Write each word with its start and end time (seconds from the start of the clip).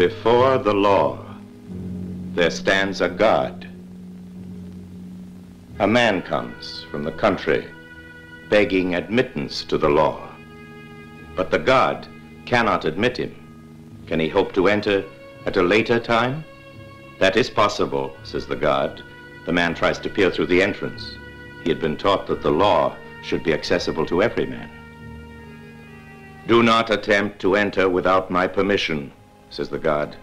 Before 0.00 0.56
the 0.56 0.72
law, 0.72 1.26
there 2.34 2.48
stands 2.48 3.02
a 3.02 3.08
God. 3.10 3.68
A 5.78 5.86
man 5.86 6.22
comes 6.22 6.86
from 6.90 7.04
the 7.04 7.12
country 7.12 7.68
begging 8.48 8.94
admittance 8.94 9.62
to 9.64 9.76
the 9.76 9.90
law. 9.90 10.30
But 11.36 11.50
the 11.50 11.58
God 11.58 12.08
cannot 12.46 12.86
admit 12.86 13.18
him. 13.18 13.34
Can 14.06 14.20
he 14.20 14.28
hope 14.30 14.54
to 14.54 14.68
enter 14.68 15.04
at 15.44 15.58
a 15.58 15.62
later 15.62 16.00
time? 16.00 16.44
That 17.18 17.36
is 17.36 17.50
possible, 17.50 18.16
says 18.22 18.46
the 18.46 18.56
God. 18.56 19.02
The 19.44 19.52
man 19.52 19.74
tries 19.74 19.98
to 19.98 20.08
peer 20.08 20.30
through 20.30 20.46
the 20.46 20.62
entrance. 20.62 21.12
He 21.62 21.68
had 21.68 21.78
been 21.78 21.98
taught 21.98 22.26
that 22.28 22.40
the 22.40 22.50
law 22.50 22.96
should 23.22 23.42
be 23.42 23.52
accessible 23.52 24.06
to 24.06 24.22
every 24.22 24.46
man. 24.46 24.70
Do 26.46 26.62
not 26.62 26.88
attempt 26.88 27.38
to 27.40 27.54
enter 27.54 27.86
without 27.86 28.30
my 28.30 28.46
permission, 28.46 29.12
says 29.50 29.68
the 29.68 29.78
God. 29.78 30.16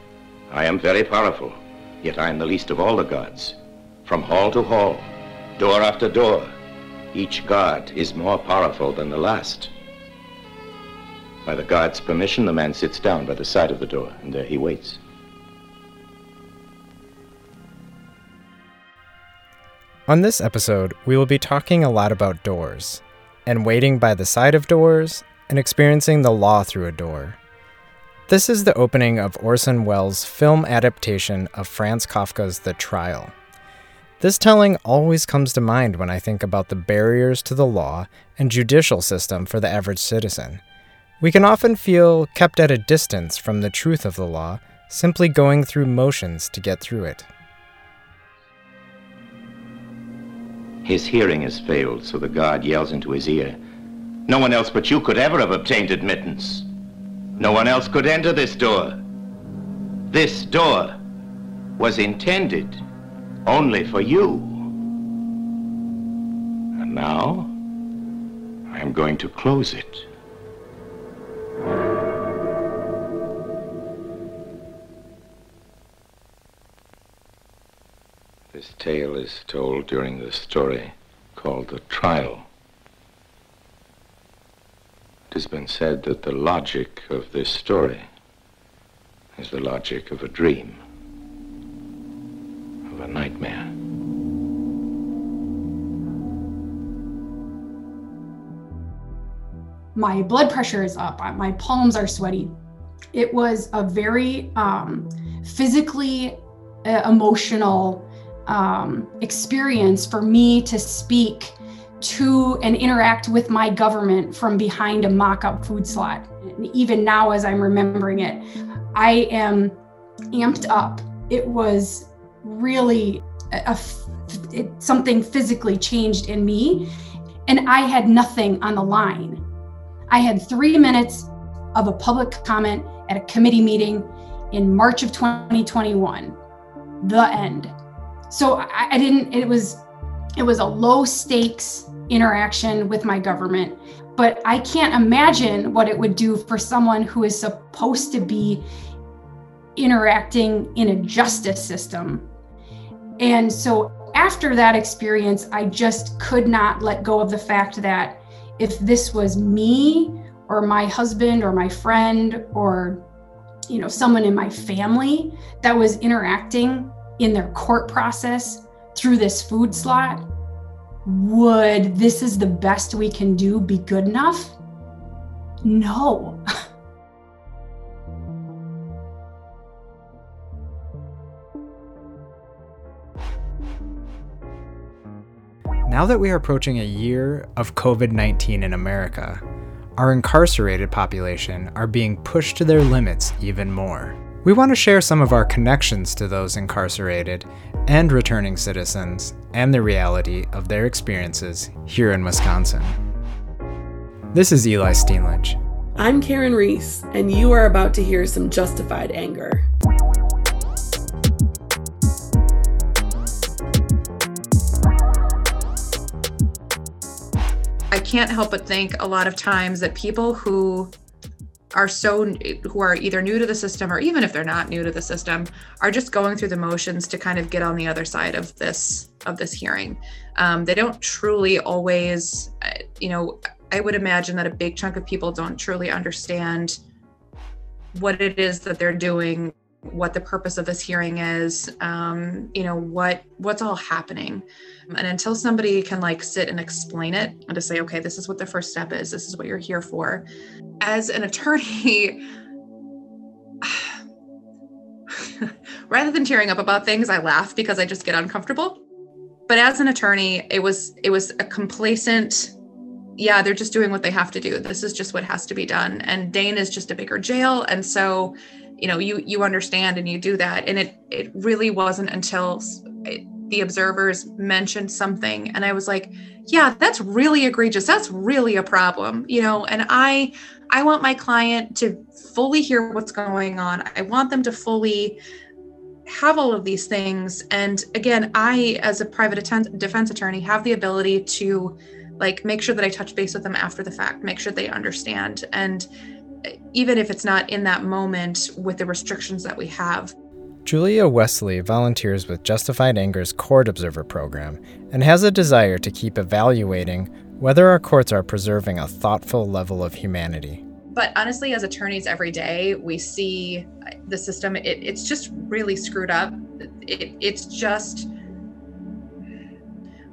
I 0.51 0.65
am 0.65 0.79
very 0.79 1.03
powerful, 1.03 1.53
yet 2.01 2.17
I 2.17 2.29
am 2.29 2.39
the 2.39 2.45
least 2.45 2.71
of 2.71 2.79
all 2.79 2.95
the 2.95 3.03
gods. 3.03 3.55
From 4.05 4.21
hall 4.21 4.49
to 4.51 4.63
hall, 4.63 4.99
door 5.59 5.81
after 5.81 6.09
door, 6.09 6.47
each 7.13 7.45
god 7.45 7.91
is 7.91 8.13
more 8.13 8.37
powerful 8.37 8.93
than 8.93 9.09
the 9.09 9.17
last. 9.17 9.69
By 11.45 11.55
the 11.55 11.63
god's 11.63 12.01
permission, 12.01 12.45
the 12.45 12.53
man 12.53 12.73
sits 12.73 12.99
down 12.99 13.25
by 13.25 13.33
the 13.33 13.45
side 13.45 13.71
of 13.71 13.79
the 13.79 13.85
door, 13.85 14.13
and 14.21 14.33
there 14.33 14.43
he 14.43 14.57
waits. 14.57 14.99
On 20.09 20.21
this 20.21 20.41
episode, 20.41 20.93
we 21.05 21.17
will 21.17 21.25
be 21.25 21.39
talking 21.39 21.83
a 21.83 21.89
lot 21.89 22.11
about 22.11 22.43
doors, 22.43 23.01
and 23.45 23.65
waiting 23.65 23.97
by 23.97 24.13
the 24.13 24.25
side 24.25 24.55
of 24.55 24.67
doors, 24.67 25.23
and 25.49 25.57
experiencing 25.57 26.21
the 26.21 26.31
law 26.31 26.63
through 26.63 26.87
a 26.87 26.91
door. 26.91 27.36
This 28.29 28.49
is 28.49 28.65
the 28.65 28.73
opening 28.73 29.19
of 29.19 29.37
Orson 29.41 29.85
Welles' 29.85 30.25
film 30.25 30.65
adaptation 30.65 31.47
of 31.53 31.65
Franz 31.65 32.05
Kafka's 32.05 32.59
The 32.59 32.73
Trial. 32.73 33.31
This 34.19 34.37
telling 34.37 34.75
always 34.83 35.25
comes 35.25 35.53
to 35.53 35.61
mind 35.61 35.95
when 35.95 36.09
I 36.09 36.19
think 36.19 36.43
about 36.43 36.67
the 36.67 36.75
barriers 36.75 37.41
to 37.43 37.55
the 37.55 37.65
law 37.65 38.07
and 38.37 38.51
judicial 38.51 39.01
system 39.01 39.45
for 39.45 39.61
the 39.61 39.69
average 39.69 39.99
citizen. 39.99 40.59
We 41.21 41.31
can 41.31 41.45
often 41.45 41.77
feel 41.77 42.25
kept 42.35 42.59
at 42.59 42.69
a 42.69 42.77
distance 42.77 43.37
from 43.37 43.61
the 43.61 43.69
truth 43.69 44.05
of 44.05 44.17
the 44.17 44.27
law, 44.27 44.59
simply 44.89 45.29
going 45.29 45.63
through 45.63 45.85
motions 45.85 46.49
to 46.49 46.59
get 46.59 46.81
through 46.81 47.05
it. 47.05 47.23
His 50.83 51.05
hearing 51.05 51.43
has 51.43 51.61
failed, 51.61 52.03
so 52.03 52.17
the 52.17 52.27
guard 52.27 52.65
yells 52.65 52.91
into 52.91 53.11
his 53.11 53.29
ear. 53.29 53.55
No 54.27 54.37
one 54.37 54.51
else 54.51 54.69
but 54.69 54.91
you 54.91 54.99
could 54.99 55.17
ever 55.17 55.39
have 55.39 55.51
obtained 55.51 55.91
admittance. 55.91 56.65
No 57.39 57.51
one 57.51 57.67
else 57.67 57.87
could 57.87 58.07
enter 58.07 58.33
this 58.33 58.55
door. 58.55 58.99
This 60.09 60.43
door 60.43 60.95
was 61.77 61.99
intended 61.99 62.81
only 63.45 63.85
for 63.85 64.01
you. 64.01 64.33
And 66.81 66.95
now, 66.95 67.47
I 68.71 68.79
am 68.79 68.91
going 68.91 69.17
to 69.17 69.29
close 69.29 69.75
it. 69.75 70.07
This 78.51 78.73
tale 78.79 79.15
is 79.15 79.43
told 79.45 79.85
during 79.85 80.17
the 80.19 80.31
story 80.31 80.91
called 81.35 81.67
The 81.67 81.81
Trial. 81.81 82.46
Has 85.37 85.45
been 85.45 85.67
said 85.67 86.01
that 86.05 86.23
the 86.23 86.31
logic 86.31 87.03
of 87.11 87.31
this 87.31 87.47
story 87.47 88.01
is 89.37 89.51
the 89.51 89.59
logic 89.59 90.09
of 90.09 90.23
a 90.23 90.27
dream, 90.27 90.75
of 92.91 93.01
a 93.01 93.07
nightmare. 93.07 93.65
My 99.93 100.23
blood 100.23 100.49
pressure 100.49 100.83
is 100.83 100.97
up, 100.97 101.19
my 101.19 101.51
palms 101.59 101.95
are 101.95 102.07
sweaty. 102.07 102.49
It 103.13 103.31
was 103.31 103.69
a 103.73 103.83
very 103.83 104.49
um, 104.55 105.07
physically 105.45 106.35
uh, 106.87 107.03
emotional 107.07 108.03
um, 108.47 109.07
experience 109.21 110.03
for 110.03 110.23
me 110.23 110.63
to 110.63 110.79
speak 110.79 111.53
to 111.99 112.59
and 112.61 112.75
interact 112.75 113.27
with 113.27 113.49
my 113.49 113.69
government 113.69 114.35
from 114.35 114.57
behind 114.57 115.05
a 115.05 115.09
mock 115.09 115.43
up 115.43 115.65
food 115.65 115.85
slot. 115.87 116.27
And 116.41 116.67
even 116.75 117.03
now, 117.03 117.31
as 117.31 117.43
I'm 117.45 117.61
remembering 117.61 118.19
it, 118.19 118.41
I 118.95 119.27
am 119.31 119.71
amped 120.31 120.67
up. 120.69 121.01
It 121.29 121.45
was 121.47 122.09
really 122.43 123.23
a, 123.51 123.57
a 123.71 123.79
it, 124.53 124.71
something 124.81 125.23
physically 125.23 125.77
changed 125.77 126.29
in 126.29 126.45
me, 126.45 126.89
and 127.47 127.69
I 127.69 127.81
had 127.81 128.07
nothing 128.07 128.61
on 128.61 128.75
the 128.75 128.83
line. 128.83 129.43
I 130.09 130.19
had 130.19 130.47
three 130.47 130.77
minutes 130.77 131.25
of 131.75 131.87
a 131.87 131.91
public 131.91 132.43
comment 132.43 132.85
at 133.09 133.17
a 133.17 133.21
committee 133.21 133.61
meeting 133.61 134.03
in 134.51 134.73
March 134.73 135.03
of 135.03 135.11
2021. 135.11 136.35
The 137.03 137.29
end. 137.29 137.71
So 138.29 138.55
I, 138.55 138.89
I 138.91 138.97
didn't, 138.97 139.33
it 139.33 139.47
was 139.47 139.77
it 140.37 140.43
was 140.43 140.59
a 140.59 140.65
low 140.65 141.03
stakes 141.03 141.86
interaction 142.09 142.89
with 142.89 143.05
my 143.05 143.19
government, 143.19 143.77
but 144.15 144.41
I 144.45 144.59
can't 144.59 144.93
imagine 144.93 145.73
what 145.73 145.87
it 145.87 145.97
would 145.97 146.15
do 146.15 146.37
for 146.37 146.57
someone 146.57 147.03
who 147.03 147.23
is 147.23 147.39
supposed 147.39 148.11
to 148.13 148.19
be 148.19 148.63
interacting 149.75 150.75
in 150.75 150.89
a 150.89 150.95
justice 150.95 151.63
system. 151.63 152.27
And 153.19 153.51
so 153.51 153.91
after 154.15 154.55
that 154.55 154.75
experience, 154.75 155.47
I 155.51 155.65
just 155.65 156.19
could 156.19 156.47
not 156.47 156.81
let 156.81 157.03
go 157.03 157.19
of 157.19 157.29
the 157.29 157.37
fact 157.37 157.81
that 157.81 158.19
if 158.59 158.79
this 158.79 159.13
was 159.13 159.37
me 159.37 160.11
or 160.49 160.61
my 160.61 160.85
husband 160.85 161.43
or 161.43 161.51
my 161.51 161.69
friend 161.69 162.43
or 162.53 163.03
you 163.69 163.79
know 163.79 163.87
someone 163.87 164.23
in 164.23 164.33
my 164.33 164.49
family 164.49 165.33
that 165.61 165.75
was 165.75 165.99
interacting 165.99 166.89
in 167.19 167.33
their 167.33 167.49
court 167.51 167.87
process 167.87 168.65
through 168.95 169.17
this 169.17 169.41
food 169.41 169.75
slot, 169.75 170.25
would 171.07 171.95
this 171.95 172.21
is 172.21 172.37
the 172.37 172.45
best 172.45 172.93
we 172.93 173.09
can 173.09 173.35
do 173.35 173.61
be 173.61 173.77
good 173.77 174.05
enough? 174.05 174.49
No. 175.63 176.43
Now 185.89 186.05
that 186.05 186.19
we 186.19 186.29
are 186.29 186.35
approaching 186.35 186.79
a 186.79 186.83
year 186.83 187.47
of 187.55 187.73
COVID 187.73 188.11
19 188.11 188.61
in 188.61 188.73
America, 188.73 189.41
our 189.97 190.11
incarcerated 190.11 190.91
population 190.91 191.71
are 191.75 191.87
being 191.87 192.21
pushed 192.23 192.57
to 192.57 192.65
their 192.65 192.81
limits 192.83 193.33
even 193.41 193.71
more. 193.71 194.15
We 194.47 194.53
want 194.53 194.71
to 194.71 194.77
share 194.77 195.01
some 195.01 195.19
of 195.19 195.33
our 195.33 195.43
connections 195.43 196.15
to 196.15 196.25
those 196.25 196.55
incarcerated 196.55 197.43
and 197.89 198.09
returning 198.09 198.55
citizens 198.55 199.33
and 199.53 199.73
the 199.73 199.81
reality 199.81 200.45
of 200.53 200.69
their 200.69 200.85
experiences 200.85 201.69
here 201.85 202.13
in 202.13 202.23
Wisconsin. 202.23 202.81
This 204.33 204.53
is 204.53 204.65
Eli 204.65 204.91
Steenledge. 204.91 205.61
I'm 205.97 206.21
Karen 206.21 206.55
Reese, 206.55 207.03
and 207.11 207.29
you 207.29 207.51
are 207.51 207.65
about 207.65 207.93
to 207.95 208.01
hear 208.01 208.25
some 208.25 208.49
justified 208.49 209.11
anger. 209.11 209.65
I 217.91 217.99
can't 217.99 218.31
help 218.31 218.51
but 218.51 218.65
think 218.65 218.93
a 219.01 219.07
lot 219.09 219.27
of 219.27 219.35
times 219.35 219.81
that 219.81 219.93
people 219.93 220.33
who 220.33 220.89
are 221.77 221.87
so 221.87 222.25
who 222.63 222.81
are 222.81 222.95
either 222.95 223.21
new 223.21 223.37
to 223.37 223.45
the 223.45 223.55
system 223.55 223.93
or 223.93 223.99
even 223.99 224.23
if 224.23 224.33
they're 224.33 224.43
not 224.43 224.67
new 224.67 224.83
to 224.83 224.91
the 224.91 225.01
system 225.01 225.45
are 225.79 225.91
just 225.91 226.11
going 226.11 226.35
through 226.35 226.47
the 226.47 226.57
motions 226.57 227.07
to 227.07 227.17
kind 227.19 227.37
of 227.37 227.51
get 227.51 227.61
on 227.61 227.75
the 227.75 227.87
other 227.87 228.03
side 228.03 228.33
of 228.33 228.53
this 228.55 229.09
of 229.27 229.37
this 229.37 229.53
hearing. 229.53 229.95
Um, 230.37 230.65
they 230.65 230.73
don't 230.73 230.99
truly 231.01 231.59
always 231.59 232.51
uh, 232.63 232.71
you 232.99 233.09
know 233.09 233.39
i 233.71 233.79
would 233.79 233.95
imagine 233.95 234.35
that 234.35 234.47
a 234.47 234.49
big 234.49 234.75
chunk 234.75 234.95
of 234.95 235.05
people 235.05 235.31
don't 235.31 235.57
truly 235.57 235.89
understand 235.91 236.79
what 237.99 238.19
it 238.21 238.39
is 238.39 238.59
that 238.61 238.79
they're 238.79 238.93
doing 238.93 239.53
what 239.81 240.13
the 240.13 240.21
purpose 240.21 240.57
of 240.57 240.65
this 240.65 240.81
hearing 240.81 241.19
is 241.19 241.75
um, 241.81 242.49
you 242.53 242.63
know 242.63 242.75
what 242.75 243.23
what's 243.37 243.61
all 243.61 243.75
happening 243.75 244.41
and 244.95 245.05
until 245.07 245.35
somebody 245.35 245.81
can 245.81 245.99
like 245.99 246.23
sit 246.23 246.49
and 246.49 246.59
explain 246.59 247.13
it 247.13 247.31
and 247.47 247.55
to 247.55 247.61
say 247.61 247.79
okay 247.79 247.99
this 247.99 248.17
is 248.17 248.27
what 248.27 248.37
the 248.37 248.45
first 248.45 248.71
step 248.71 248.93
is. 248.93 249.11
This 249.11 249.27
is 249.27 249.37
what 249.37 249.47
you're 249.47 249.57
here 249.57 249.81
for. 249.81 250.25
As 250.81 251.09
an 251.09 251.23
attorney 251.29 252.25
rather 255.89 256.11
than 256.11 256.25
tearing 256.25 256.49
up 256.49 256.57
about 256.57 256.85
things 256.85 257.09
i 257.09 257.17
laugh 257.17 257.55
because 257.55 257.79
i 257.79 257.85
just 257.85 258.05
get 258.05 258.15
uncomfortable. 258.15 258.81
But 259.47 259.57
as 259.59 259.79
an 259.79 259.87
attorney 259.87 260.45
it 260.49 260.61
was 260.61 260.93
it 261.03 261.09
was 261.09 261.31
a 261.31 261.43
complacent 261.43 262.51
yeah 263.15 263.41
they're 263.41 263.55
just 263.55 263.73
doing 263.73 263.91
what 263.91 264.03
they 264.03 264.11
have 264.11 264.31
to 264.31 264.39
do. 264.39 264.59
This 264.59 264.83
is 264.83 264.93
just 264.93 265.13
what 265.13 265.23
has 265.23 265.45
to 265.47 265.55
be 265.55 265.65
done. 265.65 266.01
And 266.01 266.31
dane 266.31 266.57
is 266.57 266.69
just 266.69 266.91
a 266.91 266.95
bigger 266.95 267.17
jail. 267.17 267.63
And 267.63 267.85
so 267.85 268.35
you 268.77 268.87
know 268.87 268.99
you 268.99 269.21
you 269.25 269.43
understand 269.43 269.97
and 269.97 270.07
you 270.07 270.19
do 270.19 270.37
that. 270.37 270.69
And 270.69 270.79
it 270.79 270.95
it 271.09 271.31
really 271.33 271.71
wasn't 271.71 272.11
until 272.11 272.61
it, 273.05 273.25
the 273.49 273.61
observers 273.61 274.25
mentioned 274.37 274.91
something 274.91 275.49
and 275.51 275.63
i 275.63 275.71
was 275.71 275.87
like 275.87 276.11
yeah 276.47 276.75
that's 276.79 277.01
really 277.01 277.45
egregious. 277.45 277.85
That's 277.85 278.09
really 278.09 278.55
a 278.55 278.63
problem 278.63 279.25
you 279.27 279.41
know 279.41 279.65
and 279.65 279.85
i 279.89 280.33
i 280.71 280.83
want 280.83 281.01
my 281.01 281.13
client 281.13 281.75
to 281.77 282.05
fully 282.33 282.61
hear 282.61 282.91
what's 282.93 283.11
going 283.11 283.59
on. 283.59 283.83
I 283.95 284.03
want 284.03 284.29
them 284.29 284.43
to 284.43 284.51
fully 284.51 285.19
have 286.07 286.37
all 286.37 286.53
of 286.53 286.63
these 286.63 286.87
things 286.87 287.43
and 287.51 287.83
again 287.95 288.31
i 288.33 288.79
as 288.81 289.01
a 289.01 289.05
private 289.05 289.43
defense 289.77 290.09
attorney 290.09 290.39
have 290.39 290.63
the 290.63 290.71
ability 290.71 291.21
to 291.21 291.77
like 292.17 292.45
make 292.45 292.61
sure 292.61 292.73
that 292.73 292.85
i 292.85 292.89
touch 292.89 293.13
base 293.13 293.33
with 293.33 293.43
them 293.43 293.55
after 293.55 293.83
the 293.83 293.91
fact 293.91 294.23
make 294.23 294.39
sure 294.39 294.53
they 294.53 294.69
understand 294.69 295.43
and 295.51 295.87
eh, 296.45 296.55
even 296.71 296.97
if 296.97 297.09
it's 297.09 297.25
not 297.25 297.49
in 297.49 297.61
that 297.61 297.83
moment 297.83 298.51
with 298.57 298.77
the 298.77 298.85
restrictions 298.85 299.43
that 299.43 299.57
we 299.57 299.67
have 299.67 300.15
Julia 300.67 301.07
Wesley 301.07 301.61
volunteers 301.61 302.27
with 302.27 302.43
Justified 302.43 302.97
Anger's 302.97 303.31
Court 303.31 303.69
Observer 303.69 304.03
program 304.03 304.61
and 304.91 305.01
has 305.01 305.23
a 305.23 305.31
desire 305.31 305.77
to 305.77 305.89
keep 305.89 306.17
evaluating 306.17 307.05
whether 307.39 307.69
our 307.69 307.79
courts 307.79 308.11
are 308.11 308.21
preserving 308.21 308.77
a 308.77 308.85
thoughtful 308.85 309.49
level 309.49 309.81
of 309.81 309.93
humanity. 309.93 310.65
But 310.87 311.13
honestly, 311.15 311.53
as 311.53 311.63
attorneys 311.63 312.05
every 312.05 312.31
day, 312.31 312.75
we 312.75 312.97
see 312.97 313.65
uh, 313.85 313.91
the 314.09 314.17
system, 314.17 314.57
it, 314.57 314.65
it's 314.65 315.07
just 315.07 315.31
really 315.33 315.77
screwed 315.77 316.11
up. 316.11 316.33
It, 316.81 317.15
it's 317.21 317.45
just, 317.45 318.09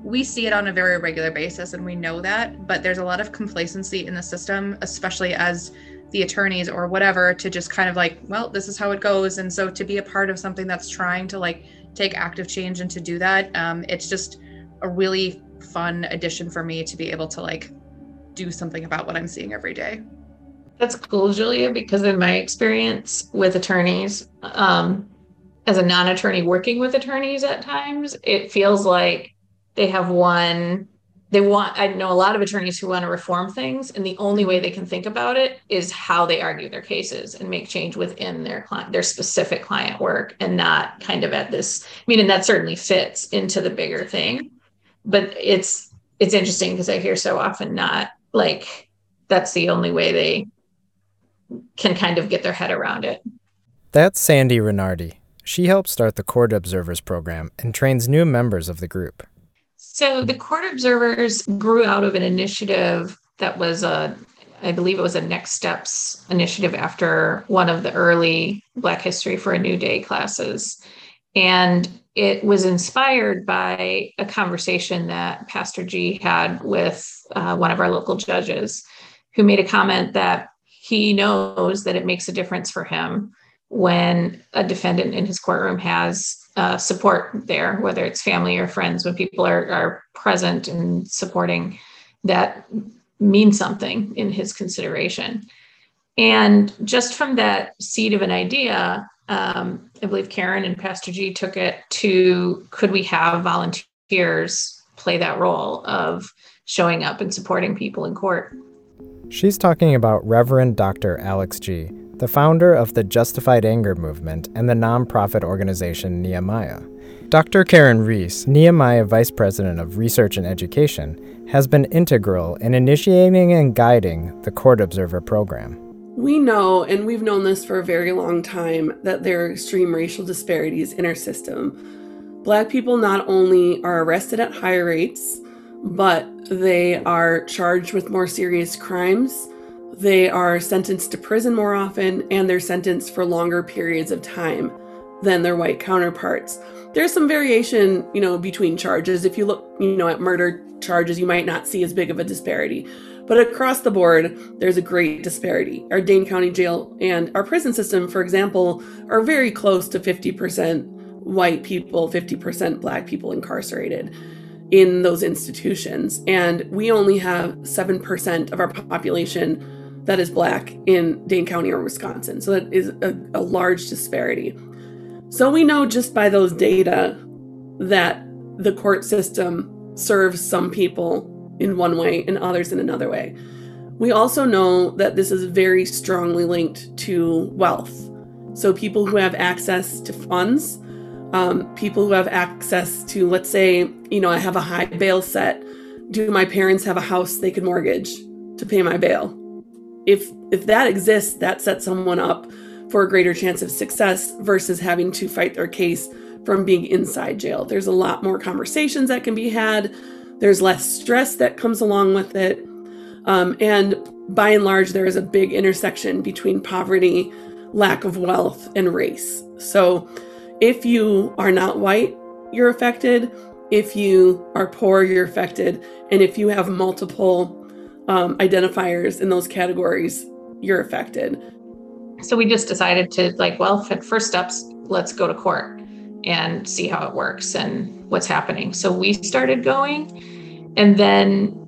we 0.05 0.23
see 0.23 0.47
it 0.47 0.53
on 0.53 0.69
a 0.69 0.73
very 0.73 0.99
regular 0.99 1.33
basis 1.33 1.73
and 1.73 1.85
we 1.85 1.97
know 1.97 2.21
that, 2.21 2.69
but 2.69 2.81
there's 2.81 2.99
a 2.99 3.05
lot 3.05 3.21
of 3.21 3.33
complacency 3.33 4.07
in 4.07 4.15
the 4.15 4.23
system, 4.23 4.79
especially 4.83 5.35
as 5.35 5.73
the 6.15 6.23
attorneys 6.23 6.69
or 6.69 6.87
whatever 6.87 7.35
to 7.35 7.51
just 7.51 7.71
kind 7.71 7.89
of 7.89 7.97
like 7.97 8.19
well 8.29 8.49
this 8.49 8.69
is 8.69 8.79
how 8.79 8.93
it 8.93 9.01
goes. 9.01 9.39
And 9.39 9.53
so 9.53 9.69
to 9.69 9.85
be 9.85 9.97
a 9.99 10.03
part 10.03 10.31
of 10.31 10.39
something 10.39 10.65
that's 10.65 10.89
trying 10.89 11.27
to 11.29 11.41
like 11.41 11.67
take 11.95 12.17
active 12.17 12.47
change 12.47 12.79
and 12.79 12.89
to 12.93 13.01
do 13.01 13.19
that 13.19 13.55
um, 13.57 13.85
it's 13.89 14.09
just 14.09 14.39
a 14.83 14.89
really 14.89 15.43
fun 15.73 16.05
addition 16.11 16.49
for 16.49 16.63
me 16.63 16.85
to 16.85 16.97
be 16.97 17.11
able 17.11 17.27
to 17.27 17.41
like 17.41 17.73
do 18.35 18.53
something 18.53 18.85
about 18.85 19.07
what 19.07 19.17
i'm 19.17 19.27
seeing 19.27 19.53
every 19.53 19.75
day. 19.75 20.03
That's 20.79 20.95
cool 20.95 21.33
julia 21.33 21.73
because 21.73 22.05
in 22.05 22.17
my 22.17 22.37
experience 22.37 23.29
with 23.33 23.57
attorneys 23.57 24.29
um, 24.43 25.09
as 25.67 25.79
a 25.79 25.83
non-attorney 25.83 26.43
working 26.43 26.79
with 26.79 26.95
attorneys 26.95 27.43
at 27.43 27.61
times 27.61 28.17
it 28.23 28.53
feels 28.53 28.87
like 28.87 29.35
they 29.75 29.89
have 29.89 30.11
one 30.11 30.89
they 31.35 31.41
want 31.41 31.77
i 31.79 31.89
know 31.89 32.11
a 32.11 32.15
lot 32.15 32.37
of 32.37 32.41
attorneys 32.41 32.79
who 32.79 32.87
want 32.87 33.03
to 33.03 33.09
reform 33.09 33.51
things 33.51 33.91
and 33.91 34.07
the 34.07 34.17
only 34.19 34.45
way 34.45 34.61
they 34.61 34.71
can 34.71 34.87
think 34.87 35.05
about 35.05 35.37
it 35.37 35.59
is 35.69 35.91
how 35.91 36.25
they 36.25 36.41
argue 36.41 36.69
their 36.69 36.81
cases 36.81 37.35
and 37.35 37.51
make 37.51 37.69
change 37.69 37.97
within 37.97 38.45
their 38.45 38.63
client 38.63 38.93
their 38.93 39.03
specific 39.03 39.63
client 39.63 40.01
work 40.01 40.37
and 40.39 40.57
not 40.57 41.01
kind 41.01 41.25
of 41.25 41.33
at 41.33 41.51
this 41.51 41.85
i 41.85 42.05
mean 42.07 42.21
and 42.21 42.31
that 42.31 42.45
certainly 42.45 42.77
fits 42.77 43.27
into 43.29 43.61
the 43.61 43.71
bigger 43.71 44.05
thing. 44.05 44.51
But 45.05 45.35
it's 45.39 45.93
it's 46.21 46.35
interesting 46.35 46.71
because 46.71 46.89
i 46.89 46.99
hear 46.99 47.17
so 47.17 47.39
often 47.39 47.75
not 47.75 48.11
like 48.33 48.89
that's 49.29 49.53
the 49.53 49.71
only 49.71 49.91
way 49.91 50.13
they 50.13 50.47
can 51.77 51.95
kind 51.95 52.19
of 52.19 52.29
get 52.29 52.43
their 52.43 52.53
head 52.53 52.71
around 52.71 53.05
it. 53.05 53.23
That's 53.93 54.21
sandy 54.21 54.59
renardi. 54.59 55.15
She 55.45 55.67
helped 55.67 55.89
start 55.89 56.17
the 56.17 56.23
court 56.23 56.53
observers 56.53 57.01
program 57.01 57.51
and 57.59 57.75
trains 57.75 58.09
new 58.09 58.25
members 58.25 58.69
of 58.69 58.81
the 58.81 58.89
group 58.89 59.23
so 59.95 60.25
the 60.25 60.35
court 60.35 60.65
observers 60.73 61.43
grew 61.43 61.85
out 61.85 62.03
of 62.03 62.17
an 62.17 62.23
initiative 62.25 63.17
that 63.39 63.59
was 63.59 63.85
a, 63.85 64.17
I 64.61 64.73
believe 64.73 64.99
it 64.99 65.03
was 65.03 65.15
a 65.15 65.21
Next 65.21 65.53
Steps 65.53 66.27
initiative 66.29 66.75
after 66.75 67.45
one 67.47 67.69
of 67.69 67.85
the 67.85 67.93
early 67.93 68.61
Black 68.75 69.01
History 69.01 69.37
for 69.37 69.53
a 69.53 69.59
New 69.59 69.77
Day 69.77 70.01
classes. 70.01 70.83
And 71.37 71.89
it 72.17 72.43
was 72.43 72.65
inspired 72.65 73.47
by 73.47 74.11
a 74.19 74.25
conversation 74.27 75.07
that 75.07 75.47
Pastor 75.47 75.85
Gee 75.85 76.19
had 76.21 76.61
with 76.65 77.09
uh, 77.37 77.57
one 77.57 77.71
of 77.71 77.79
our 77.79 77.89
local 77.89 78.17
judges, 78.17 78.85
who 79.37 79.45
made 79.45 79.61
a 79.61 79.69
comment 79.69 80.15
that 80.15 80.49
he 80.65 81.13
knows 81.13 81.85
that 81.85 81.95
it 81.95 82.05
makes 82.05 82.27
a 82.27 82.33
difference 82.33 82.69
for 82.69 82.83
him 82.83 83.33
when 83.75 84.41
a 84.53 84.63
defendant 84.63 85.15
in 85.15 85.27
his 85.27 85.41
courtroom 85.41 85.79
has 85.79 86.39
uh, 86.57 86.79
support 86.79 87.31
there, 87.35 87.75
whether 87.81 88.05
it's 88.05 88.23
family 88.23 88.57
or 88.57 88.69
friends, 88.69 89.05
when 89.05 89.17
people 89.17 89.45
are, 89.45 89.69
are 89.69 90.05
present 90.15 90.69
and 90.69 91.09
supporting, 91.09 91.77
that 92.23 92.69
means 93.19 93.59
something 93.59 94.17
in 94.17 94.31
his 94.31 94.53
consideration. 94.53 95.43
And 96.17 96.73
just 96.85 97.15
from 97.15 97.35
that 97.35 97.75
seed 97.83 98.15
of 98.15 98.23
an 98.23 98.31
idea, 98.31 99.09
um, 99.29 99.91
I 100.01 100.07
believe 100.07 100.29
Karen 100.29 100.63
and 100.63 100.79
Pastor 100.79 101.11
Gee 101.11 101.35
took 101.35 101.57
it 101.57 101.79
to 101.91 102.65
could 102.71 102.93
we 102.93 103.03
have 103.03 103.43
volunteers 103.43 104.81
play 104.95 105.19
that 105.19 105.41
role 105.41 105.85
of 105.85 106.33
showing 106.65 107.03
up 107.03 107.21
and 107.21 107.35
supporting 107.35 107.75
people 107.75 108.05
in 108.05 108.15
court? 108.15 108.57
She's 109.31 109.59
talking 109.59 109.97
about 109.97 110.25
Reverend 110.25 110.77
Dr. 110.77 111.19
Alex 111.19 111.59
Gee., 111.59 111.91
the 112.19 112.29
founder 112.29 112.73
of 112.73 112.95
the 112.95 113.05
Justified 113.05 113.65
Anger 113.65 113.95
movement 113.95 114.49
and 114.55 114.69
the 114.69 114.75
nonprofit 114.75 115.43
organization 115.43 116.23
Nehemiah. 116.23 116.81
Dr. 117.29 117.65
Karen 117.65 118.03
Reese, 118.03 118.47
Nehemiah 118.47 119.05
Vice 119.05 119.31
President 119.31 119.81
of 119.81 119.99
Research 119.99 120.37
and 120.37 120.47
Education, 120.47 121.47
has 121.51 121.67
been 121.67 121.87
integral 121.87 122.55
in 122.57 122.75
initiating 122.75 123.53
and 123.53 123.75
guiding 123.75 124.41
the 124.43 124.51
Court 124.51 124.81
Observer 124.81 125.21
program. 125.21 125.79
We 126.17 126.39
know, 126.39 126.85
and 126.85 127.05
we've 127.05 127.23
known 127.23 127.43
this 127.43 127.65
for 127.65 127.81
a 127.81 127.85
very 127.85 128.13
long 128.13 128.43
time, 128.43 128.93
that 129.03 129.25
there 129.25 129.45
are 129.45 129.51
extreme 129.51 129.93
racial 129.93 130.25
disparities 130.25 130.93
in 130.93 131.05
our 131.05 131.15
system. 131.15 132.41
Black 132.45 132.69
people 132.69 132.97
not 132.97 133.27
only 133.27 133.83
are 133.83 134.05
arrested 134.05 134.39
at 134.39 134.55
higher 134.55 134.85
rates, 134.85 135.41
but 135.83 136.29
they 136.49 137.03
are 137.05 137.45
charged 137.47 137.93
with 137.93 138.11
more 138.11 138.29
serious 138.29 138.77
crimes 138.77 139.49
they 139.99 140.29
are 140.29 140.61
sentenced 140.61 141.11
to 141.13 141.19
prison 141.19 141.55
more 141.55 141.75
often 141.75 142.27
and 142.31 142.49
they're 142.49 142.61
sentenced 142.61 143.15
for 143.15 143.25
longer 143.25 143.63
periods 143.63 144.11
of 144.11 144.23
time 144.23 144.73
than 145.23 145.43
their 145.43 145.57
white 145.57 145.81
counterparts. 145.81 146.59
There's 146.95 147.13
some 147.13 147.27
variation, 147.27 148.07
you 148.15 148.21
know, 148.21 148.39
between 148.39 148.77
charges. 148.77 149.25
If 149.25 149.39
you 149.39 149.47
look, 149.47 149.65
you 149.81 149.97
know, 149.97 150.09
at 150.09 150.21
murder 150.21 150.65
charges, 150.81 151.19
you 151.19 151.27
might 151.27 151.47
not 151.47 151.67
see 151.67 151.83
as 151.83 151.93
big 151.93 152.11
of 152.11 152.19
a 152.19 152.25
disparity. 152.25 152.87
But 153.27 153.41
across 153.41 153.81
the 153.81 153.91
board, 153.91 154.61
there's 154.61 154.77
a 154.77 154.83
great 154.83 155.23
disparity. 155.23 155.85
Our 155.91 156.01
Dane 156.01 156.27
County 156.27 156.51
Jail 156.51 156.95
and 157.01 157.31
our 157.35 157.43
prison 157.43 157.73
system, 157.73 158.07
for 158.07 158.21
example, 158.21 158.83
are 159.09 159.23
very 159.23 159.51
close 159.51 159.89
to 159.89 160.01
50% 160.01 160.85
white 161.21 161.63
people, 161.63 162.11
50% 162.11 162.81
black 162.81 163.07
people 163.07 163.33
incarcerated 163.33 164.15
in 164.71 165.03
those 165.03 165.23
institutions. 165.23 166.23
And 166.27 166.71
we 166.71 166.91
only 166.93 167.19
have 167.19 167.55
7% 167.59 168.53
of 168.53 168.61
our 168.61 168.69
population 168.69 169.74
that 170.05 170.21
is 170.21 170.31
black 170.31 170.75
in 170.87 171.27
Dane 171.27 171.47
County 171.47 171.71
or 171.71 171.83
Wisconsin. 171.83 172.41
So 172.41 172.53
that 172.53 172.73
is 172.73 172.89
a, 173.03 173.17
a 173.35 173.41
large 173.41 173.89
disparity. 173.89 174.57
So 175.31 175.51
we 175.51 175.65
know 175.65 175.87
just 175.87 176.15
by 176.15 176.29
those 176.29 176.53
data 176.53 177.19
that 177.79 178.23
the 178.59 178.73
court 178.73 179.05
system 179.05 179.71
serves 179.97 180.47
some 180.47 180.71
people 180.71 181.31
in 181.59 181.77
one 181.77 181.97
way 181.97 182.25
and 182.27 182.39
others 182.39 182.73
in 182.73 182.79
another 182.79 183.09
way. 183.09 183.35
We 183.99 184.13
also 184.13 184.45
know 184.45 184.91
that 184.93 185.17
this 185.17 185.31
is 185.31 185.45
very 185.45 185.85
strongly 185.85 186.45
linked 186.45 186.97
to 186.99 187.51
wealth. 187.53 187.93
So 188.55 188.73
people 188.73 189.07
who 189.07 189.17
have 189.17 189.35
access 189.35 190.01
to 190.01 190.13
funds, 190.13 190.79
um, 191.33 191.73
people 191.75 192.07
who 192.07 192.13
have 192.13 192.29
access 192.29 193.05
to, 193.05 193.29
let's 193.29 193.49
say, 193.49 193.91
you 194.11 194.21
know, 194.21 194.31
I 194.31 194.39
have 194.39 194.57
a 194.57 194.61
high 194.61 194.87
bail 194.87 195.23
set. 195.23 195.63
Do 196.11 196.31
my 196.31 196.45
parents 196.45 196.85
have 196.85 196.97
a 196.97 197.01
house 197.01 197.39
they 197.39 197.51
could 197.51 197.65
mortgage 197.65 198.15
to 198.59 198.67
pay 198.69 198.83
my 198.83 198.97
bail? 198.97 199.37
If 200.07 200.31
if 200.51 200.67
that 200.67 200.87
exists 200.87 201.35
that 201.39 201.61
sets 201.61 201.85
someone 201.85 202.19
up 202.19 202.51
for 202.91 203.03
a 203.03 203.09
greater 203.09 203.35
chance 203.35 203.63
of 203.63 203.71
success 203.71 204.35
versus 204.41 204.79
having 204.79 205.11
to 205.13 205.29
fight 205.29 205.55
their 205.55 205.67
case 205.67 206.09
from 206.45 206.65
being 206.65 206.85
inside 206.87 207.41
jail. 207.41 207.65
There's 207.65 207.87
a 207.87 207.93
lot 207.93 208.23
more 208.23 208.39
conversations 208.39 209.09
that 209.09 209.25
can 209.25 209.35
be 209.35 209.49
had. 209.49 209.95
There's 210.39 210.61
less 210.61 210.85
stress 210.85 211.37
that 211.37 211.57
comes 211.57 211.81
along 211.81 212.15
with 212.15 212.37
it. 212.37 212.65
Um, 213.25 213.57
and 213.61 213.97
by 214.29 214.51
and 214.51 214.65
large 214.65 214.91
there 214.91 215.07
is 215.07 215.17
a 215.17 215.23
big 215.23 215.53
intersection 215.53 216.21
between 216.21 216.61
poverty 216.61 217.33
lack 217.73 218.05
of 218.05 218.19
wealth 218.19 218.69
and 218.77 218.95
race. 218.95 219.43
So 219.57 220.09
if 220.61 220.85
you 220.85 221.35
are 221.39 221.51
not 221.51 221.79
white 221.79 222.15
you're 222.55 222.69
affected. 222.69 223.31
If 223.71 223.97
you 223.97 224.47
are 224.55 224.67
poor 224.67 225.03
you're 225.03 225.25
affected. 225.25 225.85
And 226.11 226.23
if 226.23 226.39
you 226.39 226.49
have 226.49 226.69
multiple 226.69 227.64
um, 228.09 228.37
identifiers 228.39 229.21
in 229.21 229.29
those 229.29 229.49
categories, 229.49 230.25
you're 230.61 230.81
affected. 230.81 231.41
So 232.23 232.37
we 232.37 232.47
just 232.47 232.69
decided 232.69 233.11
to 233.13 233.33
like, 233.37 233.59
well, 233.59 233.83
first 233.85 234.27
steps, 234.27 234.65
let's 234.85 235.13
go 235.13 235.27
to 235.27 235.35
court 235.35 235.81
and 236.25 236.67
see 236.69 236.89
how 236.89 237.07
it 237.07 237.15
works 237.15 237.55
and 237.55 238.09
what's 238.11 238.27
happening. 238.27 238.73
So 238.73 238.91
we 238.91 239.13
started 239.13 239.63
going 239.63 240.73
and 240.77 240.97
then 240.97 241.61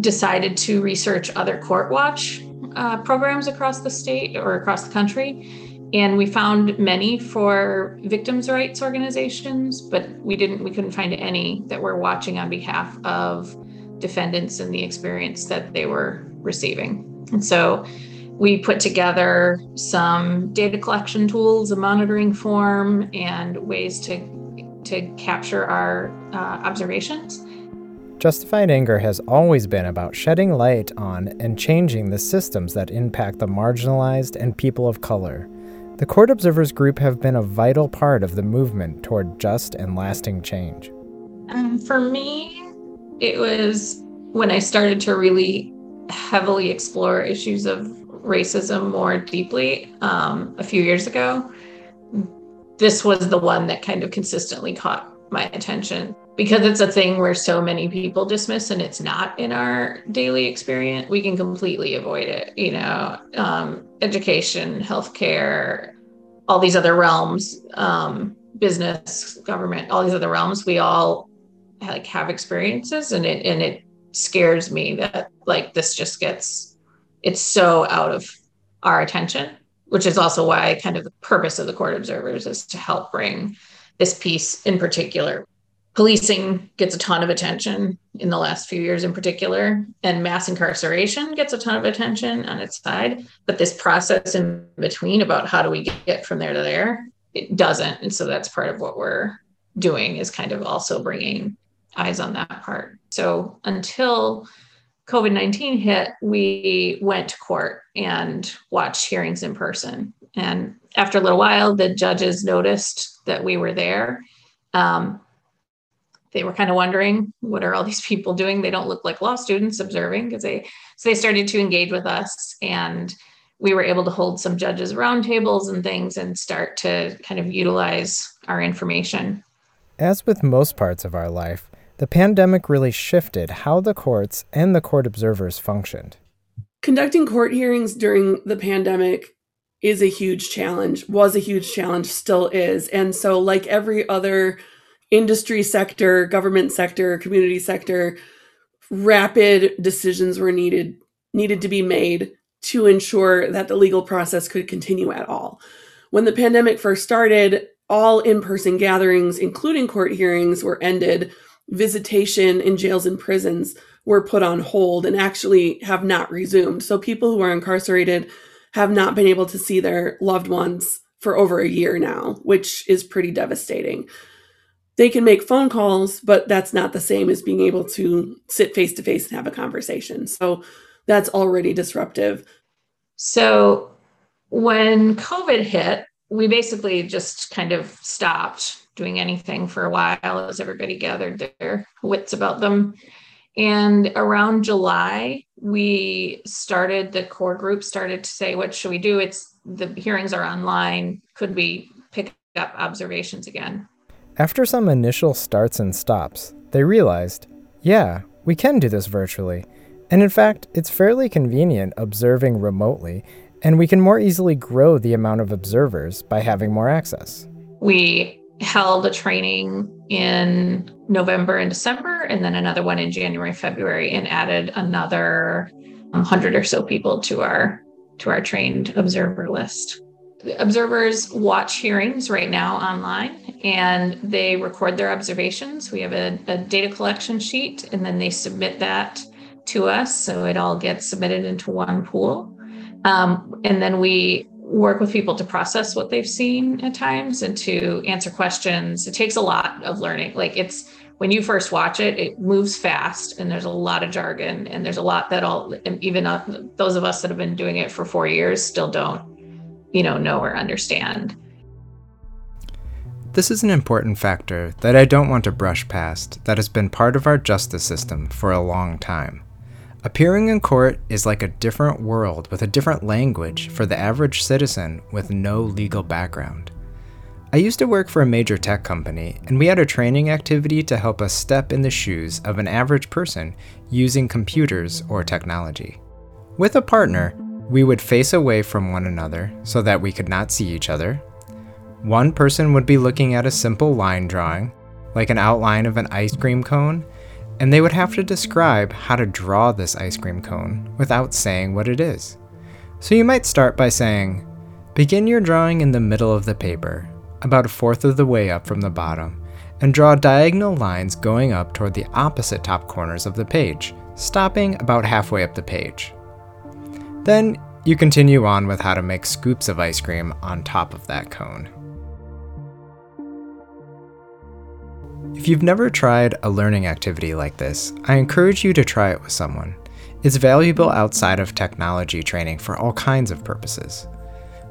decided 0.00 0.56
to 0.58 0.80
research 0.80 1.30
other 1.36 1.58
court 1.60 1.90
watch 1.90 2.42
uh, 2.76 2.98
programs 3.02 3.46
across 3.46 3.80
the 3.80 3.90
state 3.90 4.36
or 4.36 4.54
across 4.54 4.84
the 4.84 4.92
country 4.92 5.74
and 5.94 6.16
we 6.16 6.26
found 6.26 6.76
many 6.76 7.20
for 7.20 8.00
victims' 8.02 8.50
rights 8.50 8.82
organizations, 8.82 9.80
but 9.80 10.10
we 10.18 10.34
didn't 10.34 10.64
we 10.64 10.72
couldn't 10.72 10.90
find 10.90 11.14
any 11.14 11.62
that 11.66 11.80
were 11.80 11.96
watching 11.96 12.36
on 12.36 12.50
behalf 12.50 12.98
of 13.04 13.56
defendants 13.98 14.60
and 14.60 14.72
the 14.74 14.82
experience 14.82 15.46
that 15.46 15.72
they 15.72 15.86
were 15.86 16.26
receiving. 16.40 17.26
And 17.32 17.44
so 17.44 17.84
we 18.28 18.58
put 18.58 18.80
together 18.80 19.60
some 19.76 20.52
data 20.52 20.78
collection 20.78 21.28
tools, 21.28 21.70
a 21.70 21.76
monitoring 21.76 22.32
form, 22.32 23.08
and 23.14 23.56
ways 23.58 24.00
to 24.00 24.34
to 24.84 25.10
capture 25.16 25.64
our 25.64 26.10
uh, 26.34 26.36
observations. 26.36 27.42
Justified 28.18 28.70
Anger 28.70 28.98
has 28.98 29.20
always 29.20 29.66
been 29.66 29.86
about 29.86 30.14
shedding 30.14 30.52
light 30.52 30.92
on 30.96 31.28
and 31.40 31.58
changing 31.58 32.10
the 32.10 32.18
systems 32.18 32.74
that 32.74 32.90
impact 32.90 33.38
the 33.38 33.46
marginalized 33.46 34.36
and 34.36 34.56
people 34.56 34.88
of 34.88 35.00
color. 35.00 35.48
The 35.96 36.06
Court 36.06 36.30
Observers 36.30 36.72
Group 36.72 36.98
have 36.98 37.20
been 37.20 37.36
a 37.36 37.42
vital 37.42 37.88
part 37.88 38.22
of 38.22 38.34
the 38.34 38.42
movement 38.42 39.02
toward 39.02 39.38
just 39.38 39.74
and 39.74 39.94
lasting 39.94 40.42
change. 40.42 40.90
Um, 41.50 41.78
for 41.78 42.00
me, 42.00 42.63
it 43.24 43.38
was 43.38 44.02
when 44.32 44.50
I 44.50 44.58
started 44.58 45.00
to 45.02 45.16
really 45.16 45.72
heavily 46.10 46.70
explore 46.70 47.22
issues 47.22 47.64
of 47.64 47.86
racism 48.22 48.90
more 48.90 49.16
deeply 49.16 49.94
um, 50.02 50.54
a 50.58 50.64
few 50.64 50.82
years 50.82 51.06
ago. 51.06 51.50
This 52.76 53.02
was 53.02 53.30
the 53.30 53.38
one 53.38 53.66
that 53.68 53.80
kind 53.80 54.02
of 54.02 54.10
consistently 54.10 54.74
caught 54.74 55.10
my 55.30 55.44
attention 55.54 56.14
because 56.36 56.66
it's 56.66 56.80
a 56.80 56.92
thing 56.92 57.18
where 57.18 57.34
so 57.34 57.62
many 57.62 57.88
people 57.88 58.26
dismiss 58.26 58.70
and 58.70 58.82
it's 58.82 59.00
not 59.00 59.38
in 59.38 59.52
our 59.52 60.02
daily 60.12 60.44
experience. 60.46 61.08
We 61.08 61.22
can 61.22 61.34
completely 61.34 61.94
avoid 61.94 62.28
it, 62.28 62.52
you 62.58 62.72
know, 62.72 63.18
um, 63.36 63.86
education, 64.02 64.82
healthcare, 64.82 65.94
all 66.46 66.58
these 66.58 66.76
other 66.76 66.94
realms, 66.94 67.62
um, 67.74 68.36
business, 68.58 69.38
government, 69.44 69.90
all 69.90 70.04
these 70.04 70.14
other 70.14 70.28
realms. 70.28 70.66
We 70.66 70.78
all 70.78 71.30
like 71.86 72.06
have 72.06 72.30
experiences 72.30 73.12
and 73.12 73.24
it 73.26 73.44
and 73.44 73.62
it 73.62 73.82
scares 74.12 74.70
me 74.70 74.94
that 74.94 75.28
like 75.46 75.74
this 75.74 75.94
just 75.94 76.20
gets 76.20 76.76
it's 77.22 77.40
so 77.40 77.86
out 77.88 78.12
of 78.12 78.28
our 78.82 79.00
attention 79.00 79.50
which 79.86 80.06
is 80.06 80.18
also 80.18 80.46
why 80.46 80.78
kind 80.82 80.96
of 80.96 81.04
the 81.04 81.10
purpose 81.20 81.58
of 81.58 81.66
the 81.66 81.72
court 81.72 81.94
observers 81.94 82.46
is 82.46 82.66
to 82.66 82.78
help 82.78 83.12
bring 83.12 83.56
this 83.98 84.18
piece 84.18 84.64
in 84.66 84.78
particular. 84.78 85.46
Policing 85.94 86.68
gets 86.76 86.96
a 86.96 86.98
ton 86.98 87.22
of 87.22 87.30
attention 87.30 87.96
in 88.14 88.28
the 88.28 88.38
last 88.38 88.68
few 88.68 88.82
years 88.82 89.04
in 89.04 89.12
particular 89.12 89.86
and 90.02 90.22
mass 90.22 90.48
incarceration 90.48 91.34
gets 91.34 91.52
a 91.52 91.58
ton 91.58 91.76
of 91.76 91.84
attention 91.84 92.44
on 92.46 92.58
its 92.58 92.82
side 92.82 93.24
but 93.46 93.58
this 93.58 93.80
process 93.80 94.34
in 94.34 94.66
between 94.76 95.22
about 95.22 95.46
how 95.46 95.62
do 95.62 95.70
we 95.70 95.84
get 96.06 96.26
from 96.26 96.40
there 96.40 96.52
to 96.52 96.62
there 96.62 97.06
it 97.34 97.56
doesn't. 97.56 98.00
And 98.00 98.14
so 98.14 98.26
that's 98.26 98.48
part 98.48 98.68
of 98.68 98.80
what 98.80 98.96
we're 98.96 99.36
doing 99.78 100.16
is 100.16 100.30
kind 100.30 100.52
of 100.52 100.62
also 100.62 101.02
bringing 101.02 101.56
eyes 101.96 102.20
on 102.20 102.32
that 102.32 102.62
part 102.62 102.98
so 103.10 103.58
until 103.64 104.46
COVID 105.06 105.32
19 105.32 105.78
hit, 105.78 106.10
we 106.22 106.98
went 107.02 107.28
to 107.28 107.38
court 107.38 107.82
and 107.94 108.52
watched 108.70 109.06
hearings 109.06 109.42
in 109.42 109.54
person. 109.54 110.14
And 110.34 110.76
after 110.96 111.18
a 111.18 111.20
little 111.20 111.38
while, 111.38 111.76
the 111.76 111.94
judges 111.94 112.42
noticed 112.42 113.20
that 113.26 113.44
we 113.44 113.56
were 113.56 113.72
there. 113.72 114.22
Um, 114.72 115.20
they 116.32 116.42
were 116.42 116.52
kind 116.52 116.70
of 116.70 116.76
wondering 116.76 117.32
what 117.40 117.62
are 117.62 117.74
all 117.74 117.84
these 117.84 118.00
people 118.06 118.34
doing 118.34 118.60
they 118.60 118.70
don't 118.70 118.88
look 118.88 119.04
like 119.04 119.22
law 119.22 119.36
students 119.36 119.78
observing 119.78 120.28
because 120.28 120.42
they 120.42 120.68
so 120.96 121.08
they 121.08 121.14
started 121.14 121.46
to 121.48 121.60
engage 121.60 121.92
with 121.92 122.06
us 122.06 122.56
and 122.60 123.14
we 123.60 123.72
were 123.72 123.84
able 123.84 124.04
to 124.04 124.10
hold 124.10 124.40
some 124.40 124.56
judges 124.56 124.94
roundtables 124.94 125.72
and 125.72 125.84
things 125.84 126.16
and 126.16 126.36
start 126.36 126.76
to 126.76 127.16
kind 127.22 127.38
of 127.38 127.52
utilize 127.52 128.36
our 128.48 128.60
information 128.60 129.44
as 130.00 130.26
with 130.26 130.42
most 130.42 130.76
parts 130.76 131.04
of 131.04 131.14
our 131.14 131.30
life 131.30 131.70
the 132.04 132.08
pandemic 132.08 132.68
really 132.68 132.90
shifted 132.90 133.48
how 133.48 133.80
the 133.80 133.94
courts 133.94 134.44
and 134.52 134.76
the 134.76 134.80
court 134.82 135.06
observers 135.06 135.58
functioned. 135.58 136.18
Conducting 136.82 137.24
court 137.24 137.54
hearings 137.54 137.94
during 137.94 138.42
the 138.44 138.58
pandemic 138.58 139.34
is 139.80 140.02
a 140.02 140.10
huge 140.10 140.50
challenge, 140.50 141.08
was 141.08 141.34
a 141.34 141.38
huge 141.38 141.72
challenge, 141.72 142.04
still 142.04 142.48
is. 142.48 142.88
And 142.88 143.14
so, 143.14 143.38
like 143.38 143.66
every 143.68 144.06
other 144.06 144.58
industry 145.10 145.62
sector, 145.62 146.26
government 146.26 146.72
sector, 146.72 147.16
community 147.16 147.58
sector, 147.58 148.18
rapid 148.90 149.72
decisions 149.80 150.38
were 150.38 150.52
needed 150.52 150.96
needed 151.32 151.62
to 151.62 151.68
be 151.68 151.80
made 151.80 152.32
to 152.64 152.84
ensure 152.84 153.50
that 153.50 153.68
the 153.68 153.76
legal 153.76 154.02
process 154.02 154.46
could 154.46 154.68
continue 154.68 155.10
at 155.10 155.26
all. 155.26 155.58
When 156.10 156.26
the 156.26 156.32
pandemic 156.32 156.78
first 156.78 157.02
started, 157.02 157.68
all 157.88 158.20
in-person 158.20 158.76
gatherings, 158.76 159.38
including 159.38 159.88
court 159.88 160.12
hearings, 160.12 160.62
were 160.62 160.82
ended 160.82 161.32
visitation 161.70 162.60
in 162.60 162.76
jails 162.76 163.06
and 163.06 163.18
prisons 163.18 163.74
were 164.04 164.26
put 164.26 164.42
on 164.42 164.60
hold 164.60 165.06
and 165.06 165.16
actually 165.16 165.78
have 165.80 166.04
not 166.04 166.30
resumed. 166.30 166.82
So 166.82 166.98
people 166.98 167.32
who 167.32 167.40
are 167.40 167.52
incarcerated 167.52 168.30
have 168.74 168.90
not 168.90 169.14
been 169.14 169.26
able 169.26 169.46
to 169.46 169.58
see 169.58 169.80
their 169.80 170.18
loved 170.20 170.48
ones 170.48 171.00
for 171.20 171.36
over 171.36 171.60
a 171.60 171.68
year 171.68 171.98
now, 171.98 172.34
which 172.42 172.88
is 172.88 173.02
pretty 173.02 173.30
devastating. 173.30 174.08
They 174.96 175.08
can 175.08 175.24
make 175.24 175.42
phone 175.42 175.68
calls, 175.70 176.20
but 176.20 176.48
that's 176.48 176.72
not 176.72 176.92
the 176.92 177.00
same 177.00 177.30
as 177.30 177.42
being 177.42 177.60
able 177.60 177.84
to 177.90 178.36
sit 178.48 178.74
face 178.74 178.92
to 178.94 179.02
face 179.02 179.28
and 179.28 179.36
have 179.36 179.46
a 179.46 179.50
conversation. 179.50 180.26
So 180.26 180.62
that's 181.06 181.30
already 181.30 181.72
disruptive. 181.72 182.44
So 183.16 183.90
when 184.50 185.16
COVID 185.16 185.62
hit, 185.62 186.04
we 186.28 186.46
basically 186.46 187.02
just 187.04 187.50
kind 187.50 187.72
of 187.72 187.90
stopped 188.02 188.83
doing 188.94 189.18
anything 189.18 189.66
for 189.66 189.84
a 189.84 189.90
while 189.90 190.18
as 190.22 190.60
everybody 190.60 190.98
gathered 190.98 191.50
their 191.58 191.86
wits 192.02 192.32
about 192.32 192.60
them. 192.60 192.94
And 193.56 194.12
around 194.16 194.64
July, 194.64 195.44
we 195.60 196.42
started 196.46 197.12
the 197.12 197.24
core 197.24 197.54
group 197.54 197.84
started 197.84 198.24
to 198.24 198.30
say, 198.30 198.54
what 198.54 198.74
should 198.74 198.90
we 198.90 198.98
do? 198.98 199.18
It's 199.18 199.56
the 199.64 199.86
hearings 199.94 200.32
are 200.32 200.44
online. 200.44 201.22
Could 201.34 201.54
we 201.54 201.90
pick 202.10 202.32
up 202.56 202.74
observations 202.76 203.46
again? 203.46 203.88
After 204.36 204.66
some 204.66 204.88
initial 204.88 205.34
starts 205.34 205.78
and 205.78 205.94
stops, 205.94 206.54
they 206.72 206.82
realized, 206.82 207.46
yeah, 207.82 208.22
we 208.44 208.56
can 208.56 208.80
do 208.80 208.88
this 208.88 209.06
virtually. 209.06 209.64
And 210.10 210.22
in 210.22 210.28
fact, 210.28 210.66
it's 210.74 210.90
fairly 210.90 211.28
convenient 211.28 211.94
observing 211.96 212.60
remotely, 212.60 213.24
and 213.62 213.78
we 213.78 213.86
can 213.86 214.00
more 214.00 214.18
easily 214.18 214.54
grow 214.54 214.98
the 214.98 215.14
amount 215.14 215.40
of 215.40 215.52
observers 215.52 216.22
by 216.22 216.40
having 216.40 216.72
more 216.72 216.88
access. 216.88 217.48
We 217.80 218.40
held 218.60 219.06
a 219.06 219.10
training 219.10 219.90
in 220.08 220.90
November 221.08 221.58
and 221.58 221.70
December, 221.70 222.22
and 222.22 222.44
then 222.44 222.54
another 222.54 222.82
one 222.82 222.98
in 222.98 223.10
January, 223.10 223.52
February, 223.52 224.10
and 224.10 224.28
added 224.28 224.72
another 224.74 225.70
hundred 226.12 226.54
or 226.54 226.62
so 226.62 226.82
people 226.82 227.20
to 227.20 227.42
our 227.42 227.82
to 228.18 228.30
our 228.30 228.40
trained 228.40 228.90
observer 228.96 229.50
list. 229.50 230.00
Observers 230.58 231.32
watch 231.32 231.78
hearings 231.78 232.30
right 232.30 232.50
now 232.50 232.76
online 232.76 233.58
and 233.64 234.18
they 234.22 234.56
record 234.56 234.96
their 234.96 235.10
observations. 235.10 235.90
We 235.90 236.02
have 236.02 236.12
a, 236.12 236.38
a 236.46 236.58
data 236.58 236.94
collection 236.94 237.40
sheet 237.40 237.92
and 237.92 238.04
then 238.04 238.18
they 238.18 238.30
submit 238.30 238.78
that 238.78 239.24
to 239.66 239.88
us. 239.88 240.14
So 240.14 240.44
it 240.44 240.56
all 240.56 240.78
gets 240.78 241.08
submitted 241.08 241.44
into 241.44 241.70
one 241.70 242.04
pool. 242.04 242.56
Um, 243.04 243.60
and 243.64 243.82
then 243.82 244.00
we 244.00 244.48
work 244.74 245.00
with 245.00 245.12
people 245.12 245.34
to 245.36 245.44
process 245.44 245.94
what 245.94 246.10
they've 246.10 246.28
seen 246.28 246.80
at 246.84 246.94
times 246.94 247.42
and 247.42 247.56
to 247.56 248.02
answer 248.06 248.30
questions. 248.30 249.06
It 249.06 249.14
takes 249.14 249.36
a 249.36 249.40
lot 249.40 249.82
of 249.84 250.00
learning. 250.00 250.34
Like 250.34 250.56
it's 250.56 250.92
when 251.18 251.30
you 251.30 251.42
first 251.42 251.70
watch 251.70 252.00
it, 252.00 252.18
it 252.18 252.40
moves 252.40 252.76
fast 252.76 253.38
and 253.38 253.50
there's 253.50 253.64
a 253.64 253.70
lot 253.70 254.02
of 254.02 254.10
jargon 254.10 254.66
and 254.66 254.84
there's 254.84 254.96
a 254.96 255.02
lot 255.02 255.30
that 255.30 255.44
all 255.44 255.74
even 256.00 256.26
uh, 256.26 256.62
those 256.76 256.96
of 256.96 257.04
us 257.04 257.22
that 257.22 257.28
have 257.28 257.38
been 257.38 257.54
doing 257.54 257.76
it 257.76 257.90
for 257.90 258.04
4 258.04 258.26
years 258.26 258.62
still 258.62 258.90
don't 258.90 259.22
you 259.92 260.02
know 260.02 260.18
know 260.18 260.40
or 260.40 260.56
understand. 260.56 261.36
This 263.32 263.50
is 263.50 263.62
an 263.62 263.70
important 263.70 264.18
factor 264.18 264.74
that 264.80 264.96
I 264.96 265.04
don't 265.04 265.28
want 265.28 265.44
to 265.44 265.52
brush 265.52 265.86
past 265.88 266.44
that 266.44 266.58
has 266.58 266.68
been 266.68 266.90
part 266.90 267.16
of 267.16 267.26
our 267.26 267.38
justice 267.38 267.84
system 267.84 268.26
for 268.26 268.52
a 268.52 268.60
long 268.60 268.98
time. 268.98 269.42
Appearing 270.04 270.48
in 270.48 270.60
court 270.60 271.00
is 271.08 271.24
like 271.24 271.42
a 271.42 271.48
different 271.48 271.98
world 271.98 272.46
with 272.50 272.60
a 272.60 272.66
different 272.66 273.02
language 273.02 273.70
for 273.70 273.86
the 273.86 273.98
average 273.98 274.42
citizen 274.42 275.00
with 275.12 275.30
no 275.30 275.62
legal 275.62 276.02
background. 276.02 276.70
I 277.54 277.56
used 277.56 277.78
to 277.78 277.86
work 277.86 278.10
for 278.10 278.20
a 278.20 278.26
major 278.26 278.58
tech 278.58 278.84
company, 278.84 279.40
and 279.46 279.58
we 279.58 279.64
had 279.64 279.78
a 279.78 279.86
training 279.86 280.28
activity 280.28 280.82
to 280.82 280.98
help 280.98 281.22
us 281.22 281.32
step 281.32 281.72
in 281.72 281.80
the 281.80 281.90
shoes 281.90 282.42
of 282.44 282.58
an 282.58 282.68
average 282.68 283.08
person 283.08 283.56
using 283.88 284.28
computers 284.28 285.02
or 285.08 285.24
technology. 285.24 285.98
With 286.58 286.76
a 286.76 286.82
partner, 286.82 287.34
we 287.70 287.82
would 287.82 288.02
face 288.02 288.34
away 288.34 288.60
from 288.60 288.92
one 288.92 289.06
another 289.06 289.50
so 289.62 289.80
that 289.80 290.02
we 290.02 290.12
could 290.12 290.28
not 290.28 290.52
see 290.52 290.68
each 290.68 290.90
other. 290.90 291.14
One 292.02 292.30
person 292.30 292.74
would 292.74 292.84
be 292.84 292.98
looking 292.98 293.36
at 293.36 293.46
a 293.46 293.50
simple 293.50 293.94
line 293.94 294.28
drawing, 294.28 294.70
like 295.14 295.30
an 295.30 295.38
outline 295.38 295.86
of 295.86 295.96
an 295.96 296.08
ice 296.08 296.36
cream 296.36 296.62
cone, 296.62 297.06
and 297.60 297.72
they 297.72 297.80
would 297.80 297.92
have 297.92 298.14
to 298.14 298.22
describe 298.22 298.92
how 298.92 299.16
to 299.16 299.26
draw 299.26 299.72
this 299.72 299.96
ice 299.96 300.16
cream 300.16 300.42
cone 300.42 300.94
without 300.98 301.34
saying 301.34 301.74
what 301.74 301.88
it 301.88 302.00
is. 302.00 302.38
So 303.00 303.14
you 303.14 303.24
might 303.24 303.46
start 303.46 303.76
by 303.76 303.88
saying, 303.88 304.46
Begin 304.94 305.26
your 305.26 305.40
drawing 305.40 305.80
in 305.80 305.90
the 305.90 306.00
middle 306.00 306.32
of 306.32 306.44
the 306.44 306.54
paper, 306.54 307.08
about 307.42 307.66
a 307.66 307.68
fourth 307.68 308.04
of 308.04 308.16
the 308.16 308.26
way 308.26 308.50
up 308.50 308.66
from 308.66 308.80
the 308.80 308.90
bottom, 308.90 309.42
and 309.80 309.92
draw 309.92 310.14
diagonal 310.14 310.76
lines 310.76 311.16
going 311.16 311.52
up 311.52 311.74
toward 311.74 311.94
the 311.94 312.06
opposite 312.14 312.62
top 312.62 312.86
corners 312.86 313.26
of 313.26 313.34
the 313.34 313.44
page, 313.44 313.94
stopping 314.14 314.80
about 314.80 315.04
halfway 315.04 315.42
up 315.42 315.54
the 315.54 315.62
page. 315.62 316.14
Then 317.24 317.56
you 317.84 317.96
continue 317.96 318.46
on 318.46 318.66
with 318.66 318.80
how 318.80 318.94
to 318.94 319.02
make 319.02 319.26
scoops 319.26 319.68
of 319.68 319.78
ice 319.78 320.00
cream 320.00 320.32
on 320.42 320.62
top 320.62 320.94
of 320.94 321.06
that 321.08 321.30
cone. 321.30 321.68
If 325.36 325.48
you've 325.48 325.62
never 325.62 325.90
tried 325.90 326.36
a 326.42 326.48
learning 326.48 326.86
activity 326.86 327.34
like 327.34 327.56
this, 327.56 327.92
I 328.04 328.14
encourage 328.14 328.64
you 328.64 328.72
to 328.72 328.84
try 328.84 329.10
it 329.10 329.20
with 329.20 329.32
someone. 329.32 329.74
It's 330.22 330.36
valuable 330.36 330.88
outside 330.88 331.40
of 331.40 331.54
technology 331.54 332.22
training 332.22 332.58
for 332.58 332.78
all 332.78 332.92
kinds 332.92 333.30
of 333.30 333.44
purposes. 333.44 334.06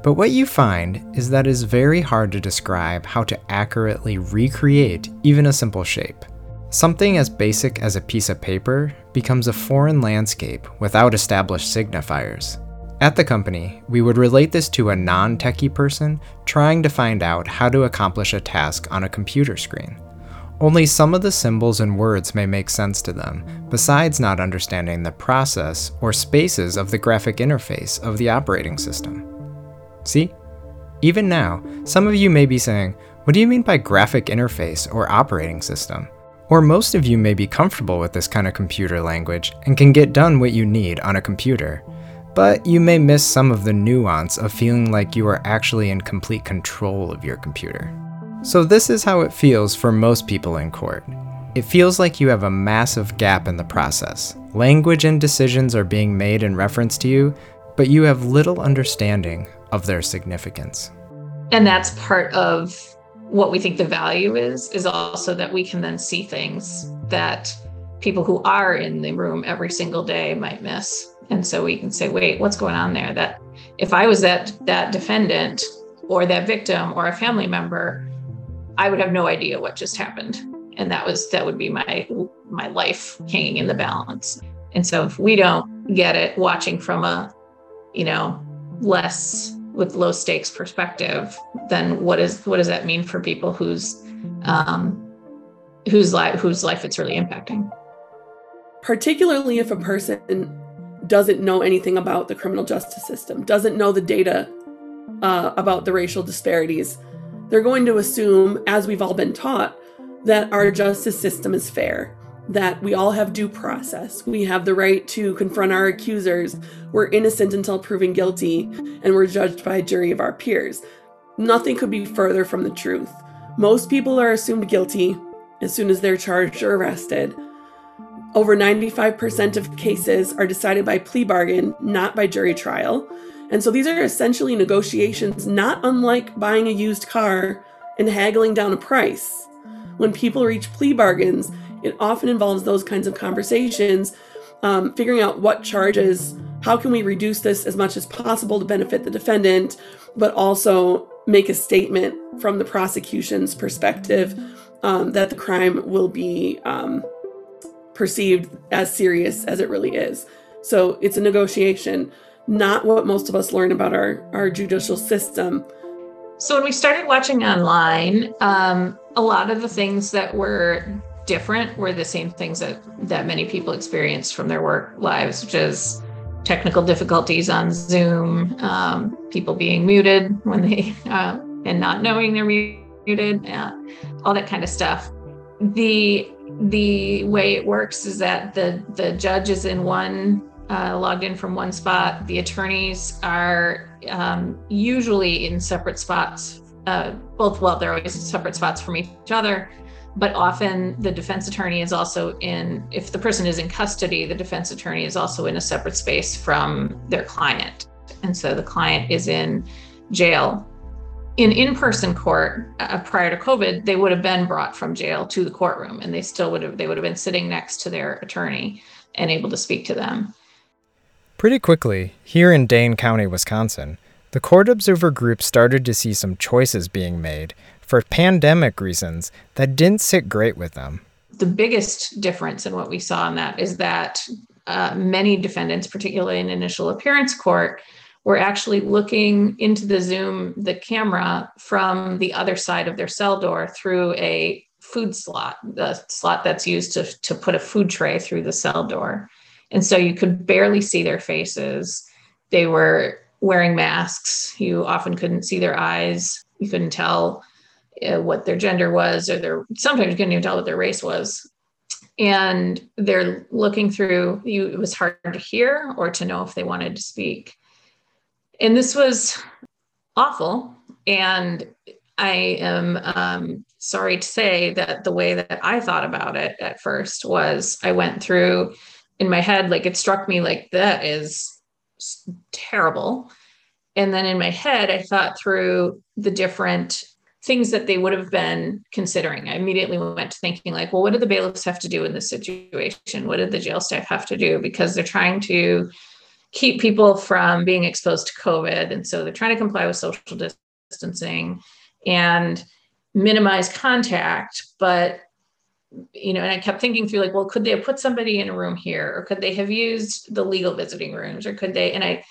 But 0.02 0.14
what 0.14 0.30
you 0.30 0.46
find 0.46 1.16
is 1.16 1.30
that 1.30 1.46
it's 1.46 1.62
very 1.62 2.00
hard 2.00 2.32
to 2.32 2.40
describe 2.40 3.06
how 3.06 3.24
to 3.24 3.38
accurately 3.52 4.18
recreate 4.18 5.10
even 5.22 5.46
a 5.46 5.52
simple 5.52 5.84
shape. 5.84 6.24
Something 6.70 7.18
as 7.18 7.30
basic 7.30 7.80
as 7.80 7.94
a 7.94 8.00
piece 8.00 8.28
of 8.28 8.40
paper 8.40 8.92
becomes 9.12 9.48
a 9.48 9.52
foreign 9.52 10.00
landscape 10.00 10.66
without 10.80 11.14
established 11.14 11.74
signifiers. 11.74 12.58
At 13.00 13.16
the 13.16 13.24
company, 13.24 13.82
we 13.88 14.02
would 14.02 14.16
relate 14.16 14.50
this 14.50 14.68
to 14.70 14.90
a 14.90 14.96
non 14.96 15.36
techie 15.36 15.72
person 15.72 16.20
trying 16.46 16.82
to 16.82 16.88
find 16.88 17.22
out 17.22 17.46
how 17.46 17.68
to 17.68 17.82
accomplish 17.84 18.32
a 18.32 18.40
task 18.40 18.88
on 18.90 19.04
a 19.04 19.08
computer 19.08 19.56
screen. 19.56 20.00
Only 20.60 20.86
some 20.86 21.14
of 21.14 21.22
the 21.22 21.32
symbols 21.32 21.80
and 21.80 21.98
words 21.98 22.34
may 22.34 22.46
make 22.46 22.70
sense 22.70 23.02
to 23.02 23.12
them, 23.12 23.44
besides 23.70 24.20
not 24.20 24.40
understanding 24.40 25.02
the 25.02 25.12
process 25.12 25.92
or 26.00 26.12
spaces 26.12 26.76
of 26.76 26.90
the 26.90 26.98
graphic 26.98 27.38
interface 27.38 28.00
of 28.02 28.18
the 28.18 28.28
operating 28.28 28.78
system. 28.78 29.28
See? 30.04 30.32
Even 31.02 31.28
now, 31.28 31.62
some 31.84 32.06
of 32.06 32.14
you 32.14 32.30
may 32.30 32.46
be 32.46 32.58
saying, 32.58 32.96
What 33.24 33.34
do 33.34 33.40
you 33.40 33.46
mean 33.46 33.62
by 33.62 33.76
graphic 33.76 34.26
interface 34.26 34.92
or 34.94 35.10
operating 35.10 35.60
system? 35.60 36.08
Or 36.50 36.60
most 36.60 36.94
of 36.94 37.04
you 37.04 37.18
may 37.18 37.34
be 37.34 37.46
comfortable 37.46 37.98
with 37.98 38.12
this 38.12 38.28
kind 38.28 38.46
of 38.46 38.54
computer 38.54 39.00
language 39.00 39.52
and 39.66 39.76
can 39.76 39.92
get 39.92 40.12
done 40.12 40.38
what 40.38 40.52
you 40.52 40.64
need 40.64 41.00
on 41.00 41.16
a 41.16 41.22
computer. 41.22 41.82
But 42.34 42.64
you 42.64 42.80
may 42.80 42.98
miss 42.98 43.24
some 43.26 43.50
of 43.50 43.64
the 43.64 43.72
nuance 43.72 44.38
of 44.38 44.52
feeling 44.52 44.92
like 44.92 45.16
you 45.16 45.26
are 45.26 45.40
actually 45.44 45.90
in 45.90 46.00
complete 46.00 46.44
control 46.44 47.10
of 47.10 47.24
your 47.24 47.36
computer. 47.36 47.92
So, 48.44 48.62
this 48.62 48.90
is 48.90 49.02
how 49.02 49.22
it 49.22 49.32
feels 49.32 49.74
for 49.74 49.90
most 49.90 50.26
people 50.26 50.58
in 50.58 50.70
court. 50.70 51.02
It 51.54 51.64
feels 51.64 51.98
like 51.98 52.20
you 52.20 52.28
have 52.28 52.42
a 52.42 52.50
massive 52.50 53.16
gap 53.16 53.48
in 53.48 53.56
the 53.56 53.64
process. 53.64 54.36
Language 54.52 55.06
and 55.06 55.18
decisions 55.18 55.74
are 55.74 55.82
being 55.82 56.18
made 56.18 56.42
in 56.42 56.54
reference 56.54 56.98
to 56.98 57.08
you, 57.08 57.34
but 57.78 57.88
you 57.88 58.02
have 58.02 58.26
little 58.26 58.60
understanding 58.60 59.48
of 59.72 59.86
their 59.86 60.02
significance. 60.02 60.90
And 61.52 61.66
that's 61.66 61.98
part 61.98 62.34
of 62.34 62.78
what 63.30 63.50
we 63.50 63.58
think 63.58 63.78
the 63.78 63.86
value 63.86 64.36
is, 64.36 64.70
is 64.72 64.84
also 64.84 65.34
that 65.36 65.50
we 65.50 65.64
can 65.64 65.80
then 65.80 65.98
see 65.98 66.22
things 66.22 66.92
that 67.08 67.56
people 68.00 68.24
who 68.24 68.42
are 68.42 68.74
in 68.74 69.00
the 69.00 69.12
room 69.12 69.42
every 69.46 69.70
single 69.70 70.04
day 70.04 70.34
might 70.34 70.60
miss. 70.60 71.14
And 71.30 71.46
so 71.46 71.64
we 71.64 71.78
can 71.78 71.90
say, 71.90 72.10
wait, 72.10 72.40
what's 72.40 72.58
going 72.58 72.74
on 72.74 72.92
there? 72.92 73.14
That 73.14 73.40
if 73.78 73.94
I 73.94 74.06
was 74.06 74.20
that 74.20 74.52
that 74.66 74.92
defendant 74.92 75.64
or 76.08 76.26
that 76.26 76.46
victim 76.46 76.92
or 76.92 77.06
a 77.06 77.16
family 77.16 77.46
member, 77.46 78.03
I 78.78 78.90
would 78.90 79.00
have 79.00 79.12
no 79.12 79.26
idea 79.26 79.60
what 79.60 79.76
just 79.76 79.96
happened. 79.96 80.40
And 80.76 80.90
that 80.90 81.06
was 81.06 81.30
that 81.30 81.46
would 81.46 81.58
be 81.58 81.68
my 81.68 82.08
my 82.50 82.68
life 82.68 83.20
hanging 83.30 83.58
in 83.58 83.66
the 83.66 83.74
balance. 83.74 84.40
And 84.74 84.86
so 84.86 85.04
if 85.04 85.18
we 85.18 85.36
don't 85.36 85.94
get 85.94 86.16
it 86.16 86.36
watching 86.36 86.80
from 86.80 87.04
a, 87.04 87.32
you 87.94 88.04
know, 88.04 88.44
less 88.80 89.54
with 89.72 89.94
low 89.94 90.12
stakes 90.12 90.50
perspective, 90.50 91.36
then 91.68 92.02
what 92.02 92.18
is 92.18 92.44
what 92.46 92.56
does 92.56 92.66
that 92.66 92.86
mean 92.86 93.02
for 93.02 93.20
people 93.20 93.52
whose 93.52 94.02
um, 94.42 95.00
whose 95.88 96.12
life 96.12 96.40
whose 96.40 96.64
life 96.64 96.84
it's 96.84 96.98
really 96.98 97.14
impacting? 97.14 97.70
Particularly 98.82 99.58
if 99.58 99.70
a 99.70 99.76
person 99.76 100.60
doesn't 101.06 101.40
know 101.40 101.62
anything 101.62 101.96
about 101.96 102.28
the 102.28 102.34
criminal 102.34 102.64
justice 102.64 103.06
system, 103.06 103.44
doesn't 103.44 103.76
know 103.76 103.92
the 103.92 104.00
data 104.00 104.50
uh, 105.22 105.52
about 105.56 105.84
the 105.84 105.92
racial 105.92 106.22
disparities, 106.22 106.98
they're 107.48 107.62
going 107.62 107.86
to 107.86 107.98
assume, 107.98 108.62
as 108.66 108.86
we've 108.86 109.02
all 109.02 109.14
been 109.14 109.32
taught, 109.32 109.78
that 110.24 110.52
our 110.52 110.70
justice 110.70 111.18
system 111.18 111.54
is 111.54 111.68
fair, 111.70 112.16
that 112.48 112.82
we 112.82 112.94
all 112.94 113.12
have 113.12 113.32
due 113.32 113.48
process. 113.48 114.26
We 114.26 114.44
have 114.44 114.64
the 114.64 114.74
right 114.74 115.06
to 115.08 115.34
confront 115.34 115.72
our 115.72 115.86
accusers. 115.86 116.56
We're 116.92 117.08
innocent 117.08 117.54
until 117.54 117.78
proven 117.78 118.12
guilty, 118.12 118.62
and 119.02 119.14
we're 119.14 119.26
judged 119.26 119.64
by 119.64 119.76
a 119.76 119.82
jury 119.82 120.10
of 120.10 120.20
our 120.20 120.32
peers. 120.32 120.82
Nothing 121.36 121.76
could 121.76 121.90
be 121.90 122.04
further 122.04 122.44
from 122.44 122.62
the 122.62 122.70
truth. 122.70 123.10
Most 123.58 123.90
people 123.90 124.18
are 124.20 124.32
assumed 124.32 124.68
guilty 124.68 125.16
as 125.60 125.74
soon 125.74 125.90
as 125.90 126.00
they're 126.00 126.16
charged 126.16 126.62
or 126.62 126.74
arrested. 126.74 127.34
Over 128.34 128.56
95% 128.56 129.56
of 129.56 129.76
cases 129.76 130.32
are 130.32 130.46
decided 130.46 130.84
by 130.84 130.98
plea 130.98 131.24
bargain, 131.24 131.74
not 131.80 132.16
by 132.16 132.26
jury 132.26 132.54
trial. 132.54 133.08
And 133.50 133.62
so 133.62 133.70
these 133.70 133.86
are 133.86 134.02
essentially 134.02 134.56
negotiations, 134.56 135.46
not 135.46 135.80
unlike 135.84 136.38
buying 136.38 136.66
a 136.66 136.72
used 136.72 137.08
car 137.08 137.64
and 137.98 138.08
haggling 138.08 138.54
down 138.54 138.72
a 138.72 138.76
price. 138.76 139.46
When 139.96 140.12
people 140.12 140.44
reach 140.44 140.72
plea 140.72 140.92
bargains, 140.92 141.50
it 141.82 141.94
often 142.00 142.28
involves 142.28 142.64
those 142.64 142.82
kinds 142.82 143.06
of 143.06 143.14
conversations, 143.14 144.16
um, 144.62 144.94
figuring 144.94 145.20
out 145.20 145.40
what 145.40 145.62
charges, 145.62 146.34
how 146.62 146.76
can 146.76 146.90
we 146.90 147.02
reduce 147.02 147.40
this 147.40 147.66
as 147.66 147.76
much 147.76 147.96
as 147.96 148.06
possible 148.06 148.58
to 148.58 148.64
benefit 148.64 149.04
the 149.04 149.10
defendant, 149.10 149.76
but 150.16 150.32
also 150.34 151.06
make 151.26 151.48
a 151.48 151.54
statement 151.54 152.14
from 152.40 152.58
the 152.58 152.64
prosecution's 152.64 153.54
perspective 153.54 154.38
um, 154.82 155.12
that 155.12 155.30
the 155.30 155.36
crime 155.36 155.86
will 155.88 156.08
be 156.08 156.58
um, 156.64 157.04
perceived 157.94 158.56
as 158.70 158.94
serious 158.94 159.44
as 159.44 159.60
it 159.60 159.68
really 159.68 159.94
is. 159.94 160.26
So 160.62 160.98
it's 161.00 161.16
a 161.16 161.20
negotiation 161.20 162.10
not 162.46 162.84
what 162.84 163.06
most 163.06 163.28
of 163.28 163.34
us 163.34 163.52
learn 163.52 163.72
about 163.72 163.94
our, 163.94 164.22
our 164.32 164.50
judicial 164.50 164.96
system. 164.96 165.64
So 166.38 166.56
when 166.56 166.64
we 166.64 166.72
started 166.72 167.06
watching 167.06 167.44
online, 167.44 168.34
um, 168.40 168.98
a 169.16 169.22
lot 169.22 169.50
of 169.50 169.62
the 169.62 169.68
things 169.68 170.10
that 170.10 170.34
were 170.34 170.84
different 171.26 171.76
were 171.78 171.92
the 171.92 172.04
same 172.04 172.30
things 172.30 172.60
that 172.60 172.78
that 173.08 173.26
many 173.26 173.46
people 173.46 173.72
experienced 173.72 174.34
from 174.34 174.48
their 174.48 174.62
work 174.62 174.94
lives, 174.98 175.44
which 175.44 175.54
is 175.54 176.02
technical 176.44 176.82
difficulties 176.82 177.48
on 177.48 177.72
Zoom, 177.72 178.54
um, 178.60 179.16
people 179.30 179.54
being 179.54 179.86
muted 179.86 180.38
when 180.44 180.62
they 180.62 180.94
uh, 181.06 181.38
and 181.64 181.80
not 181.80 182.02
knowing 182.02 182.34
they're 182.34 182.44
muted, 182.44 183.46
uh, 183.48 183.72
all 184.24 184.34
that 184.34 184.46
kind 184.46 184.62
of 184.62 184.68
stuff. 184.68 185.10
The 185.60 186.30
the 186.60 187.24
way 187.24 187.54
it 187.54 187.64
works 187.64 188.04
is 188.04 188.18
that 188.18 188.54
the 188.54 188.82
the 188.94 189.12
judge 189.12 189.48
is 189.48 189.64
in 189.64 189.84
one 189.84 190.50
uh, 190.70 190.98
logged 190.98 191.24
in 191.24 191.34
from 191.34 191.54
one 191.54 191.72
spot. 191.72 192.26
The 192.26 192.38
attorneys 192.38 193.18
are 193.22 193.98
um, 194.08 194.58
usually 194.68 195.46
in 195.46 195.60
separate 195.60 195.98
spots, 195.98 196.60
uh, 196.86 197.12
both, 197.36 197.60
well, 197.60 197.78
they're 197.78 197.94
always 197.94 198.14
separate 198.14 198.54
spots 198.54 198.80
from 198.80 198.96
each 198.96 199.30
other, 199.30 199.70
but 200.16 200.34
often 200.34 201.00
the 201.00 201.10
defense 201.10 201.48
attorney 201.48 201.80
is 201.82 201.92
also 201.92 202.36
in, 202.38 202.86
if 202.90 203.10
the 203.10 203.18
person 203.18 203.46
is 203.46 203.58
in 203.58 203.68
custody, 203.68 204.26
the 204.26 204.34
defense 204.34 204.70
attorney 204.70 205.04
is 205.04 205.16
also 205.16 205.46
in 205.46 205.56
a 205.56 205.60
separate 205.60 205.96
space 205.96 206.36
from 206.36 207.00
their 207.08 207.24
client. 207.24 207.88
And 208.22 208.36
so 208.36 208.54
the 208.54 208.62
client 208.62 209.10
is 209.10 209.28
in 209.28 209.66
jail. 210.10 210.66
In 211.36 211.50
in-person 211.50 212.14
court 212.14 212.70
uh, 212.78 213.00
prior 213.00 213.28
to 213.28 213.36
COVID, 213.36 213.84
they 213.84 213.96
would 213.96 214.12
have 214.12 214.22
been 214.22 214.46
brought 214.46 214.76
from 214.76 214.94
jail 214.94 215.26
to 215.26 215.44
the 215.44 215.50
courtroom, 215.50 216.00
and 216.00 216.14
they 216.14 216.22
still 216.22 216.52
would 216.52 216.62
have 216.62 216.76
they 216.76 216.86
would 216.86 216.96
have 216.96 217.02
been 217.02 217.16
sitting 217.16 217.48
next 217.48 217.78
to 217.78 217.90
their 217.90 218.14
attorney 218.22 218.82
and 219.16 219.32
able 219.32 219.50
to 219.50 219.56
speak 219.56 219.84
to 219.86 219.94
them. 219.94 220.32
Pretty 221.38 221.58
quickly, 221.58 222.14
here 222.24 222.52
in 222.52 222.66
Dane 222.66 222.96
County, 222.96 223.26
Wisconsin, 223.26 223.98
the 224.30 224.40
Court 224.40 224.68
Observer 224.68 225.10
Group 225.10 225.42
started 225.42 225.84
to 225.84 225.94
see 225.94 226.14
some 226.14 226.36
choices 226.36 226.88
being 226.88 227.20
made 227.20 227.54
for 227.80 228.00
pandemic 228.02 228.80
reasons 228.80 229.30
that 229.56 229.76
didn't 229.76 230.00
sit 230.00 230.28
great 230.28 230.56
with 230.56 230.72
them. 230.72 231.02
The 231.32 231.46
biggest 231.46 232.20
difference 232.20 232.66
in 232.66 232.74
what 232.74 232.88
we 232.88 232.98
saw 232.98 233.28
in 233.28 233.34
that 233.34 233.58
is 233.60 233.76
that 233.76 234.20
uh, 234.66 234.94
many 234.96 235.36
defendants, 235.36 235.86
particularly 235.86 236.40
in 236.40 236.48
initial 236.48 236.88
appearance 236.88 237.34
court, 237.34 237.82
were 238.24 238.38
actually 238.38 238.80
looking 238.80 239.54
into 239.58 239.86
the 239.86 240.00
Zoom, 240.00 240.54
the 240.56 240.74
camera 240.74 241.52
from 241.58 242.18
the 242.18 242.32
other 242.32 242.56
side 242.56 242.88
of 242.88 242.96
their 242.96 243.08
cell 243.08 243.38
door 243.38 243.68
through 243.68 244.14
a 244.14 244.64
food 244.80 245.14
slot, 245.14 245.56
the 245.62 245.94
slot 246.08 246.42
that's 246.42 246.66
used 246.66 246.92
to, 246.92 247.04
to 247.20 247.34
put 247.34 247.54
a 247.54 247.58
food 247.58 247.90
tray 247.90 248.18
through 248.18 248.42
the 248.42 248.52
cell 248.52 248.84
door. 248.84 249.28
And 249.70 249.84
so 249.84 249.96
you 249.96 250.14
could 250.14 250.46
barely 250.46 250.80
see 250.80 251.02
their 251.02 251.20
faces. 251.20 252.04
They 252.50 252.66
were 252.66 253.18
wearing 253.40 253.74
masks. 253.74 254.58
You 254.58 254.84
often 254.84 255.16
couldn't 255.16 255.44
see 255.44 255.58
their 255.58 255.78
eyes. 255.78 256.42
You 256.58 256.68
couldn't 256.68 256.90
tell 256.90 257.44
uh, 258.02 258.20
what 258.20 258.44
their 258.44 258.56
gender 258.56 258.90
was, 258.90 259.28
or 259.28 259.38
their 259.38 259.66
sometimes 259.76 260.10
you 260.10 260.16
couldn't 260.16 260.32
even 260.32 260.42
tell 260.42 260.56
what 260.56 260.64
their 260.64 260.76
race 260.76 261.02
was. 261.02 261.48
And 262.18 262.80
they're 262.96 263.46
looking 263.50 263.90
through 263.90 264.40
you. 264.44 264.66
It 264.66 264.78
was 264.78 264.94
hard 264.94 265.18
to 265.24 265.38
hear 265.38 265.92
or 265.96 266.10
to 266.10 266.24
know 266.24 266.42
if 266.42 266.54
they 266.54 266.62
wanted 266.62 266.96
to 266.96 267.02
speak. 267.02 267.56
And 268.60 268.76
this 268.76 268.94
was 268.94 269.42
awful. 270.16 270.74
And 271.06 271.66
I 272.16 272.32
am 272.60 272.98
um, 273.02 273.64
sorry 273.78 274.18
to 274.18 274.26
say 274.26 274.72
that 274.74 275.04
the 275.04 275.12
way 275.12 275.34
that 275.34 275.58
I 275.62 275.80
thought 275.80 276.04
about 276.04 276.36
it 276.36 276.56
at 276.60 276.80
first 276.80 277.24
was 277.24 277.78
I 277.82 277.92
went 277.92 278.22
through 278.22 278.74
in 279.18 279.28
my 279.28 279.40
head, 279.40 279.70
like 279.70 279.86
it 279.86 279.96
struck 279.96 280.28
me 280.28 280.40
like 280.40 280.68
that 280.72 281.04
is 281.04 281.60
terrible. 282.52 283.30
And 283.96 284.12
then 284.12 284.26
in 284.26 284.38
my 284.38 284.50
head, 284.50 284.90
I 284.90 285.02
thought 285.02 285.38
through 285.38 286.02
the 286.16 286.30
different 286.30 287.04
things 287.44 287.70
that 287.70 287.86
they 287.86 287.98
would 287.98 288.12
have 288.12 288.30
been 288.30 288.82
considering. 288.90 289.48
I 289.48 289.54
immediately 289.54 289.98
went 289.98 290.30
to 290.32 290.38
thinking, 290.38 290.72
like, 290.72 290.92
well, 290.92 291.02
what 291.02 291.12
did 291.12 291.20
the 291.20 291.26
bailiffs 291.26 291.64
have 291.64 291.78
to 291.80 291.88
do 291.88 292.04
in 292.04 292.14
this 292.14 292.28
situation? 292.28 293.28
What 293.28 293.36
did 293.36 293.52
the 293.52 293.58
jail 293.60 293.80
staff 293.80 294.08
have 294.08 294.26
to 294.26 294.36
do? 294.36 294.58
Because 294.58 294.94
they're 294.94 295.04
trying 295.04 295.40
to 295.40 295.90
keep 296.52 296.80
people 296.80 297.16
from 297.16 297.64
being 297.64 297.84
exposed 297.84 298.28
to 298.28 298.40
COVID. 298.40 298.90
And 298.90 299.06
so 299.06 299.22
they're 299.22 299.32
trying 299.32 299.54
to 299.54 299.60
comply 299.60 299.86
with 299.86 299.96
social 299.96 300.38
distancing 300.90 301.60
and 302.06 302.64
minimize 303.14 303.70
contact. 303.70 304.64
But, 304.78 305.20
you 306.12 306.32
know, 306.32 306.40
and 306.40 306.50
I 306.50 306.58
kept 306.58 306.80
thinking 306.80 307.08
through, 307.08 307.20
like, 307.20 307.34
well, 307.34 307.44
could 307.44 307.64
they 307.64 307.70
have 307.70 307.84
put 307.84 307.98
somebody 307.98 308.40
in 308.40 308.48
a 308.48 308.56
room 308.56 308.76
here? 308.76 309.12
Or 309.16 309.22
could 309.22 309.40
they 309.40 309.54
have 309.54 309.70
used 309.70 310.34
the 310.34 310.44
legal 310.44 310.74
visiting 310.74 311.14
rooms? 311.14 311.46
Or 311.46 311.54
could 311.54 311.74
they? 311.74 311.92
And 311.92 312.04
I 312.04 312.24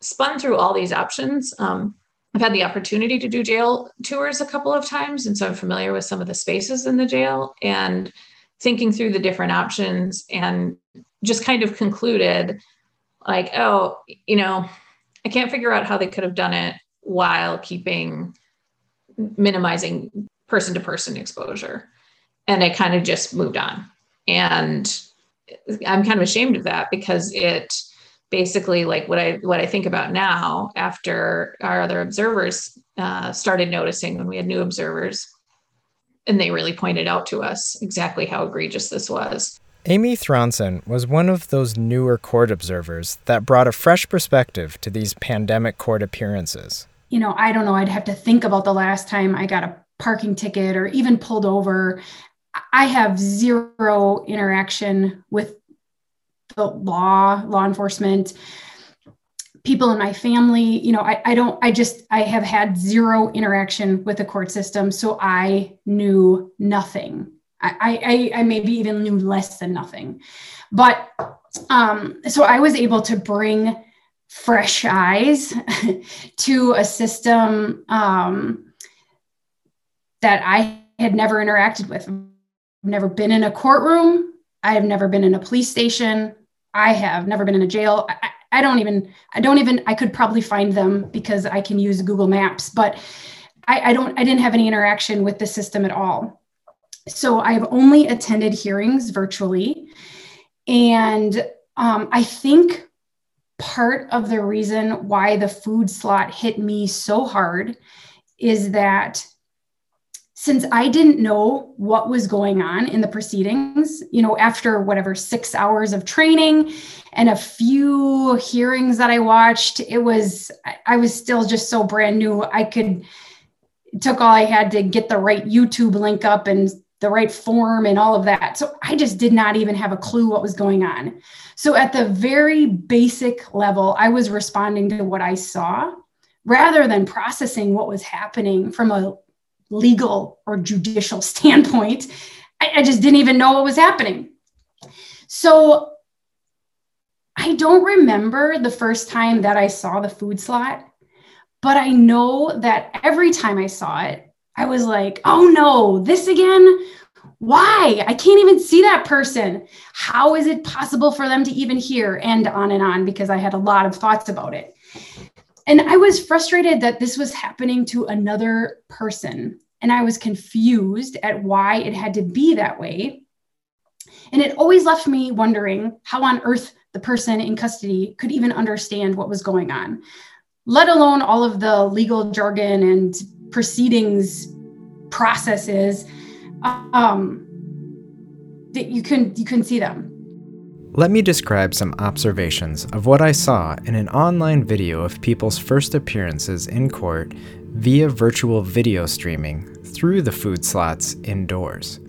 spun 0.00 0.38
through 0.38 0.56
all 0.56 0.74
these 0.74 0.92
options. 0.92 1.54
Um, 1.58 1.94
I've 2.34 2.42
had 2.42 2.52
the 2.52 2.64
opportunity 2.64 3.18
to 3.18 3.28
do 3.28 3.42
jail 3.42 3.90
tours 4.02 4.40
a 4.40 4.46
couple 4.46 4.72
of 4.72 4.84
times, 4.84 5.26
and 5.26 5.36
so 5.36 5.46
I'm 5.46 5.54
familiar 5.54 5.92
with 5.92 6.04
some 6.04 6.20
of 6.20 6.26
the 6.26 6.34
spaces 6.34 6.84
in 6.86 6.98
the 6.98 7.06
jail 7.06 7.54
and 7.62 8.12
thinking 8.60 8.92
through 8.92 9.12
the 9.12 9.18
different 9.18 9.52
options 9.52 10.24
and 10.30 10.76
just 11.24 11.44
kind 11.44 11.62
of 11.62 11.76
concluded 11.76 12.60
like, 13.26 13.50
oh, 13.56 13.98
you 14.26 14.36
know, 14.36 14.68
I 15.24 15.28
can't 15.28 15.50
figure 15.50 15.72
out 15.72 15.86
how 15.86 15.96
they 15.98 16.06
could 16.06 16.24
have 16.24 16.34
done 16.34 16.52
it 16.52 16.76
while 17.00 17.58
keeping 17.58 18.36
minimizing 19.36 20.28
person 20.46 20.74
to 20.74 20.80
person 20.80 21.16
exposure. 21.16 21.88
And 22.48 22.62
I 22.62 22.70
kind 22.70 22.94
of 22.94 23.02
just 23.02 23.34
moved 23.34 23.56
on. 23.56 23.84
And 24.28 25.00
I'm 25.86 26.04
kind 26.04 26.14
of 26.14 26.22
ashamed 26.22 26.56
of 26.56 26.64
that 26.64 26.90
because 26.90 27.32
it 27.32 27.72
basically 28.30 28.84
like 28.84 29.08
what 29.08 29.18
I 29.18 29.38
what 29.42 29.60
I 29.60 29.66
think 29.66 29.86
about 29.86 30.12
now 30.12 30.70
after 30.76 31.56
our 31.60 31.80
other 31.80 32.00
observers 32.00 32.76
uh, 32.96 33.32
started 33.32 33.70
noticing 33.70 34.18
when 34.18 34.26
we 34.26 34.36
had 34.36 34.46
new 34.46 34.60
observers, 34.60 35.26
and 36.26 36.40
they 36.40 36.50
really 36.50 36.72
pointed 36.72 37.06
out 37.06 37.26
to 37.26 37.42
us 37.42 37.80
exactly 37.82 38.26
how 38.26 38.46
egregious 38.46 38.88
this 38.88 39.08
was. 39.08 39.60
Amy 39.88 40.16
Thronson 40.16 40.84
was 40.84 41.06
one 41.06 41.28
of 41.28 41.48
those 41.48 41.76
newer 41.76 42.18
court 42.18 42.50
observers 42.50 43.18
that 43.26 43.46
brought 43.46 43.68
a 43.68 43.72
fresh 43.72 44.08
perspective 44.08 44.80
to 44.80 44.90
these 44.90 45.14
pandemic 45.14 45.78
court 45.78 46.02
appearances. 46.02 46.88
You 47.08 47.20
know, 47.20 47.34
I 47.36 47.52
don't 47.52 47.64
know, 47.64 47.76
I'd 47.76 47.88
have 47.88 48.02
to 48.04 48.14
think 48.14 48.42
about 48.42 48.64
the 48.64 48.74
last 48.74 49.06
time 49.06 49.36
I 49.36 49.46
got 49.46 49.62
a 49.62 49.76
parking 50.00 50.34
ticket 50.34 50.74
or 50.76 50.88
even 50.88 51.18
pulled 51.18 51.46
over. 51.46 52.02
I 52.72 52.86
have 52.86 53.18
zero 53.18 54.24
interaction 54.26 55.24
with 55.30 55.56
the 56.54 56.66
law, 56.66 57.42
law 57.46 57.64
enforcement, 57.64 58.34
people 59.64 59.90
in 59.90 59.98
my 59.98 60.12
family. 60.12 60.62
You 60.62 60.92
know, 60.92 61.00
I, 61.00 61.20
I 61.24 61.34
don't, 61.34 61.58
I 61.62 61.72
just, 61.72 62.02
I 62.10 62.22
have 62.22 62.42
had 62.42 62.76
zero 62.76 63.30
interaction 63.32 64.04
with 64.04 64.18
the 64.18 64.24
court 64.24 64.50
system. 64.50 64.90
So 64.90 65.18
I 65.20 65.76
knew 65.84 66.52
nothing. 66.58 67.32
I, 67.60 68.32
I, 68.34 68.40
I 68.40 68.42
maybe 68.42 68.72
even 68.72 69.02
knew 69.02 69.18
less 69.18 69.58
than 69.58 69.72
nothing. 69.72 70.20
But 70.70 71.10
um, 71.70 72.20
so 72.28 72.44
I 72.44 72.60
was 72.60 72.74
able 72.74 73.02
to 73.02 73.16
bring 73.16 73.82
fresh 74.28 74.84
eyes 74.84 75.54
to 76.36 76.72
a 76.72 76.84
system 76.84 77.84
um, 77.88 78.72
that 80.22 80.42
I 80.44 80.82
had 80.98 81.14
never 81.14 81.36
interacted 81.36 81.88
with. 81.88 82.08
Never 82.86 83.08
been 83.08 83.32
in 83.32 83.44
a 83.44 83.50
courtroom. 83.50 84.32
I 84.62 84.74
have 84.74 84.84
never 84.84 85.08
been 85.08 85.24
in 85.24 85.34
a 85.34 85.38
police 85.38 85.68
station. 85.68 86.34
I 86.72 86.92
have 86.92 87.26
never 87.26 87.44
been 87.44 87.54
in 87.54 87.62
a 87.62 87.66
jail. 87.66 88.06
I, 88.08 88.30
I 88.52 88.62
don't 88.62 88.78
even, 88.78 89.12
I 89.34 89.40
don't 89.40 89.58
even, 89.58 89.82
I 89.86 89.94
could 89.94 90.12
probably 90.12 90.40
find 90.40 90.72
them 90.72 91.10
because 91.10 91.46
I 91.46 91.60
can 91.60 91.78
use 91.78 92.00
Google 92.00 92.28
Maps, 92.28 92.70
but 92.70 92.96
I, 93.66 93.90
I 93.90 93.92
don't, 93.92 94.18
I 94.18 94.24
didn't 94.24 94.40
have 94.40 94.54
any 94.54 94.68
interaction 94.68 95.24
with 95.24 95.38
the 95.38 95.46
system 95.46 95.84
at 95.84 95.90
all. 95.90 96.40
So 97.08 97.40
I've 97.40 97.66
only 97.70 98.06
attended 98.08 98.54
hearings 98.54 99.10
virtually. 99.10 99.88
And 100.68 101.44
um, 101.76 102.08
I 102.12 102.22
think 102.22 102.88
part 103.58 104.08
of 104.10 104.30
the 104.30 104.42
reason 104.42 105.08
why 105.08 105.36
the 105.36 105.48
food 105.48 105.90
slot 105.90 106.34
hit 106.34 106.58
me 106.58 106.86
so 106.86 107.24
hard 107.24 107.76
is 108.38 108.72
that 108.72 109.26
since 110.38 110.66
I 110.70 110.88
didn't 110.88 111.18
know 111.18 111.72
what 111.78 112.10
was 112.10 112.26
going 112.26 112.60
on 112.60 112.88
in 112.88 113.00
the 113.00 113.08
proceedings, 113.08 114.02
you 114.12 114.20
know, 114.20 114.36
after 114.36 114.82
whatever 114.82 115.14
six 115.14 115.54
hours 115.54 115.94
of 115.94 116.04
training 116.04 116.74
and 117.14 117.30
a 117.30 117.36
few 117.36 118.34
hearings 118.34 118.98
that 118.98 119.08
I 119.08 119.18
watched, 119.18 119.80
it 119.80 119.98
was, 119.98 120.50
I 120.84 120.98
was 120.98 121.14
still 121.14 121.46
just 121.46 121.70
so 121.70 121.84
brand 121.84 122.18
new. 122.18 122.42
I 122.44 122.64
could, 122.64 123.06
took 124.02 124.20
all 124.20 124.28
I 124.28 124.44
had 124.44 124.70
to 124.72 124.82
get 124.82 125.08
the 125.08 125.16
right 125.16 125.42
YouTube 125.46 125.94
link 125.94 126.26
up 126.26 126.48
and 126.48 126.68
the 127.00 127.08
right 127.08 127.32
form 127.32 127.86
and 127.86 127.98
all 127.98 128.14
of 128.14 128.26
that. 128.26 128.58
So 128.58 128.74
I 128.82 128.94
just 128.94 129.16
did 129.16 129.32
not 129.32 129.56
even 129.56 129.74
have 129.74 129.92
a 129.92 129.96
clue 129.96 130.28
what 130.28 130.42
was 130.42 130.52
going 130.52 130.84
on. 130.84 131.18
So 131.54 131.76
at 131.76 131.94
the 131.94 132.10
very 132.10 132.66
basic 132.66 133.54
level, 133.54 133.96
I 133.98 134.10
was 134.10 134.28
responding 134.28 134.90
to 134.90 135.02
what 135.02 135.22
I 135.22 135.34
saw 135.34 135.94
rather 136.44 136.86
than 136.86 137.06
processing 137.06 137.72
what 137.72 137.88
was 137.88 138.02
happening 138.02 138.70
from 138.70 138.90
a 138.90 139.16
legal 139.70 140.40
or 140.46 140.56
judicial 140.56 141.22
standpoint. 141.22 142.06
I, 142.60 142.70
I 142.76 142.82
just 142.82 143.02
didn't 143.02 143.20
even 143.20 143.38
know 143.38 143.52
what 143.52 143.64
was 143.64 143.76
happening. 143.76 144.30
So 145.28 145.92
I 147.36 147.54
don't 147.54 147.84
remember 147.84 148.58
the 148.58 148.70
first 148.70 149.10
time 149.10 149.42
that 149.42 149.56
I 149.56 149.66
saw 149.66 150.00
the 150.00 150.08
food 150.08 150.40
slot, 150.40 150.86
but 151.60 151.76
I 151.76 151.88
know 151.88 152.58
that 152.60 153.00
every 153.02 153.30
time 153.30 153.58
I 153.58 153.66
saw 153.66 154.02
it, 154.04 154.22
I 154.56 154.66
was 154.66 154.84
like, 154.84 155.20
oh 155.24 155.48
no, 155.48 155.98
this 155.98 156.28
again? 156.28 156.78
Why? 157.38 158.02
I 158.06 158.14
can't 158.14 158.40
even 158.40 158.58
see 158.58 158.80
that 158.82 159.04
person. 159.04 159.66
How 159.92 160.34
is 160.34 160.46
it 160.46 160.64
possible 160.64 161.12
for 161.12 161.28
them 161.28 161.44
to 161.44 161.50
even 161.50 161.76
hear? 161.76 162.18
And 162.22 162.46
on 162.46 162.70
and 162.70 162.82
on, 162.82 163.04
because 163.04 163.28
I 163.28 163.36
had 163.36 163.52
a 163.52 163.58
lot 163.58 163.84
of 163.84 163.94
thoughts 163.94 164.30
about 164.30 164.54
it. 164.54 164.74
And 165.66 165.80
I 165.80 165.96
was 165.96 166.24
frustrated 166.24 166.80
that 166.80 167.00
this 167.00 167.18
was 167.18 167.32
happening 167.32 167.84
to 167.86 168.06
another 168.06 168.78
person. 168.88 169.58
And 169.82 169.92
I 169.92 170.02
was 170.02 170.18
confused 170.18 171.16
at 171.22 171.42
why 171.42 171.76
it 171.76 171.94
had 171.94 172.14
to 172.14 172.22
be 172.22 172.54
that 172.54 172.78
way. 172.78 173.22
And 174.32 174.40
it 174.40 174.56
always 174.56 174.84
left 174.84 175.06
me 175.06 175.32
wondering 175.32 175.98
how 176.04 176.22
on 176.22 176.40
earth 176.44 176.72
the 176.92 177.00
person 177.00 177.40
in 177.40 177.56
custody 177.56 178.14
could 178.18 178.32
even 178.32 178.52
understand 178.52 179.14
what 179.14 179.28
was 179.28 179.42
going 179.42 179.70
on, 179.70 180.02
let 180.64 180.88
alone 180.88 181.20
all 181.20 181.44
of 181.44 181.60
the 181.60 181.84
legal 181.84 182.30
jargon 182.30 182.82
and 182.82 183.14
proceedings 183.50 184.48
processes 185.10 186.06
um, 186.62 187.46
that 188.72 188.86
you 188.86 189.02
couldn't 189.02 189.38
you 189.38 189.44
couldn't 189.44 189.64
see 189.64 189.78
them. 189.78 190.15
Let 190.96 191.10
me 191.10 191.20
describe 191.20 191.74
some 191.74 191.94
observations 191.98 192.86
of 192.86 193.04
what 193.04 193.20
I 193.20 193.30
saw 193.32 193.76
in 193.84 193.94
an 193.94 194.08
online 194.08 194.64
video 194.64 195.02
of 195.02 195.20
people's 195.20 195.58
first 195.58 195.94
appearances 195.94 196.66
in 196.66 196.88
court 196.88 197.34
via 197.34 198.08
virtual 198.08 198.62
video 198.62 199.04
streaming 199.04 199.66
through 199.84 200.22
the 200.22 200.32
food 200.32 200.64
slots 200.64 201.14
indoors. 201.22 202.00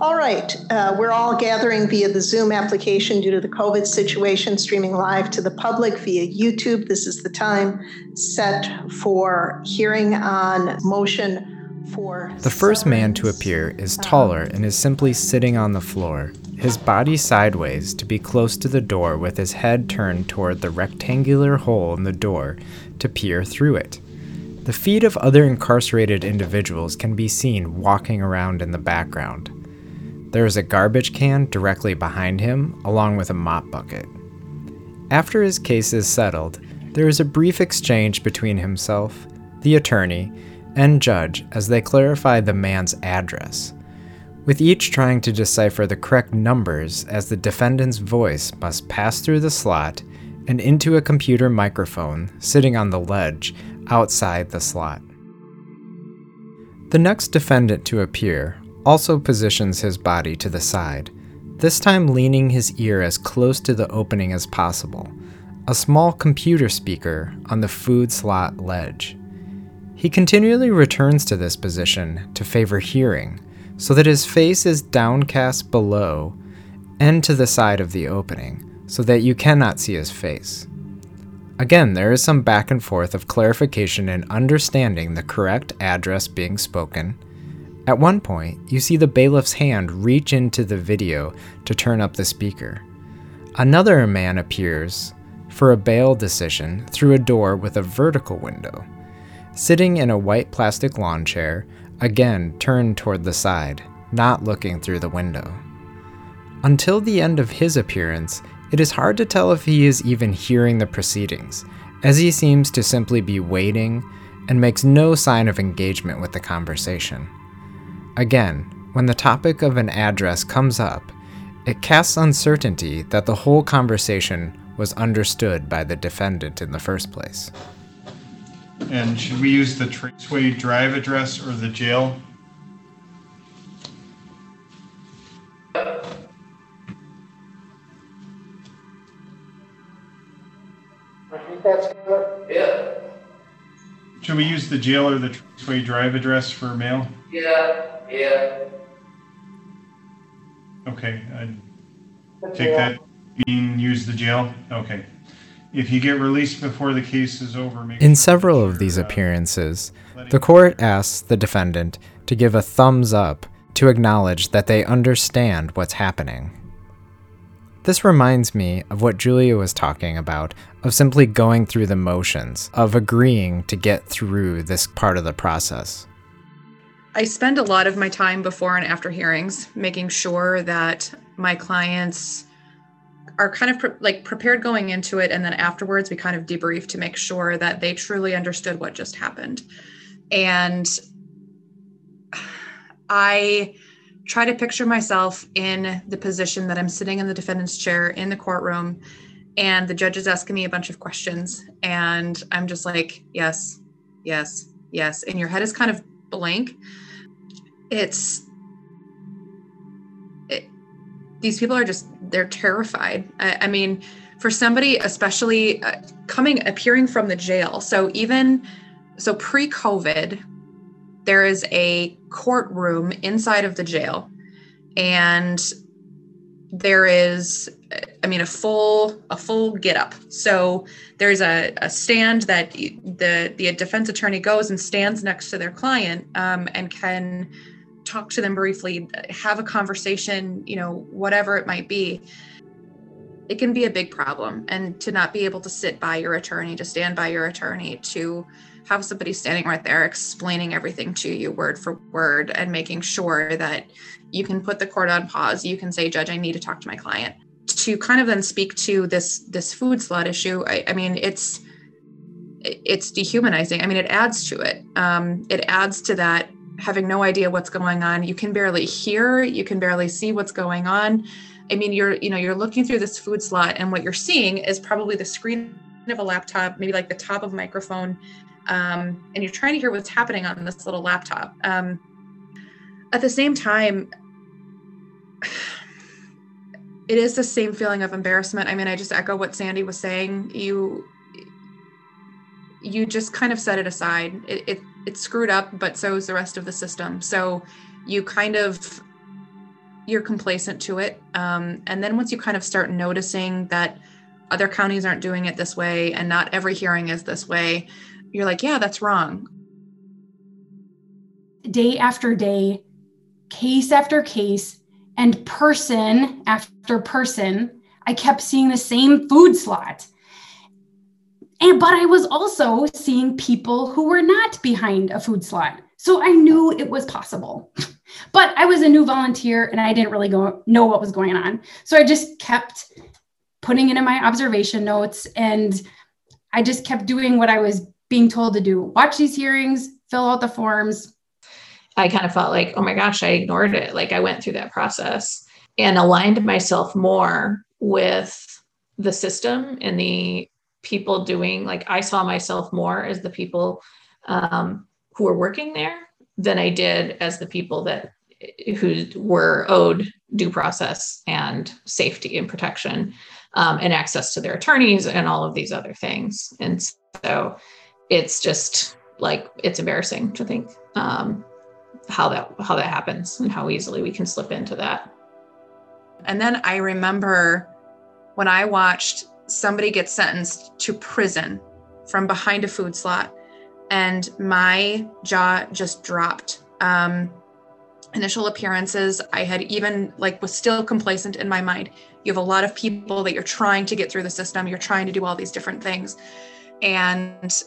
All 0.00 0.16
right, 0.16 0.56
uh, 0.68 0.96
we're 0.98 1.12
all 1.12 1.36
gathering 1.36 1.86
via 1.88 2.08
the 2.08 2.20
Zoom 2.20 2.50
application 2.50 3.20
due 3.20 3.30
to 3.30 3.40
the 3.40 3.46
COVID 3.46 3.86
situation, 3.86 4.58
streaming 4.58 4.94
live 4.94 5.30
to 5.30 5.40
the 5.40 5.52
public 5.52 5.96
via 5.98 6.26
YouTube. 6.26 6.88
This 6.88 7.06
is 7.06 7.22
the 7.22 7.30
time 7.30 7.80
set 8.16 8.68
for 8.90 9.62
hearing 9.64 10.14
on 10.14 10.76
motion 10.82 11.84
for. 11.92 12.34
The 12.40 12.50
first 12.50 12.84
man 12.84 13.14
to 13.14 13.28
appear 13.28 13.76
is 13.78 13.96
taller 13.98 14.42
and 14.42 14.64
is 14.64 14.76
simply 14.76 15.12
sitting 15.12 15.56
on 15.56 15.70
the 15.70 15.80
floor, 15.80 16.32
his 16.58 16.76
body 16.76 17.16
sideways 17.16 17.94
to 17.94 18.04
be 18.04 18.18
close 18.18 18.56
to 18.56 18.66
the 18.68 18.80
door 18.80 19.16
with 19.16 19.36
his 19.36 19.52
head 19.52 19.88
turned 19.88 20.28
toward 20.28 20.60
the 20.60 20.70
rectangular 20.70 21.56
hole 21.56 21.94
in 21.96 22.02
the 22.02 22.12
door 22.12 22.56
to 22.98 23.08
peer 23.08 23.44
through 23.44 23.76
it. 23.76 24.00
The 24.64 24.72
feet 24.72 25.04
of 25.04 25.16
other 25.18 25.44
incarcerated 25.44 26.24
individuals 26.24 26.96
can 26.96 27.14
be 27.14 27.28
seen 27.28 27.80
walking 27.80 28.20
around 28.20 28.60
in 28.60 28.72
the 28.72 28.78
background. 28.78 29.50
There 30.32 30.44
is 30.44 30.56
a 30.56 30.62
garbage 30.62 31.14
can 31.14 31.46
directly 31.46 31.94
behind 31.94 32.40
him, 32.40 32.78
along 32.84 33.16
with 33.16 33.30
a 33.30 33.34
mop 33.34 33.70
bucket. 33.70 34.06
After 35.10 35.42
his 35.42 35.58
case 35.58 35.92
is 35.92 36.06
settled, 36.06 36.60
there 36.92 37.08
is 37.08 37.20
a 37.20 37.24
brief 37.24 37.60
exchange 37.60 38.22
between 38.22 38.58
himself, 38.58 39.26
the 39.62 39.76
attorney, 39.76 40.32
and 40.74 41.00
judge 41.00 41.44
as 41.52 41.68
they 41.68 41.80
clarify 41.80 42.40
the 42.40 42.52
man's 42.52 42.94
address, 43.02 43.72
with 44.48 44.62
each 44.62 44.90
trying 44.90 45.20
to 45.20 45.30
decipher 45.30 45.86
the 45.86 45.94
correct 45.94 46.32
numbers 46.32 47.04
as 47.04 47.28
the 47.28 47.36
defendant's 47.36 47.98
voice 47.98 48.50
must 48.62 48.88
pass 48.88 49.20
through 49.20 49.38
the 49.38 49.50
slot 49.50 50.02
and 50.46 50.58
into 50.58 50.96
a 50.96 51.02
computer 51.02 51.50
microphone 51.50 52.32
sitting 52.38 52.74
on 52.74 52.88
the 52.88 52.98
ledge 52.98 53.54
outside 53.88 54.48
the 54.48 54.58
slot. 54.58 55.02
The 56.88 56.98
next 56.98 57.28
defendant 57.28 57.84
to 57.88 58.00
appear 58.00 58.56
also 58.86 59.18
positions 59.18 59.82
his 59.82 59.98
body 59.98 60.34
to 60.36 60.48
the 60.48 60.62
side, 60.62 61.10
this 61.58 61.78
time 61.78 62.08
leaning 62.08 62.48
his 62.48 62.74
ear 62.80 63.02
as 63.02 63.18
close 63.18 63.60
to 63.60 63.74
the 63.74 63.88
opening 63.88 64.32
as 64.32 64.46
possible, 64.46 65.12
a 65.66 65.74
small 65.74 66.10
computer 66.10 66.70
speaker 66.70 67.34
on 67.50 67.60
the 67.60 67.68
food 67.68 68.10
slot 68.10 68.56
ledge. 68.56 69.14
He 69.94 70.08
continually 70.08 70.70
returns 70.70 71.26
to 71.26 71.36
this 71.36 71.54
position 71.54 72.32
to 72.32 72.46
favor 72.46 72.78
hearing, 72.78 73.40
so 73.78 73.94
that 73.94 74.06
his 74.06 74.26
face 74.26 74.66
is 74.66 74.82
downcast 74.82 75.70
below 75.70 76.34
and 77.00 77.24
to 77.24 77.34
the 77.34 77.46
side 77.46 77.80
of 77.80 77.92
the 77.92 78.08
opening, 78.08 78.82
so 78.86 79.02
that 79.04 79.22
you 79.22 79.34
cannot 79.34 79.80
see 79.80 79.94
his 79.94 80.10
face. 80.10 80.66
Again, 81.60 81.94
there 81.94 82.12
is 82.12 82.22
some 82.22 82.42
back 82.42 82.70
and 82.70 82.82
forth 82.82 83.14
of 83.14 83.28
clarification 83.28 84.08
and 84.08 84.30
understanding 84.30 85.14
the 85.14 85.22
correct 85.22 85.72
address 85.80 86.28
being 86.28 86.58
spoken. 86.58 87.16
At 87.86 87.98
one 87.98 88.20
point, 88.20 88.70
you 88.70 88.80
see 88.80 88.96
the 88.96 89.06
bailiff's 89.06 89.54
hand 89.54 89.90
reach 90.04 90.32
into 90.32 90.64
the 90.64 90.76
video 90.76 91.32
to 91.64 91.74
turn 91.74 92.00
up 92.00 92.14
the 92.14 92.24
speaker. 92.24 92.82
Another 93.56 94.06
man 94.06 94.38
appears 94.38 95.14
for 95.48 95.72
a 95.72 95.76
bail 95.76 96.14
decision 96.14 96.86
through 96.90 97.14
a 97.14 97.18
door 97.18 97.56
with 97.56 97.76
a 97.76 97.82
vertical 97.82 98.36
window. 98.36 98.84
Sitting 99.52 99.96
in 99.96 100.10
a 100.10 100.18
white 100.18 100.50
plastic 100.52 100.98
lawn 100.98 101.24
chair, 101.24 101.66
again 102.00 102.56
turned 102.58 102.96
toward 102.96 103.24
the 103.24 103.32
side, 103.32 103.82
not 104.12 104.44
looking 104.44 104.80
through 104.80 105.00
the 105.00 105.08
window. 105.08 105.52
Until 106.64 107.00
the 107.00 107.20
end 107.20 107.38
of 107.38 107.50
his 107.50 107.76
appearance, 107.76 108.42
it 108.72 108.80
is 108.80 108.90
hard 108.90 109.16
to 109.16 109.24
tell 109.24 109.52
if 109.52 109.64
he 109.64 109.86
is 109.86 110.04
even 110.04 110.32
hearing 110.32 110.78
the 110.78 110.86
proceedings, 110.86 111.64
as 112.02 112.18
he 112.18 112.30
seems 112.30 112.70
to 112.70 112.82
simply 112.82 113.20
be 113.20 113.40
waiting 113.40 114.02
and 114.48 114.60
makes 114.60 114.84
no 114.84 115.14
sign 115.14 115.48
of 115.48 115.58
engagement 115.58 116.20
with 116.20 116.32
the 116.32 116.40
conversation. 116.40 117.28
Again, 118.16 118.64
when 118.92 119.06
the 119.06 119.14
topic 119.14 119.62
of 119.62 119.76
an 119.76 119.88
address 119.90 120.42
comes 120.42 120.80
up, 120.80 121.02
it 121.66 121.82
casts 121.82 122.16
uncertainty 122.16 123.02
that 123.04 123.26
the 123.26 123.34
whole 123.34 123.62
conversation 123.62 124.58
was 124.76 124.92
understood 124.94 125.68
by 125.68 125.84
the 125.84 125.96
defendant 125.96 126.62
in 126.62 126.72
the 126.72 126.78
first 126.78 127.12
place. 127.12 127.50
And 128.90 129.20
should 129.20 129.40
we 129.40 129.50
use 129.50 129.78
the 129.78 129.84
Traceway 129.84 130.58
Drive 130.58 130.94
address 130.94 131.46
or 131.46 131.52
the 131.52 131.68
jail? 131.68 132.16
Yeah, 142.48 142.94
Should 144.22 144.36
we 144.36 144.44
use 144.44 144.68
the 144.68 144.78
jail 144.78 145.08
or 145.08 145.18
the 145.18 145.28
Traceway 145.28 145.84
Drive 145.84 146.14
address 146.14 146.50
for 146.50 146.74
mail? 146.74 147.06
yeah, 147.30 147.86
yeah. 148.10 148.58
Okay, 150.86 151.22
I 151.34 151.54
take 152.54 152.74
that 152.76 152.98
mean 153.46 153.78
use 153.78 154.06
the 154.06 154.12
jail? 154.14 154.52
Okay. 154.72 155.04
If 155.72 155.90
you 155.90 156.00
get 156.00 156.18
released 156.18 156.62
before 156.62 156.94
the 156.94 157.02
case 157.02 157.42
is 157.42 157.54
over, 157.54 157.84
make 157.84 158.00
In 158.00 158.10
sure 158.10 158.16
several 158.16 158.64
of 158.64 158.78
these 158.78 158.96
appearances, 158.96 159.92
the 160.30 160.38
court 160.38 160.80
asks 160.80 161.20
the 161.20 161.36
defendant 161.36 161.98
to 162.26 162.34
give 162.34 162.54
a 162.54 162.62
thumbs 162.62 163.12
up 163.12 163.46
to 163.74 163.88
acknowledge 163.88 164.50
that 164.50 164.66
they 164.66 164.84
understand 164.84 165.70
what's 165.72 165.92
happening. 165.92 166.50
This 167.84 168.04
reminds 168.04 168.54
me 168.54 168.82
of 168.90 169.02
what 169.02 169.18
Julia 169.18 169.56
was 169.56 169.72
talking 169.72 170.18
about 170.18 170.52
of 170.82 170.94
simply 170.94 171.26
going 171.26 171.64
through 171.64 171.86
the 171.86 171.96
motions, 171.96 172.70
of 172.74 172.94
agreeing 172.94 173.64
to 173.64 173.76
get 173.76 174.04
through 174.06 174.64
this 174.64 174.86
part 174.86 175.16
of 175.16 175.24
the 175.24 175.32
process. 175.32 176.06
I 177.14 177.24
spend 177.24 177.58
a 177.58 177.62
lot 177.62 177.86
of 177.86 177.96
my 177.96 178.08
time 178.08 178.42
before 178.42 178.76
and 178.76 178.86
after 178.86 179.10
hearings 179.10 179.68
making 179.74 180.08
sure 180.08 180.62
that 180.62 181.12
my 181.36 181.54
clients 181.54 182.44
are 183.38 183.50
kind 183.50 183.70
of 183.70 183.78
pre- 183.78 183.90
like 184.00 184.24
prepared 184.24 184.62
going 184.62 184.90
into 184.90 185.18
it 185.20 185.30
and 185.30 185.44
then 185.44 185.54
afterwards 185.54 186.10
we 186.10 186.16
kind 186.16 186.36
of 186.36 186.44
debrief 186.44 186.86
to 186.88 186.98
make 186.98 187.16
sure 187.16 187.56
that 187.56 187.80
they 187.80 187.94
truly 187.94 188.34
understood 188.34 188.80
what 188.80 188.94
just 188.94 189.16
happened. 189.16 189.62
And 190.30 190.88
I 193.08 193.76
try 194.26 194.44
to 194.44 194.54
picture 194.54 194.84
myself 194.84 195.46
in 195.54 196.02
the 196.08 196.16
position 196.16 196.66
that 196.68 196.78
I'm 196.78 196.88
sitting 196.88 197.18
in 197.18 197.26
the 197.26 197.34
defendant's 197.34 197.78
chair 197.78 198.08
in 198.08 198.28
the 198.28 198.36
courtroom 198.36 199.00
and 199.56 199.88
the 199.88 199.94
judge 199.94 200.16
is 200.16 200.26
asking 200.26 200.54
me 200.54 200.64
a 200.64 200.68
bunch 200.68 200.90
of 200.90 200.98
questions 200.98 201.64
and 201.82 202.42
I'm 202.52 202.66
just 202.66 202.84
like, 202.84 203.22
yes, 203.32 203.80
yes, 204.24 204.66
yes. 204.90 205.22
And 205.22 205.38
your 205.38 205.48
head 205.48 205.62
is 205.62 205.72
kind 205.72 205.90
of 205.90 206.02
blank. 206.30 206.72
It's 207.90 208.40
it, 208.40 208.47
these 211.40 211.58
people 211.58 211.76
are 211.76 211.84
just 211.84 212.06
they're 212.30 212.48
terrified. 212.48 213.28
I, 213.40 213.58
I 213.62 213.66
mean, 213.66 214.02
for 214.38 214.50
somebody, 214.50 214.96
especially 214.98 215.82
uh, 215.82 216.00
coming 216.26 216.66
appearing 216.66 217.06
from 217.06 217.28
the 217.28 217.36
jail. 217.36 217.80
So 217.80 218.10
even 218.14 218.66
so, 219.16 219.34
pre-COVID, 219.34 220.42
there 221.24 221.44
is 221.44 221.64
a 221.72 222.16
courtroom 222.30 223.12
inside 223.22 223.64
of 223.64 223.74
the 223.74 223.84
jail, 223.84 224.30
and 224.96 225.60
there 226.70 227.06
is 227.06 227.70
i 228.22 228.26
mean 228.26 228.40
a 228.40 228.46
full 228.46 229.18
a 229.30 229.36
full 229.36 229.72
get 229.76 229.96
up 229.96 230.14
so 230.28 230.86
there's 231.16 231.40
a, 231.40 231.72
a 231.78 231.88
stand 231.88 232.42
that 232.42 232.72
the 232.72 233.52
the 233.56 233.72
defense 233.72 234.08
attorney 234.08 234.38
goes 234.38 234.68
and 234.68 234.78
stands 234.78 235.24
next 235.24 235.50
to 235.50 235.56
their 235.56 235.70
client 235.70 236.26
um, 236.34 236.68
and 236.74 236.90
can 236.90 237.50
talk 238.08 238.30
to 238.30 238.40
them 238.40 238.54
briefly 238.54 239.08
have 239.30 239.58
a 239.58 239.62
conversation 239.62 240.62
you 240.66 240.76
know 240.76 241.06
whatever 241.10 241.56
it 241.56 241.66
might 241.66 241.88
be 241.88 242.20
it 243.48 243.58
can 243.58 243.72
be 243.72 243.84
a 243.84 243.90
big 243.90 244.10
problem. 244.10 244.66
And 244.68 245.00
to 245.00 245.12
not 245.12 245.32
be 245.32 245.44
able 245.44 245.60
to 245.62 245.70
sit 245.70 245.98
by 245.98 246.16
your 246.16 246.34
attorney 246.34 246.76
to 246.76 246.84
stand 246.84 247.16
by 247.16 247.28
your 247.28 247.46
attorney 247.46 247.96
to 247.98 248.46
have 248.88 249.04
somebody 249.04 249.32
standing 249.32 249.64
right 249.64 249.82
there 249.82 250.04
explaining 250.04 250.74
everything 250.74 251.12
to 251.12 251.28
you 251.28 251.50
word 251.50 251.78
for 251.78 251.94
word 252.10 252.50
and 252.54 252.72
making 252.72 253.02
sure 253.02 253.56
that 253.56 253.84
you 254.30 254.44
can 254.44 254.62
put 254.62 254.78
the 254.78 254.86
court 254.86 255.10
on 255.10 255.28
pause 255.28 255.62
you 255.62 255.76
can 255.76 255.92
say 255.92 256.08
judge 256.08 256.30
i 256.30 256.38
need 256.38 256.52
to 256.52 256.58
talk 256.58 256.80
to 256.80 256.88
my 256.88 256.96
client. 256.96 257.34
To 257.66 257.96
kind 257.98 258.20
of 258.20 258.26
then 258.26 258.42
speak 258.42 258.74
to 258.76 259.06
this 259.06 259.40
this 259.40 259.74
food 259.74 260.00
slot 260.00 260.26
issue 260.26 260.64
i, 260.66 260.84
I 260.86 260.92
mean 260.92 261.16
it's 261.16 261.60
it's 262.60 263.12
dehumanizing. 263.12 263.82
I 263.82 263.86
mean 263.86 263.96
it 263.96 264.06
adds 264.06 264.48
to 264.50 264.58
it. 264.58 264.82
Um, 264.96 265.46
it 265.48 265.64
adds 265.68 266.02
to 266.02 266.16
that 266.16 266.50
having 266.78 267.08
no 267.08 267.22
idea 267.22 267.50
what's 267.50 267.70
going 267.70 268.02
on. 268.02 268.22
You 268.22 268.34
can 268.34 268.52
barely 268.52 268.84
hear 268.84 269.42
you 269.42 269.64
can 269.64 269.78
barely 269.78 270.08
see 270.08 270.32
what's 270.32 270.52
going 270.52 270.86
on. 270.86 271.26
I 271.70 271.74
mean 271.74 271.92
you're 271.92 272.14
you 272.14 272.30
know 272.30 272.36
you're 272.36 272.54
looking 272.54 272.84
through 272.84 273.00
this 273.00 273.18
food 273.18 273.42
slot 273.42 273.74
and 273.76 273.92
what 273.92 274.02
you're 274.02 274.12
seeing 274.12 274.58
is 274.58 274.78
probably 274.78 275.16
the 275.16 275.24
screen 275.24 275.78
of 276.08 276.18
a 276.18 276.22
laptop 276.22 276.78
maybe 276.78 276.92
like 276.92 277.10
the 277.10 277.14
top 277.14 277.42
of 277.42 277.52
a 277.52 277.56
microphone 277.56 278.16
um, 278.68 279.22
and 279.34 279.42
you're 279.42 279.52
trying 279.52 279.74
to 279.74 279.78
hear 279.78 279.90
what's 279.90 280.08
happening 280.08 280.46
on 280.46 280.64
this 280.64 280.86
little 280.86 281.02
laptop. 281.02 281.54
Um, 281.64 282.00
at 283.12 283.20
the 283.20 283.28
same 283.28 283.54
time 283.54 284.10
it 287.08 287.18
is 287.18 287.34
the 287.34 287.44
same 287.44 287.72
feeling 287.72 288.02
of 288.02 288.12
embarrassment. 288.12 288.68
I 288.68 288.74
mean 288.74 288.86
i 288.86 288.94
just 288.96 289.12
echo 289.12 289.36
what 289.36 289.54
sandy 289.54 289.82
was 289.82 289.98
saying. 289.98 290.52
You 290.54 291.04
you 292.82 293.04
just 293.06 293.32
kind 293.32 293.52
of 293.52 293.58
set 293.58 293.78
it 293.78 293.86
aside. 293.86 294.40
It, 294.46 294.64
it 294.66 294.80
it's 295.08 295.20
screwed 295.20 295.50
up 295.50 295.78
but 295.78 295.96
so 295.96 296.16
is 296.16 296.26
the 296.26 296.34
rest 296.34 296.56
of 296.56 296.64
the 296.64 296.72
system. 296.72 297.20
So 297.20 297.62
you 298.06 298.22
kind 298.22 298.56
of 298.56 299.00
you're 300.06 300.22
complacent 300.22 300.80
to 300.82 300.98
it. 300.98 301.20
Um, 301.34 301.82
and 301.86 302.02
then 302.02 302.16
once 302.16 302.30
you 302.30 302.38
kind 302.38 302.56
of 302.56 302.64
start 302.64 302.90
noticing 302.90 303.66
that 303.68 303.98
other 304.50 304.68
counties 304.68 305.04
aren't 305.04 305.20
doing 305.20 305.46
it 305.46 305.56
this 305.56 305.76
way 305.76 306.12
and 306.14 306.28
not 306.28 306.48
every 306.54 306.74
hearing 306.74 307.08
is 307.08 307.22
this 307.22 307.46
way 307.46 307.86
you're 308.30 308.44
like 308.44 308.62
yeah 308.62 308.78
that's 308.78 309.02
wrong. 309.02 309.48
Day 311.62 311.98
after 311.98 312.34
day, 312.34 312.82
case 313.50 313.92
after 313.92 314.22
case, 314.22 314.80
and 315.18 315.44
person 315.44 316.42
after 316.46 317.00
person, 317.00 317.80
I 318.06 318.14
kept 318.14 318.40
seeing 318.40 318.68
the 318.68 318.76
same 318.76 319.28
food 319.28 319.54
slot. 319.54 320.06
And 321.60 321.80
but 321.80 321.92
I 321.92 322.06
was 322.06 322.26
also 322.26 322.86
seeing 322.94 323.36
people 323.36 323.90
who 323.90 324.04
were 324.04 324.22
not 324.22 324.62
behind 324.62 325.10
a 325.10 325.20
food 325.20 325.44
slot. 325.44 325.80
So 325.96 326.22
I 326.22 326.30
knew 326.30 326.72
it 326.72 326.88
was 326.88 327.04
possible. 327.06 327.72
but 328.32 328.56
I 328.56 328.64
was 328.66 328.82
a 328.82 328.88
new 328.88 329.04
volunteer 329.04 329.66
and 329.66 329.80
I 329.80 329.92
didn't 329.92 330.12
really 330.12 330.28
go 330.28 330.62
know 330.66 330.86
what 330.86 331.00
was 331.00 331.12
going 331.12 331.36
on. 331.36 331.60
So 331.84 331.96
I 331.96 332.04
just 332.04 332.38
kept 332.38 332.92
putting 333.60 333.90
it 333.90 333.96
in 333.96 334.04
my 334.04 334.24
observation 334.24 334.84
notes 334.84 335.26
and 335.34 335.82
I 336.52 336.62
just 336.62 336.86
kept 336.86 337.06
doing 337.06 337.38
what 337.38 337.50
I 337.50 337.58
was 337.58 337.86
being 338.08 338.28
told 338.28 338.54
to 338.54 338.60
do. 338.60 338.80
Watch 338.80 339.16
these 339.16 339.34
hearings, 339.34 339.88
fill 340.08 340.30
out 340.30 340.40
the 340.40 340.48
forms, 340.48 341.14
I 341.98 342.08
kind 342.08 342.24
of 342.24 342.32
felt 342.32 342.52
like, 342.52 342.74
oh 342.76 342.82
my 342.82 342.94
gosh, 342.94 343.24
I 343.24 343.30
ignored 343.30 343.74
it. 343.74 343.92
Like 343.92 344.12
I 344.12 344.20
went 344.20 344.42
through 344.42 344.52
that 344.52 344.70
process 344.70 345.44
and 345.76 345.98
aligned 345.98 346.44
myself 346.44 346.94
more 346.94 347.62
with 347.80 348.62
the 348.98 349.12
system 349.12 349.78
and 349.80 349.98
the 349.98 350.48
people 350.82 351.24
doing 351.24 351.64
like 351.64 351.84
I 351.88 352.00
saw 352.00 352.24
myself 352.24 352.72
more 352.72 353.04
as 353.04 353.20
the 353.20 353.30
people 353.30 353.82
um, 354.26 354.86
who 355.14 355.24
were 355.24 355.36
working 355.36 355.72
there 355.72 355.98
than 356.36 356.58
I 356.58 356.70
did 356.70 357.16
as 357.20 357.38
the 357.38 357.46
people 357.46 357.84
that 357.84 358.12
who 358.78 359.06
were 359.16 359.66
owed 359.68 360.08
due 360.36 360.50
process 360.50 361.22
and 361.26 361.72
safety 361.84 362.38
and 362.38 362.48
protection 362.48 363.12
um, 363.54 363.78
and 363.80 363.92
access 363.92 364.34
to 364.34 364.40
their 364.40 364.54
attorneys 364.54 365.06
and 365.06 365.26
all 365.26 365.42
of 365.42 365.54
these 365.54 365.72
other 365.72 365.94
things. 365.94 366.52
And 366.60 366.80
so 367.24 367.56
it's 368.10 368.40
just 368.40 368.96
like 369.18 369.50
it's 369.64 369.80
embarrassing 369.80 370.32
to 370.32 370.44
think 370.44 370.70
um, 370.94 371.44
how 372.08 372.28
that 372.28 372.52
how 372.60 372.76
that 372.76 372.86
happens 372.86 373.40
and 373.40 373.50
how 373.50 373.68
easily 373.68 374.02
we 374.02 374.12
can 374.12 374.26
slip 374.26 374.52
into 374.52 374.76
that. 374.76 375.12
And 376.24 376.40
then 376.40 376.60
I 376.64 376.76
remember 376.76 377.68
when 378.34 378.48
I 378.48 378.64
watched 378.64 379.24
somebody 379.50 379.90
gets 379.90 380.12
sentenced 380.12 380.78
to 380.78 380.92
prison 380.92 381.60
from 382.06 382.26
behind 382.26 382.64
a 382.64 382.68
food 382.68 382.94
slot, 382.94 383.34
and 383.90 384.30
my 384.38 385.06
jaw 385.24 385.66
just 385.72 386.02
dropped. 386.02 386.62
Um, 386.80 387.30
initial 388.14 388.46
appearances, 388.46 389.20
I 389.32 389.44
had 389.44 389.62
even 389.62 390.12
like 390.16 390.40
was 390.40 390.54
still 390.54 390.84
complacent 390.84 391.36
in 391.36 391.48
my 391.48 391.60
mind. 391.60 391.90
You 392.24 392.32
have 392.32 392.38
a 392.38 392.40
lot 392.46 392.64
of 392.64 392.74
people 392.74 393.22
that 393.24 393.34
you're 393.34 393.42
trying 393.42 393.86
to 393.86 393.96
get 393.96 394.10
through 394.10 394.22
the 394.22 394.30
system. 394.30 394.66
You're 394.66 394.78
trying 394.78 395.06
to 395.06 395.12
do 395.12 395.24
all 395.24 395.34
these 395.34 395.50
different 395.50 395.82
things, 395.82 396.16
and 396.82 397.62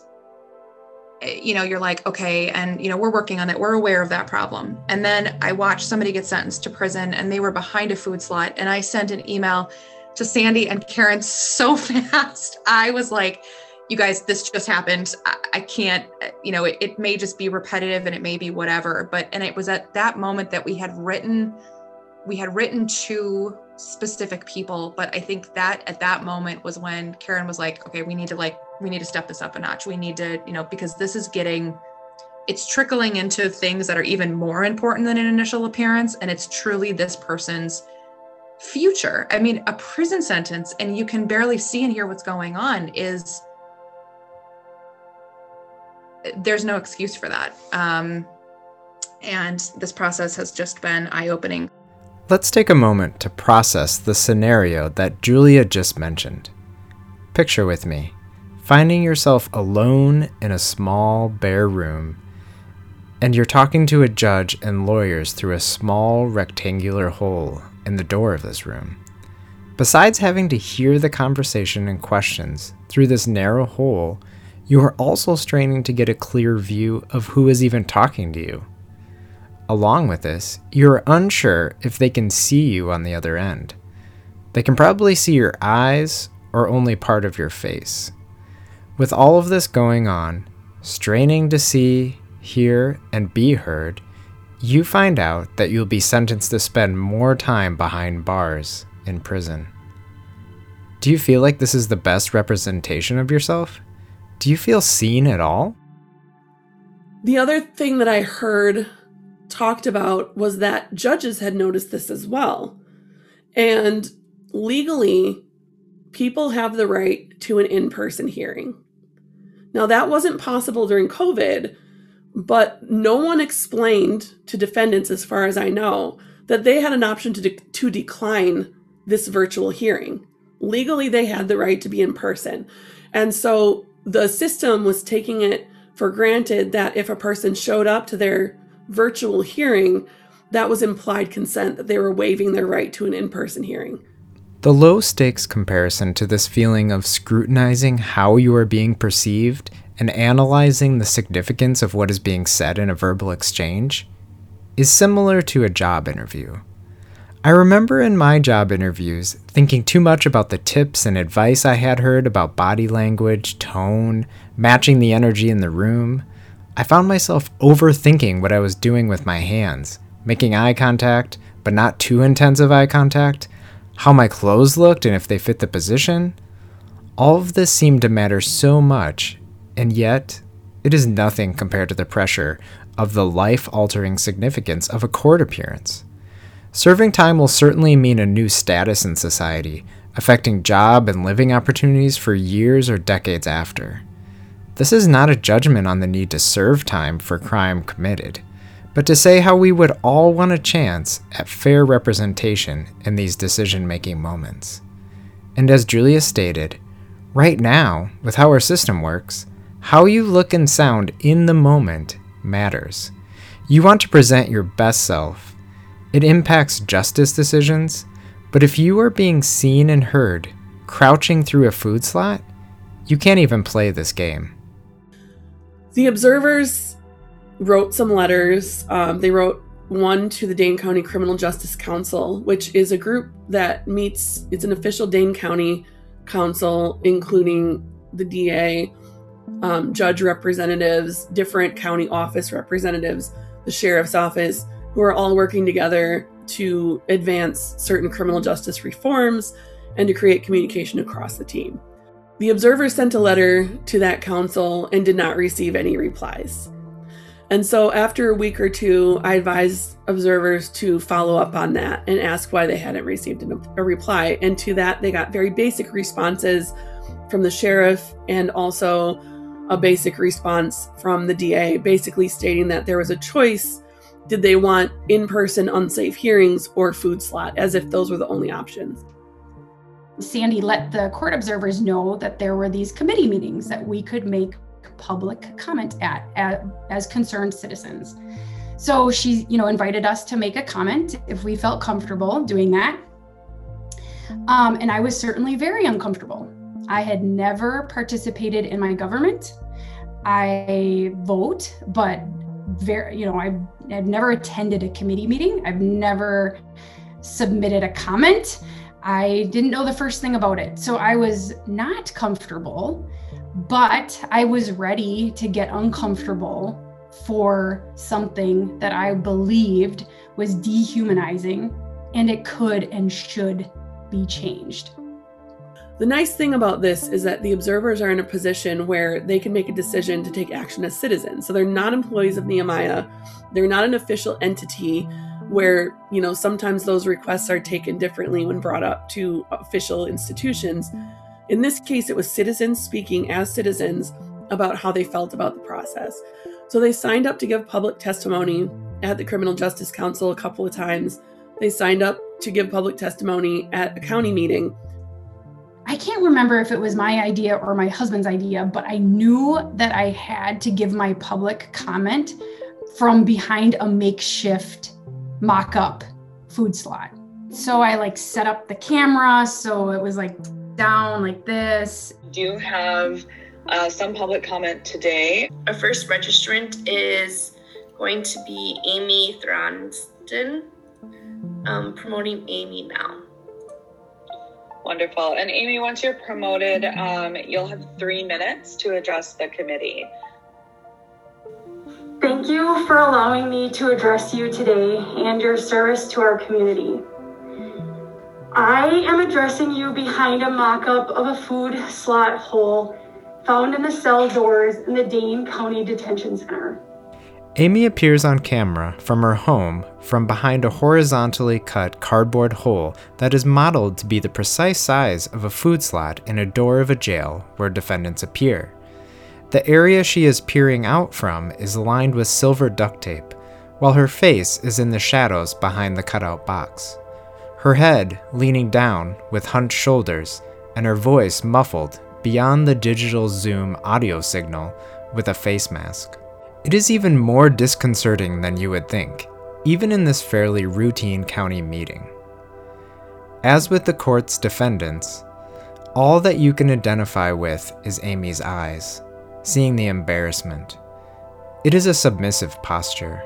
you 1.22 1.54
know 1.54 1.63
you're 1.63 1.80
like 1.80 2.06
okay 2.08 2.50
and 2.50 2.82
you 2.82 2.89
know 2.89 2.98
we're 2.98 3.12
working 3.12 3.39
on 3.39 3.50
it 3.50 3.60
we're 3.60 3.74
aware 3.74 4.02
of 4.02 4.10
that 4.10 4.26
problem 4.26 4.78
and 4.89 5.06
then 5.06 5.38
i 5.41 5.52
watched 5.52 5.86
somebody 5.86 6.12
get 6.12 6.26
sentenced 6.26 6.63
to 6.63 6.70
prison 6.70 7.13
and 7.13 7.32
they 7.32 7.39
were 7.39 7.52
behind 7.52 7.91
a 7.91 7.96
food 7.96 8.22
slot 8.22 8.54
and 8.58 8.67
i 8.67 8.82
sent 8.82 9.12
an 9.12 9.28
email 9.30 9.70
to 10.15 10.26
sandy 10.26 10.69
and 10.69 10.86
karen 10.88 11.21
so 11.21 11.76
fast. 11.78 12.60
I 12.67 12.91
was 12.91 13.12
like 13.12 13.43
you 13.89 13.97
guys 13.97 14.21
this 14.21 14.50
just 14.50 14.67
happened. 14.67 15.13
I, 15.26 15.36
I 15.54 15.60
can't 15.62 16.08
you 16.43 16.52
know 16.52 16.63
it, 16.63 16.78
it 16.80 16.97
may 16.97 17.17
just 17.17 17.38
be 17.38 17.50
repetitive 17.50 18.06
and 18.06 18.15
it 18.15 18.21
may 18.21 18.38
be 18.38 18.50
whatever. 18.50 19.08
But 19.12 19.28
and 19.34 19.43
it 19.43 19.56
was 19.56 19.69
at 19.69 19.93
that 19.93 20.17
moment 20.17 20.50
that 20.52 20.63
we 20.63 20.76
had 20.76 20.97
written 20.97 21.54
we 22.26 22.36
had 22.36 22.54
written 22.56 22.88
to 22.88 23.58
specific 23.78 24.45
people. 24.45 24.93
But 24.95 25.13
i 25.15 25.19
think 25.19 25.54
that 25.56 25.84
at 25.88 26.00
that 26.00 26.24
moment 26.24 26.63
was 26.63 26.78
when 26.80 27.15
karen 27.15 27.47
was 27.47 27.60
like 27.60 27.86
okay 27.88 28.04
we 28.04 28.15
need 28.15 28.28
to 28.28 28.36
like 28.36 28.58
we 28.80 28.89
need 28.89 29.00
to 29.00 29.06
step 29.06 29.28
this 29.28 29.41
up 29.41 29.56
a 29.56 29.60
notch. 29.60 29.86
We 29.86 29.97
need 29.97 30.17
to 30.17 30.39
you 30.45 30.54
know 30.54 30.63
because 30.63 30.95
this 30.95 31.15
is 31.15 31.28
getting 31.28 31.78
it's 32.47 32.67
trickling 32.67 33.17
into 33.17 33.50
things 33.50 33.88
that 33.88 33.97
are 33.97 34.04
even 34.04 34.34
more 34.34 34.63
important 34.63 35.06
than 35.06 35.17
an 35.17 35.26
initial 35.26 35.65
appearance. 35.65 36.15
And 36.15 36.32
it's 36.32 36.47
truly 36.47 36.91
this 36.91 37.15
person's 37.15 37.84
future. 38.62 39.28
I 39.32 39.39
mean 39.39 39.63
a 39.65 39.74
prison 39.74 40.21
sentence 40.21 40.76
and 40.80 40.95
you 40.95 41.04
can 41.04 41.26
barely 41.26 41.58
see 41.58 41.84
and 41.84 41.91
hear 41.91 42.06
what's 42.06 42.21
going 42.21 42.56
on 42.56 42.89
is 42.89 43.41
there's 46.38 46.63
no 46.63 46.78
excuse 46.78 47.15
for 47.15 47.28
that. 47.28 47.58
Um, 47.74 48.26
and 49.24 49.60
this 49.78 49.91
process 49.91 50.36
has 50.36 50.52
just 50.52 50.82
been 50.82 51.08
eye-opening. 51.08 51.71
Let's 52.30 52.52
take 52.52 52.69
a 52.69 52.76
moment 52.76 53.19
to 53.21 53.30
process 53.32 53.97
the 53.97 54.13
scenario 54.13 54.89
that 54.89 55.21
Julia 55.24 55.65
just 55.65 55.97
mentioned. 55.97 56.52
Picture 57.34 57.65
with 57.65 57.86
me 57.86 58.13
finding 58.62 59.02
yourself 59.02 59.50
alone 59.52 60.30
in 60.39 60.52
a 60.52 60.60
small, 60.60 61.28
bare 61.28 61.67
room, 61.67 62.15
and 63.21 63.36
you're 63.36 63.43
talking 63.43 63.86
to 63.88 64.04
a 64.04 64.08
judge 64.08 64.56
and 64.62 64.86
lawyers 64.86 65.34
through 65.34 65.54
a 65.54 65.60
small 65.60 66.28
rectangular 66.28 67.10
hole 67.10 67.63
in 67.86 67.96
the 67.96 68.04
door 68.04 68.34
of 68.34 68.41
this 68.41 68.65
room. 68.65 68.98
Besides 69.78 70.20
having 70.20 70.50
to 70.50 70.58
hear 70.58 71.00
the 71.00 71.10
conversation 71.10 71.88
and 71.88 72.02
questions 72.02 72.74
through 72.88 73.08
this 73.08 73.28
narrow 73.28 73.65
hole, 73.65 74.20
you 74.67 74.80
are 74.82 74.94
also 74.94 75.36
straining 75.36 75.84
to 75.84 75.94
get 75.94 76.10
a 76.10 76.13
clear 76.13 76.58
view 76.58 77.04
of 77.10 77.28
who 77.28 77.50
is 77.50 77.63
even 77.63 77.84
talking 77.84 78.32
to 78.34 78.39
you. 78.39 78.65
Along 79.67 80.08
with 80.08 80.22
this, 80.22 80.60
you're 80.72 81.04
unsure 81.08 81.74
if 81.82 81.98
they 81.98 82.10
can 82.10 82.30
see 82.30 82.70
you 82.70 82.91
on 82.91 83.04
the 83.04 83.15
other 83.15 83.38
end. 83.38 83.74
They 84.54 84.63
can 84.63 84.76
probably 84.76 85.15
see 85.15 85.34
your 85.34 85.54
eyes 85.62 86.30
or 86.54 86.67
only 86.67 86.96
part 86.96 87.26
of 87.26 87.38
your 87.38 87.50
face. 87.50 88.12
With 88.98 89.13
all 89.13 89.39
of 89.39 89.50
this 89.50 89.67
going 89.67 90.08
on, 90.08 90.48
straining 90.82 91.50
to 91.50 91.60
see, 91.60 92.17
hear, 92.41 93.00
and 93.13 93.34
be 93.34 93.54
heard, 93.54 94.02
you 94.62 94.84
find 94.84 95.19
out 95.19 95.58
that 95.58 95.71
you'll 95.71 95.86
be 95.86 96.00
sentenced 96.00 96.52
to 96.52 96.60
spend 96.60 97.00
more 97.00 97.36
time 97.36 97.76
behind 97.76 98.26
bars 98.26 98.86
in 99.06 99.19
prison. 99.19 99.67
Do 101.00 101.10
you 101.10 101.17
feel 101.17 101.41
like 101.41 101.58
this 101.58 101.74
is 101.74 101.88
the 101.88 101.95
best 101.95 102.34
representation 102.34 103.17
of 103.17 103.32
yourself? 103.32 103.82
Do 104.39 104.50
you 104.50 104.58
feel 104.58 104.82
seen 104.82 105.26
at 105.26 105.39
all? 105.39 105.76
The 107.24 107.38
other 107.38 107.62
thing 107.62 107.97
that 107.97 108.08
I 108.08 108.21
heard 108.21 108.88
talked 109.50 109.86
about 109.86 110.38
was 110.38 110.60
that 110.60 110.93
judges 110.93 111.39
had 111.39 111.56
noticed 111.56 111.91
this 111.91 112.10
as 112.10 112.28
well. 112.28 112.80
And 113.56 114.10
legally, 114.54 115.43
people 116.12 116.52
have 116.52 116.78
the 116.78 116.88
right 116.88 117.39
to 117.41 117.60
an 117.60 117.65
in 117.65 117.89
person 117.89 118.28
hearing. 118.28 118.76
Now, 119.74 119.86
that 119.88 120.10
wasn't 120.10 120.41
possible 120.41 120.88
during 120.88 121.08
COVID, 121.08 121.76
but 122.36 122.89
no 122.89 123.15
one 123.15 123.41
explained 123.41 124.34
to 124.48 124.58
defendants, 124.58 125.12
as 125.12 125.26
far 125.26 125.46
as 125.46 125.58
I 125.58 125.70
know, 125.70 126.17
that 126.48 126.63
they 126.63 126.82
had 126.82 126.94
an 126.94 127.04
option 127.04 127.34
to, 127.34 127.41
de- 127.41 127.58
to 127.58 127.89
decline 127.89 128.74
this 129.06 129.28
virtual 129.28 129.70
hearing. 129.70 130.26
Legally, 130.60 131.10
they 131.10 131.26
had 131.26 131.48
the 131.48 131.58
right 131.58 131.82
to 131.82 131.89
be 131.89 132.02
in 132.02 132.13
person. 132.13 132.67
And 133.13 133.34
so 133.34 133.86
the 134.06 134.28
system 134.28 134.84
was 134.84 135.04
taking 135.04 135.41
it 135.41 135.67
for 135.94 136.10
granted 136.10 136.72
that 136.72 136.96
if 136.96 137.10
a 137.10 137.15
person 137.15 137.54
showed 137.54 137.88
up 137.88 138.08
to 138.08 138.17
their 138.17 138.58
virtual 138.88 139.41
hearing, 139.41 140.08
that 140.52 140.70
was 140.70 140.82
implied 140.82 141.32
consent 141.32 141.78
that 141.78 141.88
they 141.88 141.98
were 141.98 142.12
waiving 142.12 142.54
their 142.54 142.67
right 142.67 142.91
to 142.94 143.06
an 143.06 143.13
in 143.13 143.30
person 143.30 143.63
hearing. 143.63 144.04
The 144.62 144.74
low 144.74 145.00
stakes 145.00 145.48
comparison 145.48 146.13
to 146.15 146.28
this 146.28 146.48
feeling 146.48 146.91
of 146.91 147.06
scrutinizing 147.06 147.98
how 147.98 148.38
you 148.38 148.54
are 148.56 148.65
being 148.65 148.94
perceived 148.94 149.72
and 150.02 150.10
analyzing 150.10 150.98
the 150.98 151.06
significance 151.06 151.84
of 151.84 151.94
what 151.94 152.10
is 152.10 152.18
being 152.18 152.48
said 152.48 152.80
in 152.80 152.90
a 152.90 152.96
verbal 152.96 153.30
exchange 153.30 154.08
is 154.76 154.90
similar 154.90 155.44
to 155.44 155.64
a 155.64 155.70
job 155.70 156.08
interview. 156.08 156.60
I 157.44 157.52
remember 157.52 158.02
in 158.02 158.18
my 158.18 158.40
job 158.40 158.72
interviews 158.72 159.34
thinking 159.48 159.84
too 159.84 160.00
much 160.00 160.26
about 160.26 160.50
the 160.50 160.58
tips 160.58 161.06
and 161.06 161.20
advice 161.20 161.66
I 161.66 161.76
had 161.76 162.00
heard 162.00 162.26
about 162.26 162.56
body 162.56 162.88
language, 162.88 163.60
tone, 163.60 164.26
matching 164.58 164.98
the 164.98 165.14
energy 165.14 165.52
in 165.52 165.60
the 165.60 165.70
room, 165.70 166.24
I 166.76 166.82
found 166.82 167.08
myself 167.08 167.56
overthinking 167.60 168.42
what 168.42 168.52
I 168.52 168.58
was 168.58 168.74
doing 168.74 169.08
with 169.08 169.28
my 169.28 169.38
hands, 169.38 170.00
making 170.26 170.56
eye 170.56 170.74
contact, 170.74 171.38
but 171.64 171.74
not 171.76 172.00
too 172.00 172.24
intensive 172.24 172.72
eye 172.72 172.88
contact, 172.88 173.48
how 173.98 174.14
my 174.14 174.28
clothes 174.28 174.78
looked 174.78 175.06
and 175.06 175.14
if 175.14 175.28
they 175.28 175.38
fit 175.38 175.60
the 175.60 175.68
position. 175.68 176.34
All 177.20 177.36
of 177.36 177.54
this 177.54 177.72
seemed 177.72 178.02
to 178.02 178.10
matter 178.10 178.42
so 178.42 178.82
much, 178.82 179.38
and 179.78 179.94
yet 179.94 180.42
it 180.84 180.94
is 180.94 181.06
nothing 181.06 181.54
compared 181.54 181.90
to 181.90 181.96
the 181.96 182.06
pressure 182.06 182.60
of 182.98 183.14
the 183.14 183.26
life 183.26 183.70
altering 183.72 184.18
significance 184.18 184.88
of 184.90 185.04
a 185.04 185.08
court 185.08 185.42
appearance. 185.42 186.04
Serving 186.72 187.12
time 187.12 187.38
will 187.38 187.48
certainly 187.48 187.96
mean 187.96 188.20
a 188.20 188.26
new 188.26 188.48
status 188.48 189.04
in 189.04 189.16
society, 189.16 189.84
affecting 190.16 190.64
job 190.64 191.10
and 191.10 191.26
living 191.26 191.52
opportunities 191.52 192.18
for 192.18 192.34
years 192.34 192.90
or 192.90 192.98
decades 192.98 193.48
after. 193.48 194.02
This 194.76 194.94
is 194.94 195.08
not 195.08 195.30
a 195.30 195.36
judgment 195.36 195.88
on 195.88 196.00
the 196.00 196.08
need 196.08 196.32
to 196.32 196.40
serve 196.40 196.86
time 196.86 197.20
for 197.20 197.38
crime 197.38 197.84
committed, 197.84 198.42
but 198.94 199.06
to 199.06 199.16
say 199.16 199.42
how 199.42 199.56
we 199.56 199.72
would 199.72 199.92
all 200.02 200.34
want 200.34 200.52
a 200.52 200.58
chance 200.58 201.22
at 201.34 201.48
fair 201.48 201.86
representation 201.86 202.88
in 203.06 203.16
these 203.16 203.36
decision 203.36 203.88
making 203.88 204.22
moments. 204.22 204.82
And 205.56 205.69
as 205.69 205.86
Julia 205.86 206.22
stated, 206.22 206.80
right 207.34 207.60
now, 207.60 208.10
with 208.24 208.36
how 208.36 208.50
our 208.50 208.60
system 208.60 209.02
works, 209.02 209.46
how 209.82 210.06
you 210.06 210.23
look 210.23 210.54
and 210.54 210.69
sound 210.69 211.12
in 211.19 211.46
the 211.46 211.54
moment 211.54 212.17
matters. 212.44 213.12
You 213.67 213.84
want 213.84 214.02
to 214.02 214.10
present 214.10 214.50
your 214.50 214.63
best 214.63 215.06
self. 215.06 215.56
It 216.13 216.23
impacts 216.23 216.79
justice 216.79 217.34
decisions, 217.34 218.06
but 218.52 218.63
if 218.63 218.77
you 218.77 219.00
are 219.00 219.10
being 219.10 219.42
seen 219.42 219.90
and 219.90 220.04
heard 220.04 220.50
crouching 220.88 221.44
through 221.44 221.67
a 221.67 221.71
food 221.71 222.04
slot, 222.04 222.42
you 223.08 223.17
can't 223.17 223.40
even 223.40 223.63
play 223.63 223.92
this 223.92 224.12
game. 224.12 224.56
The 225.94 226.08
observers 226.08 226.96
wrote 227.60 227.94
some 227.94 228.13
letters. 228.13 228.86
Um, 228.90 229.19
they 229.19 229.32
wrote 229.32 229.63
one 229.90 230.29
to 230.29 230.48
the 230.48 230.56
Dane 230.56 230.77
County 230.77 231.02
Criminal 231.02 231.36
Justice 231.36 231.75
Council, 231.75 232.42
which 232.42 232.73
is 232.75 232.92
a 232.92 232.98
group 232.98 233.32
that 233.50 233.88
meets, 233.88 234.46
it's 234.52 234.63
an 234.63 234.71
official 234.71 235.08
Dane 235.08 235.34
County 235.34 235.86
council, 236.25 237.02
including 237.04 237.90
the 238.13 238.23
DA, 238.23 238.94
um, 239.62 239.94
judge 239.94 240.22
representatives, 240.22 241.26
different 241.26 241.76
county 241.76 242.08
office 242.10 242.52
representatives, 242.52 243.34
the 243.66 243.72
sheriff's 243.72 244.16
office, 244.16 244.66
who 244.94 245.02
are 245.02 245.14
all 245.14 245.36
working 245.36 245.66
together 245.66 246.28
to 246.48 247.02
advance 247.10 247.76
certain 247.78 248.10
criminal 248.10 248.42
justice 248.42 248.84
reforms 248.84 249.54
and 249.98 250.08
to 250.08 250.14
create 250.14 250.44
communication 250.44 251.00
across 251.00 251.38
the 251.38 251.46
team. 251.46 251.80
The 252.40 252.50
observers 252.50 252.96
sent 252.96 253.14
a 253.14 253.20
letter 253.20 253.68
to 253.68 254.00
that 254.00 254.22
council 254.22 254.90
and 254.92 255.06
did 255.06 255.16
not 255.16 255.38
receive 255.38 255.76
any 255.76 255.96
replies. 255.96 256.70
And 257.52 257.66
so, 257.66 257.92
after 257.92 258.30
a 258.30 258.34
week 258.34 258.62
or 258.62 258.70
two, 258.70 259.20
I 259.26 259.36
advised 259.36 259.98
observers 260.08 260.70
to 260.70 261.02
follow 261.02 261.36
up 261.36 261.54
on 261.54 261.74
that 261.74 262.02
and 262.08 262.18
ask 262.18 262.54
why 262.54 262.66
they 262.66 262.78
hadn't 262.78 263.04
received 263.04 263.44
a 263.44 263.84
reply. 263.84 264.38
And 264.42 264.58
to 264.60 264.74
that, 264.76 265.02
they 265.02 265.12
got 265.12 265.34
very 265.34 265.50
basic 265.50 265.92
responses 265.92 266.74
from 267.30 267.44
the 267.44 267.52
sheriff 267.52 268.14
and 268.30 268.52
also 268.52 269.22
a 269.72 269.78
basic 269.78 270.19
response 270.19 270.90
from 271.00 271.26
the 271.26 271.34
DA, 271.34 271.78
basically 271.78 272.28
stating 272.28 272.67
that 272.67 272.86
there 272.86 272.98
was 272.98 273.10
a 273.10 273.15
choice 273.15 273.82
did 274.28 274.42
they 274.42 274.56
want 274.56 274.92
in 275.10 275.28
person 275.28 275.67
unsafe 275.69 276.15
hearings 276.15 276.69
or 276.76 276.94
food 276.94 277.22
slot, 277.22 277.58
as 277.58 277.74
if 277.74 277.90
those 277.90 278.12
were 278.12 278.17
the 278.17 278.28
only 278.28 278.52
options. 278.52 279.04
Sandy 280.19 280.62
let 280.62 280.92
the 280.92 281.10
court 281.10 281.34
observers 281.34 281.82
know 281.82 282.15
that 282.17 282.38
there 282.38 282.56
were 282.56 282.69
these 282.69 282.92
committee 282.92 283.28
meetings 283.28 283.67
that 283.67 283.86
we 283.86 284.04
could 284.04 284.26
make 284.26 284.56
public 284.98 285.58
comment 285.58 285.96
at, 286.02 286.30
as 286.90 287.08
concerned 287.08 287.54
citizens. 287.54 288.15
So 288.78 289.10
she, 289.10 289.46
you 289.50 289.58
know, 289.58 289.67
invited 289.67 290.06
us 290.06 290.24
to 290.26 290.38
make 290.38 290.56
a 290.56 290.63
comment 290.63 291.19
if 291.28 291.44
we 291.44 291.56
felt 291.56 291.82
comfortable 291.82 292.44
doing 292.44 292.69
that. 292.72 293.00
Um, 294.48 294.78
and 294.80 294.92
I 294.92 295.00
was 295.00 295.19
certainly 295.19 295.56
very 295.56 295.86
uncomfortable. 295.86 296.52
I 296.88 297.02
had 297.02 297.23
never 297.23 297.88
participated 297.92 298.65
in 298.65 298.79
my 298.79 298.94
government. 298.94 299.54
I 300.25 301.12
vote, 301.17 301.75
but 301.88 302.21
very, 302.67 303.17
you 303.17 303.25
know, 303.25 303.36
I 303.40 303.52
have 303.94 304.06
never 304.06 304.32
attended 304.32 304.84
a 304.84 304.90
committee 304.90 305.27
meeting. 305.27 305.65
I've 305.65 305.82
never 305.82 306.60
submitted 307.21 307.84
a 307.84 307.90
comment. 307.90 308.60
I 309.04 309.50
didn't 309.52 309.71
know 309.71 309.86
the 309.86 309.94
first 309.94 310.21
thing 310.21 310.36
about 310.36 310.60
it. 310.60 310.77
So 310.77 310.98
I 310.98 311.15
was 311.15 311.54
not 311.67 312.13
comfortable, 312.13 313.10
but 313.56 314.23
I 314.32 314.44
was 314.44 314.71
ready 314.71 315.32
to 315.32 315.48
get 315.48 315.69
uncomfortable 315.71 316.79
for 317.25 317.92
something 317.96 318.79
that 318.79 318.94
I 318.94 319.13
believed 319.13 320.08
was 320.38 320.56
dehumanizing 320.56 321.75
and 322.13 322.29
it 322.29 322.46
could 322.46 322.86
and 322.86 323.12
should 323.12 323.69
be 324.10 324.25
changed. 324.25 324.92
The 326.02 326.08
nice 326.08 326.33
thing 326.33 326.56
about 326.56 326.81
this 326.81 327.10
is 327.10 327.21
that 327.21 327.43
the 327.43 327.52
observers 327.52 328.02
are 328.02 328.10
in 328.10 328.19
a 328.19 328.23
position 328.23 328.87
where 328.87 329.19
they 329.19 329.37
can 329.37 329.54
make 329.54 329.69
a 329.69 329.71
decision 329.71 330.23
to 330.23 330.31
take 330.31 330.52
action 330.52 330.83
as 330.83 330.97
citizens. 330.97 331.45
So 331.45 331.54
they're 331.54 331.63
not 331.63 331.93
employees 331.93 332.37
of 332.37 332.47
Nehemiah, 332.47 333.06
they're 333.52 333.67
not 333.67 333.83
an 333.83 333.93
official 333.93 334.35
entity 334.41 335.04
where, 335.49 335.95
you 336.12 336.19
know, 336.19 336.33
sometimes 336.33 336.85
those 336.85 337.06
requests 337.06 337.52
are 337.52 337.60
taken 337.60 337.99
differently 337.99 338.47
when 338.47 338.60
brought 338.60 338.81
up 338.81 339.10
to 339.10 339.45
official 339.52 340.08
institutions. 340.08 340.89
In 341.49 341.62
this 341.62 341.79
case, 341.79 342.10
it 342.10 342.15
was 342.15 342.31
citizens 342.31 342.81
speaking 342.81 343.29
as 343.29 343.54
citizens 343.54 344.12
about 344.49 344.77
how 344.77 344.91
they 344.91 345.04
felt 345.04 345.35
about 345.35 345.54
the 345.54 345.62
process. 345.62 346.19
So 346.69 346.79
they 346.79 346.93
signed 346.93 347.27
up 347.27 347.37
to 347.37 347.45
give 347.45 347.67
public 347.67 347.99
testimony 347.99 348.71
at 349.04 349.19
the 349.19 349.23
Criminal 349.23 349.54
Justice 349.54 349.91
Council 349.91 350.31
a 350.31 350.35
couple 350.35 350.65
of 350.65 350.71
times. 350.71 351.21
They 351.60 351.69
signed 351.69 352.02
up 352.02 352.17
to 352.39 352.49
give 352.49 352.71
public 352.71 352.97
testimony 352.97 353.69
at 353.71 353.95
a 353.95 354.02
county 354.02 354.31
meeting. 354.31 354.75
I 355.86 355.98
can't 355.98 356.23
remember 356.23 356.60
if 356.60 356.71
it 356.71 356.79
was 356.79 356.96
my 356.96 357.21
idea 357.21 357.56
or 357.56 357.75
my 357.75 357.88
husband's 357.88 358.27
idea, 358.27 358.65
but 358.65 358.86
I 358.88 358.98
knew 358.98 359.60
that 359.75 359.94
I 359.94 360.10
had 360.12 360.62
to 360.62 360.71
give 360.71 360.94
my 360.94 361.13
public 361.15 361.69
comment 361.73 362.34
from 362.98 363.23
behind 363.23 363.75
a 363.79 363.88
makeshift 363.88 364.94
mock 365.42 365.75
up 365.75 366.04
food 366.50 366.75
slot. 366.75 367.12
So 367.50 367.82
I 367.82 367.96
like 367.96 368.17
set 368.17 368.48
up 368.48 368.67
the 368.67 368.75
camera 368.75 369.46
so 369.46 369.90
it 369.90 370.02
was 370.02 370.17
like 370.17 370.38
down 370.75 371.23
like 371.23 371.46
this. 371.46 372.13
Do 372.32 372.58
have 372.58 373.25
uh, 373.67 373.90
some 373.90 374.13
public 374.13 374.44
comment 374.44 374.86
today. 374.86 375.50
Our 375.67 375.73
first 375.73 376.08
registrant 376.08 376.88
is 376.88 377.58
going 377.98 378.23
to 378.23 378.44
be 378.48 378.79
Amy 378.88 379.38
Thronson, 379.42 380.63
um, 381.65 381.94
promoting 381.94 382.48
Amy 382.48 382.84
now. 382.84 383.21
Wonderful. 384.92 385.35
And 385.35 385.50
Amy, 385.50 385.79
once 385.79 386.04
you're 386.04 386.15
promoted, 386.15 386.83
um, 386.83 387.37
you'll 387.37 387.65
have 387.65 387.81
three 387.98 388.25
minutes 388.25 388.75
to 388.75 388.94
address 388.98 389.35
the 389.35 389.48
committee. 389.48 390.04
Thank 392.19 392.50
you 392.50 392.85
for 392.85 392.98
allowing 392.98 393.50
me 393.50 393.69
to 393.69 393.92
address 393.92 394.33
you 394.33 394.52
today 394.52 394.98
and 394.98 395.42
your 395.42 395.56
service 395.56 396.10
to 396.10 396.19
our 396.19 396.37
community. 396.37 397.00
I 398.52 398.89
am 399.08 399.21
addressing 399.21 399.71
you 399.71 399.94
behind 399.94 400.44
a 400.44 400.50
mock 400.50 400.89
up 400.89 401.10
of 401.12 401.25
a 401.25 401.42
food 401.42 401.79
slot 401.87 402.37
hole 402.37 402.94
found 403.46 403.73
in 403.73 403.83
the 403.83 403.92
cell 403.94 404.27
doors 404.27 404.75
in 404.89 404.94
the 404.94 405.06
Dane 405.06 405.46
County 405.46 405.85
Detention 405.85 406.37
Center. 406.37 406.81
Amy 407.58 407.85
appears 407.85 408.23
on 408.23 408.39
camera 408.39 408.95
from 408.97 409.21
her 409.21 409.35
home 409.35 409.83
from 409.99 410.25
behind 410.25 410.63
a 410.63 410.69
horizontally 410.69 411.60
cut 411.60 411.99
cardboard 411.99 412.54
hole 412.54 412.95
that 413.17 413.33
is 413.33 413.43
modeled 413.43 413.97
to 413.97 414.06
be 414.06 414.19
the 414.19 414.29
precise 414.29 414.79
size 414.79 415.27
of 415.27 415.43
a 415.43 415.49
food 415.49 415.83
slot 415.83 416.21
in 416.27 416.39
a 416.39 416.45
door 416.45 416.79
of 416.79 416.89
a 416.89 416.95
jail 416.95 417.45
where 417.58 417.69
defendants 417.69 418.23
appear. 418.23 418.73
The 419.49 419.67
area 419.67 420.02
she 420.02 420.23
is 420.23 420.39
peering 420.39 420.85
out 420.85 421.13
from 421.13 421.52
is 421.52 421.75
lined 421.75 422.15
with 422.15 422.29
silver 422.29 422.69
duct 422.69 423.02
tape, 423.02 423.33
while 423.79 423.93
her 423.93 424.08
face 424.08 424.63
is 424.63 424.79
in 424.79 424.89
the 424.89 424.99
shadows 424.99 425.54
behind 425.54 425.97
the 425.97 426.04
cutout 426.04 426.45
box. 426.45 426.97
Her 427.58 427.73
head 427.73 428.21
leaning 428.31 428.69
down 428.69 429.17
with 429.29 429.45
hunched 429.45 429.77
shoulders, 429.77 430.41
and 430.77 430.85
her 430.85 430.95
voice 430.95 431.43
muffled 431.43 431.99
beyond 432.23 432.65
the 432.65 432.75
digital 432.75 433.27
Zoom 433.27 433.75
audio 433.83 434.21
signal 434.21 434.73
with 435.13 435.27
a 435.27 435.33
face 435.33 435.69
mask. 435.69 436.17
It 436.64 436.76
is 436.76 436.92
even 436.92 437.18
more 437.18 437.50
disconcerting 437.50 438.42
than 438.42 438.56
you 438.56 438.70
would 438.70 438.88
think, 438.88 439.28
even 439.66 439.92
in 439.92 440.04
this 440.04 440.22
fairly 440.22 440.68
routine 440.68 441.24
county 441.24 441.62
meeting. 441.62 442.08
As 443.44 443.72
with 443.72 443.84
the 443.84 443.94
court's 443.94 444.38
defendants, 444.38 445.24
all 445.96 446.20
that 446.20 446.38
you 446.38 446.54
can 446.54 446.70
identify 446.70 447.32
with 447.32 447.74
is 447.84 448.00
Amy's 448.04 448.42
eyes 448.42 449.02
seeing 449.44 449.76
the 449.76 449.88
embarrassment. 449.88 450.78
It 451.64 451.74
is 451.74 451.88
a 451.88 451.96
submissive 451.96 452.62
posture. 452.62 453.24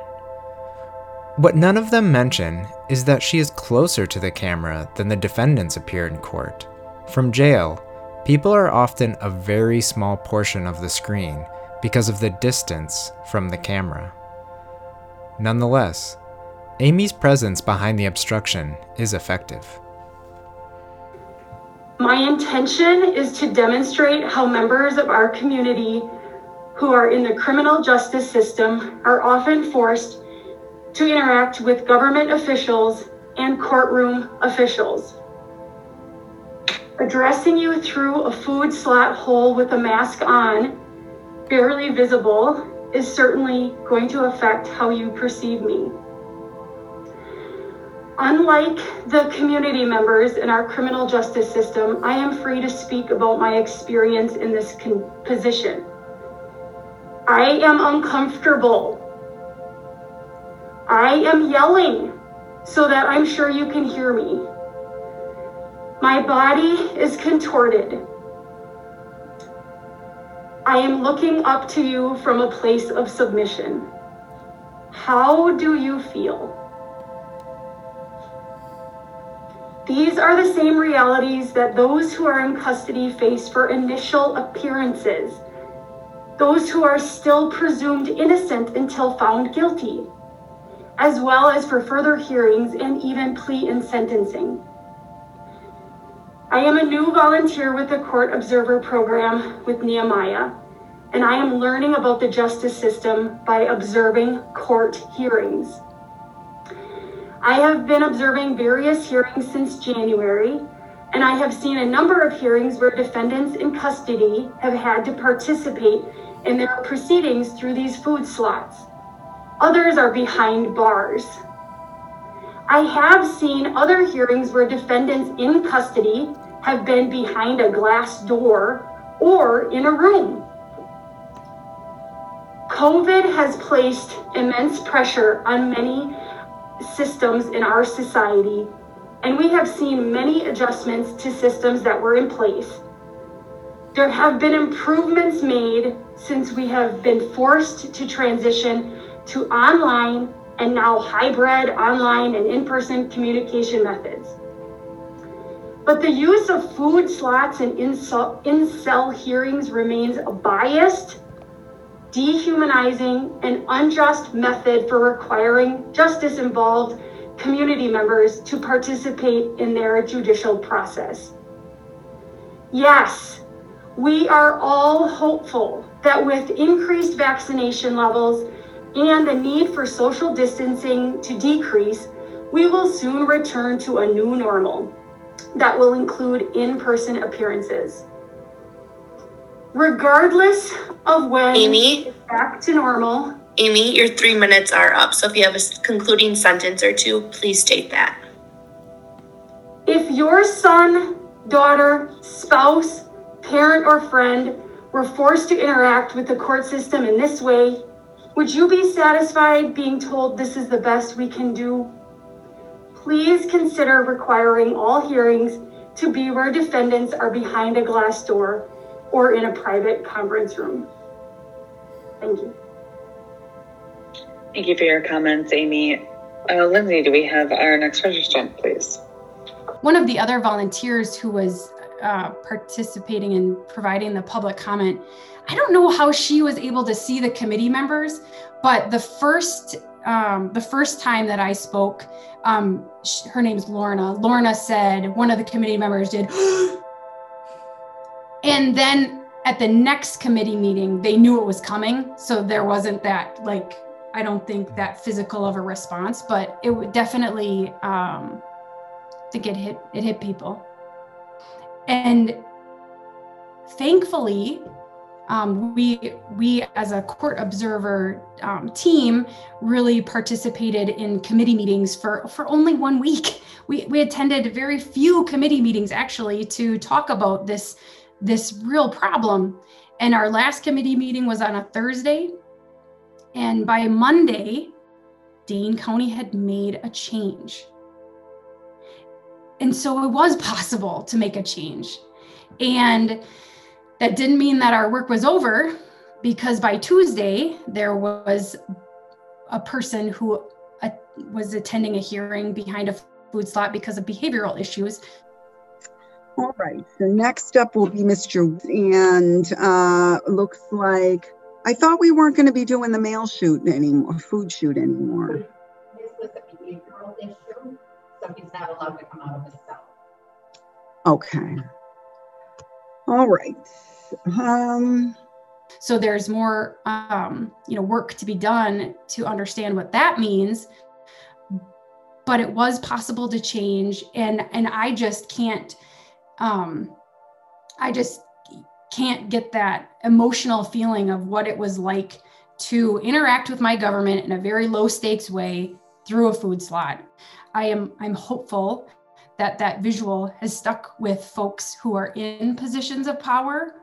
What 1.35 1.57
none 1.57 1.75
of 1.75 1.91
them 1.91 2.09
mention 2.09 2.65
is 2.89 3.03
that 3.03 3.21
she 3.21 3.39
is 3.39 3.49
closer 3.51 4.05
to 4.07 4.19
the 4.19 4.31
camera 4.31 4.89
than 4.95 5.09
the 5.09 5.15
defendants 5.17 5.75
appear 5.75 6.07
in 6.07 6.17
court. 6.19 6.67
From 7.09 7.33
jail, 7.33 7.83
people 8.23 8.53
are 8.53 8.71
often 8.71 9.17
a 9.19 9.29
very 9.29 9.81
small 9.81 10.15
portion 10.15 10.65
of 10.65 10.79
the 10.79 10.89
screen 10.89 11.45
because 11.81 12.09
of 12.09 12.19
the 12.19 12.29
distance 12.29 13.11
from 13.29 13.49
the 13.49 13.57
camera. 13.57 14.13
Nonetheless, 15.39 16.17
Amy's 16.79 17.11
presence 17.11 17.61
behind 17.61 17.97
the 17.97 18.05
obstruction 18.05 18.75
is 18.97 19.13
effective. 19.13 19.65
My 21.99 22.15
intention 22.15 23.13
is 23.13 23.39
to 23.39 23.53
demonstrate 23.53 24.25
how 24.25 24.45
members 24.45 24.97
of 24.97 25.09
our 25.09 25.29
community 25.29 26.01
who 26.75 26.93
are 26.93 27.09
in 27.09 27.23
the 27.23 27.33
criminal 27.33 27.81
justice 27.81 28.29
system 28.29 29.01
are 29.05 29.21
often 29.21 29.71
forced 29.71 30.19
to 30.93 31.07
interact 31.07 31.61
with 31.61 31.87
government 31.87 32.31
officials 32.31 33.09
and 33.37 33.59
courtroom 33.59 34.29
officials. 34.41 35.15
Addressing 36.99 37.57
you 37.57 37.81
through 37.81 38.23
a 38.23 38.31
food 38.31 38.73
slot 38.73 39.15
hole 39.15 39.55
with 39.55 39.71
a 39.71 39.77
mask 39.77 40.21
on, 40.21 40.79
barely 41.49 41.89
visible, 41.89 42.89
is 42.93 43.07
certainly 43.07 43.73
going 43.87 44.07
to 44.09 44.23
affect 44.23 44.67
how 44.67 44.89
you 44.89 45.09
perceive 45.11 45.61
me. 45.61 45.91
Unlike 48.17 48.77
the 49.07 49.25
community 49.35 49.83
members 49.83 50.37
in 50.37 50.49
our 50.49 50.63
criminal 50.63 51.05
justice 51.05 51.51
system, 51.51 51.99
I 52.01 52.13
am 52.13 52.31
free 52.31 52.61
to 52.61 52.69
speak 52.69 53.09
about 53.09 53.37
my 53.39 53.57
experience 53.57 54.35
in 54.35 54.53
this 54.53 54.75
position. 55.25 55.83
I 57.27 57.59
am 57.61 57.79
uncomfortable. 57.81 59.01
I 60.87 61.15
am 61.25 61.49
yelling 61.49 62.13
so 62.63 62.87
that 62.87 63.05
I'm 63.05 63.25
sure 63.25 63.49
you 63.49 63.65
can 63.65 63.83
hear 63.83 64.13
me. 64.13 64.39
My 66.01 66.21
body 66.21 66.77
is 66.97 67.17
contorted. 67.17 67.99
I 70.67 70.79
am 70.79 71.03
looking 71.03 71.45
up 71.45 71.67
to 71.69 71.81
you 71.83 72.17
from 72.23 72.41
a 72.41 72.49
place 72.49 72.89
of 72.89 73.07
submission. 73.07 73.87
How 74.89 75.55
do 75.57 75.75
you 75.75 76.01
feel? 76.01 76.53
These 79.85 80.17
are 80.17 80.35
the 80.35 80.51
same 80.55 80.75
realities 80.75 81.53
that 81.53 81.75
those 81.75 82.13
who 82.13 82.25
are 82.25 82.43
in 82.43 82.59
custody 82.59 83.11
face 83.11 83.47
for 83.47 83.67
initial 83.69 84.35
appearances, 84.37 85.39
those 86.39 86.67
who 86.71 86.83
are 86.83 86.97
still 86.97 87.51
presumed 87.51 88.09
innocent 88.09 88.75
until 88.75 89.19
found 89.19 89.53
guilty, 89.53 90.01
as 90.97 91.19
well 91.19 91.47
as 91.47 91.67
for 91.67 91.79
further 91.79 92.15
hearings 92.15 92.73
and 92.73 93.03
even 93.03 93.35
plea 93.35 93.67
and 93.69 93.83
sentencing. 93.83 94.63
I 96.51 96.59
am 96.59 96.77
a 96.77 96.83
new 96.83 97.11
volunteer 97.11 97.73
with 97.73 97.89
the 97.89 97.97
Court 97.97 98.31
Observer 98.31 98.79
Program 98.79 99.65
with 99.65 99.81
Nehemiah, 99.81 100.51
and 101.11 101.25
I 101.25 101.37
am 101.37 101.55
learning 101.55 101.95
about 101.95 102.19
the 102.19 102.27
justice 102.27 102.77
system 102.77 103.39
by 103.47 103.61
observing 103.61 104.39
court 104.53 104.95
hearings. 105.17 105.81
I 107.41 107.55
have 107.55 107.87
been 107.87 108.03
observing 108.03 108.57
various 108.57 109.09
hearings 109.09 109.51
since 109.51 109.79
January, 109.79 110.59
and 111.13 111.23
I 111.23 111.35
have 111.35 111.51
seen 111.51 111.79
a 111.79 111.85
number 111.85 112.21
of 112.21 112.39
hearings 112.39 112.77
where 112.77 112.91
defendants 112.91 113.55
in 113.55 113.75
custody 113.75 114.47
have 114.61 114.73
had 114.73 115.03
to 115.05 115.13
participate 115.13 116.03
in 116.45 116.57
their 116.57 116.77
proceedings 116.83 117.53
through 117.53 117.73
these 117.73 117.97
food 117.97 118.23
slots. 118.23 118.83
Others 119.61 119.97
are 119.97 120.13
behind 120.13 120.75
bars. 120.75 121.25
I 122.67 122.79
have 122.79 123.27
seen 123.27 123.77
other 123.77 124.05
hearings 124.05 124.51
where 124.51 124.67
defendants 124.67 125.39
in 125.39 125.63
custody 125.63 126.33
have 126.63 126.83
been 126.83 127.11
behind 127.11 127.61
a 127.61 127.69
glass 127.69 128.23
door 128.23 128.89
or 129.19 129.71
in 129.71 129.85
a 129.85 129.91
room. 129.91 130.43
COVID 132.71 133.35
has 133.35 133.55
placed 133.57 134.15
immense 134.35 134.79
pressure 134.79 135.43
on 135.45 135.69
many 135.69 136.15
systems 136.95 137.45
in 137.47 137.63
our 137.63 137.85
society, 137.85 138.67
and 139.21 139.37
we 139.37 139.47
have 139.49 139.67
seen 139.67 140.11
many 140.11 140.47
adjustments 140.47 141.21
to 141.23 141.31
systems 141.31 141.83
that 141.83 142.01
were 142.01 142.15
in 142.15 142.27
place. 142.27 142.79
There 143.93 144.09
have 144.09 144.39
been 144.39 144.55
improvements 144.55 145.43
made 145.43 145.95
since 146.15 146.51
we 146.51 146.67
have 146.67 147.03
been 147.03 147.31
forced 147.33 147.93
to 147.93 148.07
transition 148.07 148.99
to 149.27 149.45
online 149.49 150.33
and 150.59 150.73
now 150.73 150.99
hybrid 150.99 151.69
online 151.71 152.35
and 152.35 152.47
in 152.47 152.65
person 152.65 153.09
communication 153.09 153.83
methods. 153.83 154.29
But 155.85 156.01
the 156.01 156.09
use 156.09 156.49
of 156.49 156.75
food 156.75 157.09
slots 157.09 157.59
and 157.59 157.77
in 157.77 157.95
cell 157.95 159.11
hearings 159.11 159.69
remains 159.69 160.17
a 160.17 160.31
biased, 160.31 161.19
dehumanizing, 162.11 163.39
and 163.43 163.63
unjust 163.69 164.33
method 164.33 164.89
for 164.89 164.99
requiring 164.99 165.93
justice 165.93 166.39
involved 166.39 167.01
community 167.37 167.87
members 167.87 168.39
to 168.41 168.57
participate 168.57 169.59
in 169.59 169.73
their 169.73 170.01
judicial 170.01 170.57
process. 170.57 171.33
Yes, 172.71 173.41
we 173.95 174.27
are 174.27 174.59
all 174.59 175.07
hopeful 175.07 175.85
that 176.01 176.25
with 176.25 176.49
increased 176.49 177.17
vaccination 177.17 177.95
levels 177.95 178.51
and 178.95 179.27
the 179.27 179.33
need 179.33 179.69
for 179.73 179.85
social 179.85 180.33
distancing 180.33 181.21
to 181.21 181.37
decrease, 181.37 182.07
we 182.51 182.67
will 182.67 182.89
soon 182.89 183.25
return 183.27 183.77
to 183.79 183.99
a 183.99 184.05
new 184.07 184.35
normal 184.35 184.93
that 185.55 185.77
will 185.77 185.93
include 185.93 186.55
in 186.55 186.79
person 186.79 187.23
appearances. 187.23 188.05
Regardless 189.73 190.73
of 191.05 191.29
when 191.29 191.55
Amy? 191.55 192.13
back 192.29 192.61
to 192.61 192.73
normal, 192.73 193.37
Amy, 193.57 193.95
your 193.95 194.07
three 194.09 194.35
minutes 194.35 194.71
are 194.71 194.93
up. 194.93 195.13
So 195.13 195.27
if 195.27 195.35
you 195.35 195.43
have 195.43 195.55
a 195.55 195.59
concluding 195.83 196.35
sentence 196.35 196.83
or 196.83 196.93
two, 196.93 197.21
please 197.31 197.61
state 197.61 197.89
that. 197.91 198.17
if 199.87 200.09
your 200.11 200.43
son, 200.43 201.15
daughter, 201.47 202.11
spouse, 202.21 203.05
parent, 203.41 203.85
or 203.85 204.01
friend 204.01 204.55
were 204.91 205.03
forced 205.03 205.49
to 205.49 205.59
interact 205.61 206.15
with 206.15 206.27
the 206.27 206.35
court 206.35 206.65
system 206.65 207.05
in 207.05 207.17
this 207.17 207.41
way, 207.41 207.83
would 208.35 208.53
you 208.53 208.67
be 208.67 208.91
satisfied 208.91 209.73
being 209.73 209.99
told 209.99 210.37
this 210.37 210.57
is 210.57 210.67
the 210.67 210.77
best 210.77 211.15
we 211.15 211.27
can 211.27 211.53
do? 211.53 211.91
Please 212.95 213.49
consider 213.49 214.03
requiring 214.03 214.75
all 214.75 215.07
hearings 215.07 215.59
to 215.95 216.11
be 216.11 216.31
where 216.31 216.51
defendants 216.51 217.13
are 217.13 217.31
behind 217.31 217.77
a 217.77 217.81
glass 217.81 218.25
door 218.25 218.69
or 219.11 219.33
in 219.33 219.45
a 219.45 219.53
private 219.53 220.03
conference 220.03 220.57
room. 220.57 220.87
Thank 222.19 222.39
you. 222.39 222.55
Thank 224.53 224.67
you 224.67 224.77
for 224.77 224.83
your 224.83 225.01
comments, 225.01 225.53
Amy. 225.53 226.05
Uh, 226.49 226.65
Lindsay, 226.65 227.01
do 227.01 227.11
we 227.11 227.25
have 227.25 227.51
our 227.51 227.77
next 227.77 228.03
registrant, 228.03 228.57
please? 228.57 228.97
One 229.81 229.95
of 229.95 230.07
the 230.07 230.19
other 230.19 230.39
volunteers 230.39 231.15
who 231.15 231.29
was 231.29 231.71
uh, 232.01 232.29
participating 232.31 233.33
in 233.33 233.57
providing 233.67 234.13
the 234.13 234.21
public 234.21 234.57
comment, 234.57 234.99
I 235.47 235.55
don't 235.55 235.73
know 235.73 235.89
how 235.89 236.11
she 236.11 236.41
was 236.41 236.57
able 236.57 236.83
to 236.83 236.95
see 236.95 237.19
the 237.19 237.29
committee 237.29 237.69
members, 237.69 238.21
but 238.63 238.91
the 238.91 238.99
first 238.99 239.77
um, 240.05 240.51
the 240.53 240.61
first 240.61 241.01
time 241.01 241.25
that 241.27 241.39
I 241.39 241.53
spoke, 241.53 242.05
um, 242.43 242.85
sh- 243.03 243.23
her 243.31 243.41
name's 243.41 243.67
Lorna. 243.67 244.13
Lorna 244.13 244.53
said 244.53 245.15
one 245.15 245.31
of 245.31 245.39
the 245.39 245.43
committee 245.43 245.77
members 245.77 246.09
did, 246.09 246.29
and 248.43 248.75
then 248.75 249.23
at 249.45 249.59
the 249.59 249.67
next 249.67 250.19
committee 250.19 250.55
meeting, 250.55 251.01
they 251.01 251.17
knew 251.17 251.39
it 251.39 251.45
was 251.45 251.59
coming, 251.59 252.13
so 252.17 252.43
there 252.43 252.63
wasn't 252.63 253.03
that 253.03 253.43
like 253.43 253.73
I 254.13 254.23
don't 254.23 254.45
think 254.47 254.75
that 254.75 255.03
physical 255.03 255.45
of 255.45 255.55
a 255.55 255.61
response, 255.61 256.21
but 256.21 256.59
it 256.63 256.69
would 256.69 256.91
definitely 256.91 257.69
um, 257.83 258.41
I 258.43 259.29
think 259.31 259.47
it 259.47 259.57
hit 259.57 259.79
it 259.93 260.03
hit 260.03 260.21
people, 260.21 260.65
and 261.87 262.37
thankfully 263.69 264.61
um, 265.27 265.73
we 265.73 266.13
we 266.35 266.63
as 266.75 266.91
a 266.91 267.01
court 267.01 267.39
observer 267.39 268.21
um, 268.41 268.69
team 268.69 269.25
really 269.61 270.01
participated 270.01 270.89
in 270.89 271.19
committee 271.21 271.55
meetings 271.55 271.95
for 271.95 272.27
for 272.27 272.47
only 272.47 272.73
one 272.73 272.99
week. 272.99 273.41
We 273.67 273.87
we 273.87 274.01
attended 274.01 274.53
very 274.53 274.79
few 274.79 275.23
committee 275.23 275.59
meetings 275.59 275.91
actually 275.91 276.45
to 276.45 276.77
talk 276.77 277.09
about 277.09 277.47
this 277.47 277.77
this 278.21 278.61
real 278.63 278.89
problem. 278.91 279.59
And 279.99 280.13
our 280.13 280.29
last 280.29 280.61
committee 280.61 280.95
meeting 280.95 281.25
was 281.25 281.41
on 281.41 281.55
a 281.55 281.63
thursday. 281.63 282.29
And 283.33 283.65
by 283.65 283.87
monday 283.87 284.69
dane 285.45 285.77
county 285.77 286.09
had 286.09 286.33
made 286.33 286.79
a 286.83 286.89
change. 286.89 287.65
And 289.59 289.75
so 289.75 290.03
it 290.03 290.09
was 290.09 290.35
possible 290.51 291.03
to 291.03 291.17
make 291.17 291.35
a 291.35 291.43
change. 291.43 291.99
And 292.59 293.23
that 294.05 294.15
didn't 294.15 294.37
mean 294.37 294.59
that 294.59 294.71
our 294.71 294.91
work 294.91 295.09
was 295.09 295.25
over 295.25 295.75
because 296.21 296.59
by 296.59 296.77
Tuesday, 296.77 297.57
there 297.67 297.95
was 297.95 298.55
a 299.49 299.59
person 299.59 300.09
who 300.09 300.47
uh, 300.83 300.91
was 301.31 301.55
attending 301.55 301.95
a 301.95 301.99
hearing 301.99 302.53
behind 302.53 302.87
a 302.87 302.95
food 303.31 303.47
slot 303.47 303.73
because 303.73 303.97
of 303.97 304.05
behavioral 304.05 304.59
issues. 304.59 305.01
All 306.37 306.53
right, 306.57 306.85
so 306.99 307.05
next 307.05 307.57
up 307.57 307.75
will 307.75 307.89
be 307.89 308.01
Mr. 308.01 308.63
And 308.65 309.51
uh, 309.57 310.19
looks 310.31 310.59
like, 310.71 311.33
I 311.65 311.73
thought 311.73 311.99
we 311.99 312.11
weren't 312.11 312.35
going 312.35 312.45
to 312.45 312.53
be 312.53 312.65
doing 312.65 312.91
the 312.91 312.99
mail 312.99 313.25
shoot 313.25 313.67
anymore, 313.67 314.19
food 314.19 314.51
chute 314.51 314.77
anymore. 314.77 315.47
This 315.97 316.11
was 316.19 316.29
a 316.35 316.63
behavioral 316.63 317.17
issue, 317.23 317.75
so 318.21 318.35
he's 318.37 318.53
not 318.53 318.69
allowed 318.69 318.99
to 318.99 319.05
come 319.05 319.21
out 319.21 319.35
of 319.37 319.45
his 319.45 319.53
cell. 319.65 319.83
Okay. 321.07 321.55
All 323.07 323.27
right. 323.27 323.55
Um, 324.37 325.15
So 325.79 325.97
there's 325.97 326.29
more, 326.29 326.77
um, 326.85 327.51
you 327.67 327.75
know, 327.75 327.81
work 327.81 328.13
to 328.15 328.25
be 328.25 328.35
done 328.35 328.95
to 329.09 329.25
understand 329.25 329.75
what 329.75 329.91
that 329.91 330.19
means. 330.19 330.67
But 332.25 332.39
it 332.39 332.51
was 332.51 332.79
possible 332.79 333.27
to 333.29 333.39
change, 333.39 334.03
and 334.15 334.45
and 334.51 334.67
I 334.67 334.93
just 334.95 335.29
can't, 335.29 335.75
um, 336.39 336.95
I 337.79 337.91
just 337.91 338.21
can't 338.91 339.29
get 339.29 339.51
that 339.51 339.91
emotional 340.03 340.63
feeling 340.63 341.09
of 341.09 341.27
what 341.27 341.47
it 341.47 341.57
was 341.57 341.77
like 341.77 342.21
to 342.57 342.99
interact 343.03 343.49
with 343.49 343.61
my 343.61 343.75
government 343.75 344.25
in 344.25 344.31
a 344.31 344.39
very 344.39 344.67
low 344.67 344.87
stakes 344.87 345.29
way 345.29 345.75
through 346.07 346.29
a 346.29 346.33
food 346.33 346.61
slot. 346.61 347.03
I 347.53 347.65
am 347.65 347.91
I'm 347.99 348.15
hopeful 348.15 348.87
that 349.37 349.57
that 349.59 349.81
visual 349.81 350.33
has 350.39 350.55
stuck 350.55 350.95
with 350.99 351.23
folks 351.23 351.75
who 351.75 351.95
are 351.95 352.07
in 352.15 352.55
positions 352.55 353.07
of 353.07 353.19
power. 353.19 353.75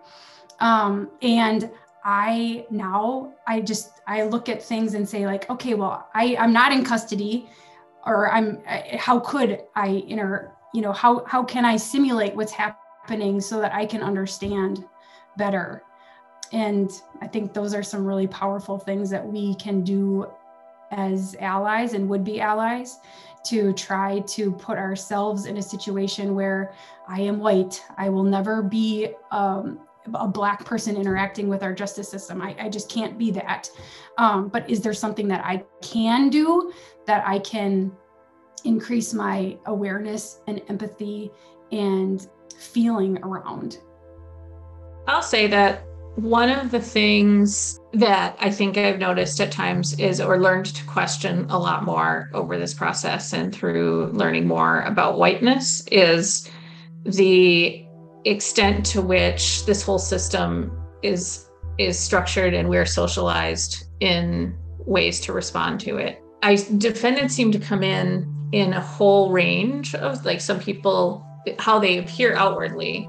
Um, 0.61 1.11
and 1.23 1.71
i 2.05 2.67
now 2.71 3.33
i 3.47 3.61
just 3.61 4.01
i 4.07 4.23
look 4.23 4.49
at 4.49 4.63
things 4.63 4.95
and 4.95 5.09
say 5.09 5.25
like 5.25 5.49
okay 5.49 5.75
well 5.75 6.09
i 6.15 6.37
i'm 6.39 6.53
not 6.53 6.73
in 6.73 6.85
custody 6.85 7.49
or 8.07 8.31
i'm 8.33 8.61
I, 8.67 8.97
how 8.99 9.21
could 9.21 9.61
i 9.77 10.03
inter 10.09 10.53
you 10.75 10.83
know 10.83 10.93
how 10.93 11.25
how 11.27 11.45
can 11.45 11.65
i 11.65 11.77
simulate 11.77 12.35
what's 12.35 12.53
happening 12.53 13.41
so 13.41 13.61
that 13.61 13.73
i 13.73 13.87
can 13.87 14.03
understand 14.03 14.85
better? 15.37 15.83
And 16.53 16.91
i 17.21 17.27
think 17.27 17.55
those 17.55 17.73
are 17.73 17.83
some 17.83 18.05
really 18.05 18.27
powerful 18.27 18.79
things 18.79 19.09
that 19.11 19.27
we 19.27 19.55
can 19.55 19.83
do 19.83 20.27
as 20.91 21.35
allies 21.41 21.95
and 21.95 22.09
would 22.09 22.25
be 22.25 22.41
allies 22.41 22.99
to 23.45 23.73
try 23.73 24.21
to 24.21 24.53
put 24.53 24.79
ourselves 24.79 25.47
in 25.47 25.57
a 25.57 25.63
situation 25.63 26.35
where 26.35 26.73
I 27.09 27.21
am 27.21 27.39
white. 27.39 27.83
I 27.97 28.09
will 28.09 28.23
never 28.23 28.63
be 28.63 29.09
um, 29.31 29.81
a 30.15 30.27
black 30.27 30.65
person 30.65 30.97
interacting 30.97 31.49
with 31.49 31.63
our 31.63 31.73
justice 31.73 32.09
system. 32.09 32.41
I, 32.43 32.57
I 32.59 32.69
just 32.69 32.91
can't 32.91 33.19
be 33.19 33.31
that. 33.33 33.71
Um, 34.19 34.49
but 34.49 34.69
is 34.69 34.81
there 34.81 34.95
something 34.95 35.29
that 35.29 35.45
I 35.45 35.65
can 35.81 36.29
do 36.29 36.73
that 37.07 37.27
I 37.27 37.39
can 37.39 37.93
increase 38.65 39.13
my 39.13 39.59
awareness 39.67 40.41
and 40.47 40.63
empathy 40.69 41.31
and 41.71 42.29
feeling 42.57 43.19
around. 43.23 43.79
I'll 45.09 45.23
say 45.23 45.47
that 45.49 45.85
one 46.17 46.51
of 46.51 46.71
the 46.71 46.81
things 46.81 47.81
that 47.95 48.37
I 48.39 48.51
think 48.51 48.77
I've 48.77 48.99
noticed 48.99 49.41
at 49.41 49.51
times 49.51 49.99
is, 49.99 50.21
or 50.21 50.39
learned 50.39 50.67
to 50.67 50.85
question 50.85 51.47
a 51.49 51.59
lot 51.59 51.85
more 51.85 52.31
over 52.35 52.59
this 52.59 52.75
process 52.75 53.33
and 53.33 53.55
through 53.55 54.09
learning 54.13 54.47
more 54.47 54.83
about 54.83 55.19
whiteness, 55.19 55.87
is 55.91 56.51
the 57.05 57.87
extent 58.25 58.85
to 58.87 59.01
which 59.01 59.65
this 59.67 59.83
whole 59.83 59.99
system 59.99 60.71
is 61.03 61.49
is 61.79 61.99
structured 61.99 62.53
and 62.53 62.69
we're 62.69 62.87
socialized 62.87 63.85
in 64.01 64.55
ways 64.79 65.19
to 65.21 65.33
respond 65.33 65.81
to 65.81 65.97
it. 65.97 66.23
I 66.43 66.57
defendants 66.77 67.35
seem 67.35 67.51
to 67.53 67.59
come 67.59 67.83
in 67.83 68.31
in 68.53 68.75
a 68.75 68.81
whole 68.81 69.33
range 69.33 69.95
of 69.95 70.25
like 70.27 70.41
some 70.41 70.61
people 70.61 71.27
how 71.59 71.79
they 71.79 71.99
appear 71.99 72.37
outwardly 72.37 73.09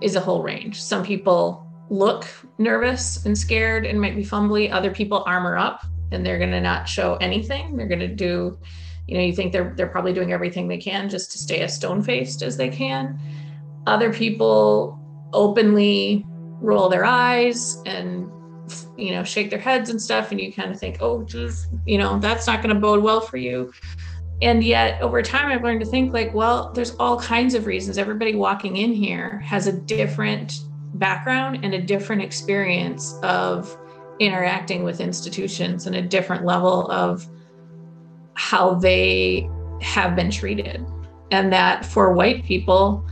is 0.00 0.16
a 0.16 0.20
whole 0.20 0.42
range. 0.42 0.82
Some 0.82 1.04
people 1.04 1.61
look 1.92 2.26
nervous 2.56 3.24
and 3.26 3.36
scared 3.36 3.84
and 3.84 4.00
might 4.00 4.16
be 4.16 4.24
fumbly. 4.24 4.72
Other 4.72 4.90
people 4.90 5.22
armor 5.26 5.58
up 5.58 5.84
and 6.10 6.24
they're 6.24 6.38
going 6.38 6.50
to 6.50 6.60
not 6.60 6.88
show 6.88 7.16
anything. 7.16 7.76
They're 7.76 7.86
going 7.86 8.00
to 8.00 8.08
do, 8.08 8.58
you 9.06 9.18
know, 9.18 9.22
you 9.22 9.34
think 9.34 9.52
they're 9.52 9.74
they're 9.76 9.88
probably 9.88 10.14
doing 10.14 10.32
everything 10.32 10.68
they 10.68 10.78
can 10.78 11.10
just 11.10 11.32
to 11.32 11.38
stay 11.38 11.60
as 11.60 11.76
stone 11.76 12.02
faced 12.02 12.42
as 12.42 12.56
they 12.56 12.70
can. 12.70 13.20
Other 13.86 14.10
people 14.12 14.98
openly 15.34 16.24
roll 16.60 16.88
their 16.88 17.04
eyes 17.04 17.82
and 17.84 18.30
you 18.96 19.10
know 19.10 19.24
shake 19.24 19.50
their 19.50 19.58
heads 19.58 19.90
and 19.90 20.00
stuff 20.00 20.30
and 20.30 20.40
you 20.40 20.52
kind 20.52 20.70
of 20.70 20.78
think 20.78 20.98
oh 21.00 21.22
geez 21.24 21.66
you 21.84 21.98
know 21.98 22.18
that's 22.20 22.46
not 22.46 22.62
going 22.62 22.72
to 22.72 22.80
bode 22.80 23.02
well 23.02 23.20
for 23.20 23.36
you 23.36 23.72
and 24.40 24.62
yet 24.62 25.00
over 25.02 25.20
time 25.20 25.50
i've 25.50 25.64
learned 25.64 25.80
to 25.80 25.86
think 25.86 26.12
like 26.12 26.32
well 26.32 26.70
there's 26.72 26.94
all 26.96 27.18
kinds 27.18 27.54
of 27.54 27.66
reasons 27.66 27.98
everybody 27.98 28.34
walking 28.36 28.76
in 28.76 28.92
here 28.92 29.40
has 29.40 29.66
a 29.66 29.72
different 29.72 30.60
background 31.02 31.58
and 31.64 31.74
a 31.74 31.82
different 31.82 32.22
experience 32.22 33.18
of 33.24 33.76
interacting 34.20 34.84
with 34.84 35.00
institutions 35.00 35.88
and 35.88 35.96
a 35.96 36.00
different 36.00 36.44
level 36.44 36.88
of 36.92 37.26
how 38.34 38.74
they 38.74 39.50
have 39.80 40.14
been 40.14 40.30
treated 40.30 40.86
and 41.32 41.52
that 41.52 41.84
for 41.84 42.12
white 42.12 42.44
people 42.44 43.04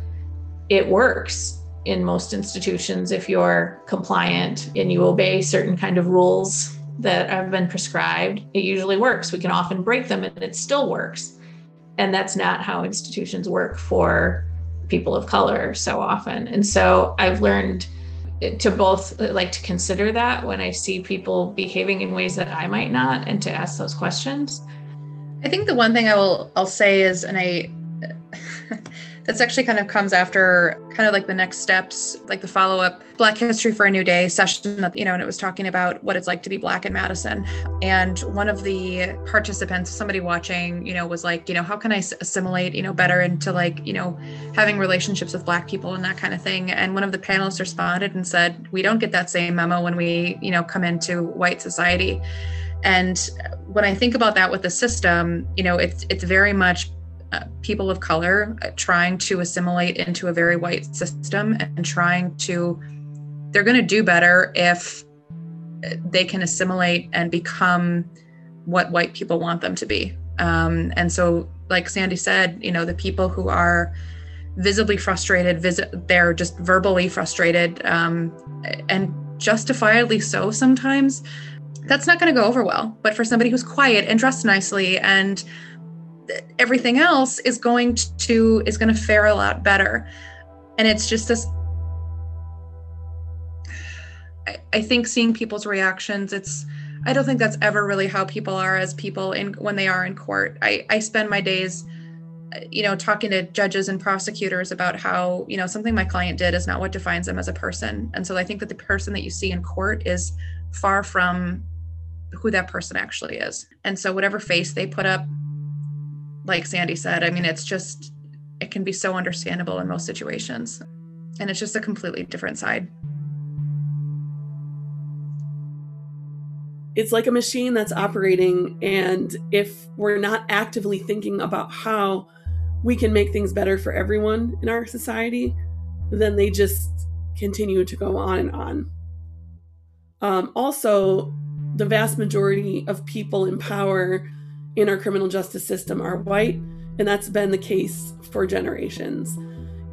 it 0.69 0.87
works 0.87 1.65
in 1.85 2.05
most 2.05 2.33
institutions 2.33 3.11
if 3.11 3.29
you're 3.29 3.83
compliant 3.89 4.71
and 4.77 4.93
you 4.93 5.05
obey 5.05 5.43
certain 5.43 5.77
kind 5.77 5.99
of 5.99 6.07
rules 6.07 6.79
that 7.01 7.29
have 7.29 7.51
been 7.51 7.67
prescribed, 7.67 8.43
it 8.53 8.63
usually 8.63 8.99
works. 8.99 9.33
We 9.33 9.39
can 9.39 9.51
often 9.51 9.83
break 9.83 10.07
them 10.07 10.23
and 10.23 10.43
it 10.43 10.55
still 10.55 10.91
works. 10.91 11.39
And 11.99 12.15
that's 12.15 12.37
not 12.37 12.63
how 12.63 12.85
institutions 12.85 13.49
work 13.49 13.79
for 13.79 14.47
people 14.91 15.15
of 15.15 15.27
color 15.27 15.73
so 15.73 16.01
often. 16.01 16.49
And 16.49 16.67
so 16.67 17.15
I've 17.19 17.41
learned 17.41 17.87
to 18.59 18.71
both 18.71 19.19
like 19.21 19.53
to 19.53 19.63
consider 19.63 20.13
that 20.13 20.47
when 20.47 20.61
I 20.61 20.71
see 20.71 21.01
people 21.01 21.53
behaving 21.53 22.01
in 22.01 22.13
ways 22.13 22.37
that 22.37 22.49
I 22.49 22.67
might 22.67 22.91
not 22.91 23.29
and 23.29 23.43
to 23.43 23.51
ask 23.51 23.79
those 23.79 23.95
questions. 23.95 24.63
I 25.45 25.49
think 25.49 25.67
the 25.67 25.75
one 25.75 25.93
thing 25.93 26.09
I 26.09 26.15
will 26.15 26.51
I'll 26.57 26.67
say 26.67 27.03
is 27.03 27.25
and 27.25 27.39
I 27.39 27.71
that's 29.25 29.41
actually 29.41 29.65
kind 29.65 29.79
of 29.79 29.87
comes 29.87 30.13
after 30.13 30.81
kind 30.95 31.07
of 31.07 31.13
like 31.13 31.27
the 31.27 31.35
next 31.35 31.59
steps, 31.59 32.19
like 32.27 32.41
the 32.41 32.49
follow 32.49 32.83
up 32.83 33.03
Black 33.17 33.37
History 33.37 33.73
for 33.73 33.87
a 33.87 33.91
New 33.91 34.03
Day 34.03 34.29
session 34.29 34.81
that, 34.81 34.97
you 34.97 35.05
know, 35.05 35.13
and 35.13 35.23
it 35.23 35.27
was 35.27 35.37
talking 35.37 35.67
about 35.67 36.03
what 36.03 36.17
it's 36.17 36.27
like 36.27 36.43
to 36.43 36.51
be 36.51 36.57
Black 36.57 36.87
in 36.87 36.93
Madison. 36.93 37.47
And 37.83 38.19
one 38.21 38.49
of 38.49 38.63
the 38.63 39.15
participants, 39.27 39.91
somebody 39.91 40.21
watching, 40.21 40.87
you 40.87 40.95
know, 40.95 41.07
was 41.07 41.23
like, 41.23 41.49
you 41.49 41.55
know, 41.55 41.63
how 41.63 41.77
can 41.77 41.93
I 41.93 41.97
assimilate, 41.97 42.75
you 42.75 42.83
know, 42.83 42.93
better 42.93 43.21
into 43.21 43.53
like, 43.53 43.87
you 43.87 43.93
know, 43.93 44.19
having 44.55 44.79
relationships 44.79 45.33
with 45.33 45.45
Black 45.45 45.69
people 45.69 45.95
and 45.95 46.05
that 46.05 46.17
kind 46.17 46.33
of 46.33 46.41
thing. 46.41 46.71
And 46.71 46.95
one 46.95 47.05
of 47.05 47.13
the 47.13 47.19
panelists 47.19 47.61
responded 47.61 48.15
and 48.15 48.27
said, 48.27 48.69
we 48.73 48.81
don't 48.83 48.99
get 48.99 49.13
that 49.13 49.29
same 49.29 49.55
memo 49.55 49.83
when 49.83 49.97
we, 49.97 50.39
you 50.41 50.51
know, 50.51 50.63
come 50.63 50.83
into 50.83 51.23
white 51.23 51.61
society. 51.61 52.21
And 52.83 53.31
when 53.67 53.85
I 53.85 53.95
think 53.95 54.15
about 54.15 54.35
that 54.37 54.51
with 54.51 54.63
the 54.63 54.71
system, 54.71 55.47
you 55.57 55.63
know, 55.63 55.77
it's 55.77 56.07
it's 56.09 56.25
very 56.25 56.55
much 56.55 56.91
uh, 57.33 57.45
people 57.63 57.91
of 57.91 58.01
color 58.01 58.57
uh, 58.63 58.71
trying 58.77 59.19
to 59.19 59.41
assimilate 59.41 59.97
into 59.97 60.29
a 60.29 60.33
very 60.33 60.57
white 60.57 60.85
system 60.95 61.57
and 61.61 61.85
trying 61.85 62.35
to 62.37 62.81
they're 63.51 63.65
going 63.65 63.77
to 63.77 63.83
do 63.83 64.03
better 64.03 64.53
if 64.55 65.05
uh, 65.85 65.91
they 66.05 66.25
can 66.25 66.43
assimilate 66.43 67.09
and 67.13 67.31
become 67.31 68.05
what 68.65 68.91
white 68.91 69.13
people 69.13 69.41
want 69.41 69.61
them 69.61 69.75
to 69.75 69.87
be. 69.87 70.17
Um, 70.39 70.93
and 70.97 71.13
so 71.13 71.49
like 71.69 71.89
sandy 71.89 72.17
said 72.17 72.59
you 72.61 72.73
know 72.73 72.85
the 72.85 72.95
people 72.95 73.29
who 73.29 73.49
are 73.49 73.93
visibly 74.57 74.97
frustrated 74.97 75.61
visit 75.61 76.09
they're 76.09 76.35
just 76.35 76.59
verbally 76.59 77.09
frustrated 77.09 77.85
um, 77.85 78.33
and 78.89 79.15
justifiably 79.39 80.19
so 80.19 80.51
sometimes 80.51 81.23
that's 81.91 82.07
not 82.07 82.21
going 82.21 82.33
to 82.33 82.41
go 82.41 82.47
over 82.47 82.63
well. 82.63 82.97
But 83.03 83.15
for 83.15 83.25
somebody 83.25 83.51
who's 83.51 83.63
quiet 83.63 84.07
and 84.09 84.19
dressed 84.19 84.45
nicely 84.45 84.99
and 84.99 85.43
everything 86.59 86.99
else 86.99 87.39
is 87.41 87.59
going 87.59 87.97
to 88.19 88.63
is 88.67 88.77
going 88.77 88.93
to 88.93 89.01
fare 89.01 89.27
a 89.27 89.35
lot 89.35 89.63
better. 89.63 90.09
And 90.79 90.87
it's 90.87 91.09
just 91.09 91.29
this 91.29 91.47
I, 94.47 94.57
I 94.73 94.83
think 94.83 95.07
seeing 95.07 95.35
people's 95.35 95.67
reactions 95.67 96.33
it's 96.33 96.65
i 97.07 97.13
don't 97.13 97.25
think 97.25 97.39
that's 97.39 97.57
ever 97.63 97.87
really 97.87 98.07
how 98.07 98.25
people 98.25 98.55
are 98.55 98.77
as 98.77 98.93
people 98.95 99.33
in 99.33 99.55
when 99.55 99.77
they 99.77 99.89
are 99.89 100.05
in 100.05 100.15
court. 100.15 100.59
I 100.63 100.87
i 100.91 100.99
spend 100.99 101.29
my 101.29 101.41
days 101.41 101.85
you 102.71 102.83
know 102.83 102.97
talking 102.97 103.31
to 103.31 103.43
judges 103.43 103.89
and 103.89 104.01
prosecutors 104.01 104.73
about 104.73 104.97
how 104.97 105.47
you 105.49 105.57
know 105.57 105.67
something 105.67 105.95
my 105.95 106.05
client 106.05 106.39
did 106.39 106.53
is 106.55 106.67
not 106.67 106.81
what 106.81 106.93
defines 106.93 107.27
them 107.27 107.39
as 107.39 107.49
a 107.49 107.53
person. 107.53 108.11
And 108.15 108.27
so 108.27 108.37
i 108.37 108.45
think 108.45 108.61
that 108.61 108.69
the 108.69 108.75
person 108.75 109.13
that 109.15 109.23
you 109.23 109.31
see 109.31 109.51
in 109.51 109.63
court 109.63 110.07
is 110.07 110.33
far 110.73 111.03
from 111.03 111.65
who 112.33 112.51
that 112.51 112.69
person 112.69 112.97
actually 112.97 113.37
is. 113.37 113.67
And 113.85 113.99
so 113.99 114.13
whatever 114.13 114.39
face 114.39 114.73
they 114.73 114.87
put 114.87 115.07
up 115.07 115.27
like 116.45 116.67
Sandy 116.67 116.97
said, 116.97 117.23
I 117.23 117.31
mean, 117.31 117.45
it's 117.45 117.65
just, 117.65 118.13
it 118.61 118.71
can 118.71 118.85
be 118.85 118.93
so 118.93 119.15
understandable 119.15 119.79
in 119.79 119.89
most 119.89 120.07
situations. 120.07 120.83
And 121.39 121.51
it's 121.51 121.59
just 121.61 121.77
a 121.77 121.81
completely 121.81 122.25
different 122.25 122.59
side. 122.59 122.89
It's 126.97 127.13
like 127.13 127.27
a 127.27 127.31
machine 127.31 127.73
that's 127.73 127.93
operating. 127.93 128.79
And 128.83 129.35
if 129.53 129.87
we're 129.97 130.19
not 130.19 130.45
actively 130.49 130.99
thinking 130.99 131.41
about 131.41 131.71
how 131.71 132.29
we 132.83 132.97
can 132.97 133.13
make 133.13 133.33
things 133.33 133.53
better 133.53 133.79
for 133.79 133.93
everyone 133.93 134.59
in 134.63 134.69
our 134.69 134.87
society, 134.87 135.55
then 136.11 136.37
they 136.37 136.51
just 136.51 136.91
continue 137.39 137.85
to 137.85 137.97
go 137.97 138.17
on 138.17 138.39
and 138.39 138.51
on. 138.51 138.91
Um, 140.21 140.53
also, 140.55 141.35
the 141.77 141.87
vast 141.87 142.19
majority 142.19 142.85
of 142.89 143.05
people 143.07 143.47
in 143.47 143.59
power 143.59 144.29
in 144.77 144.89
our 144.89 144.97
criminal 144.97 145.29
justice 145.29 145.67
system 145.67 146.01
are 146.01 146.19
white, 146.19 146.57
and 146.99 147.07
that's 147.07 147.29
been 147.29 147.51
the 147.51 147.59
case 147.59 148.13
for 148.31 148.47
generations. 148.47 149.37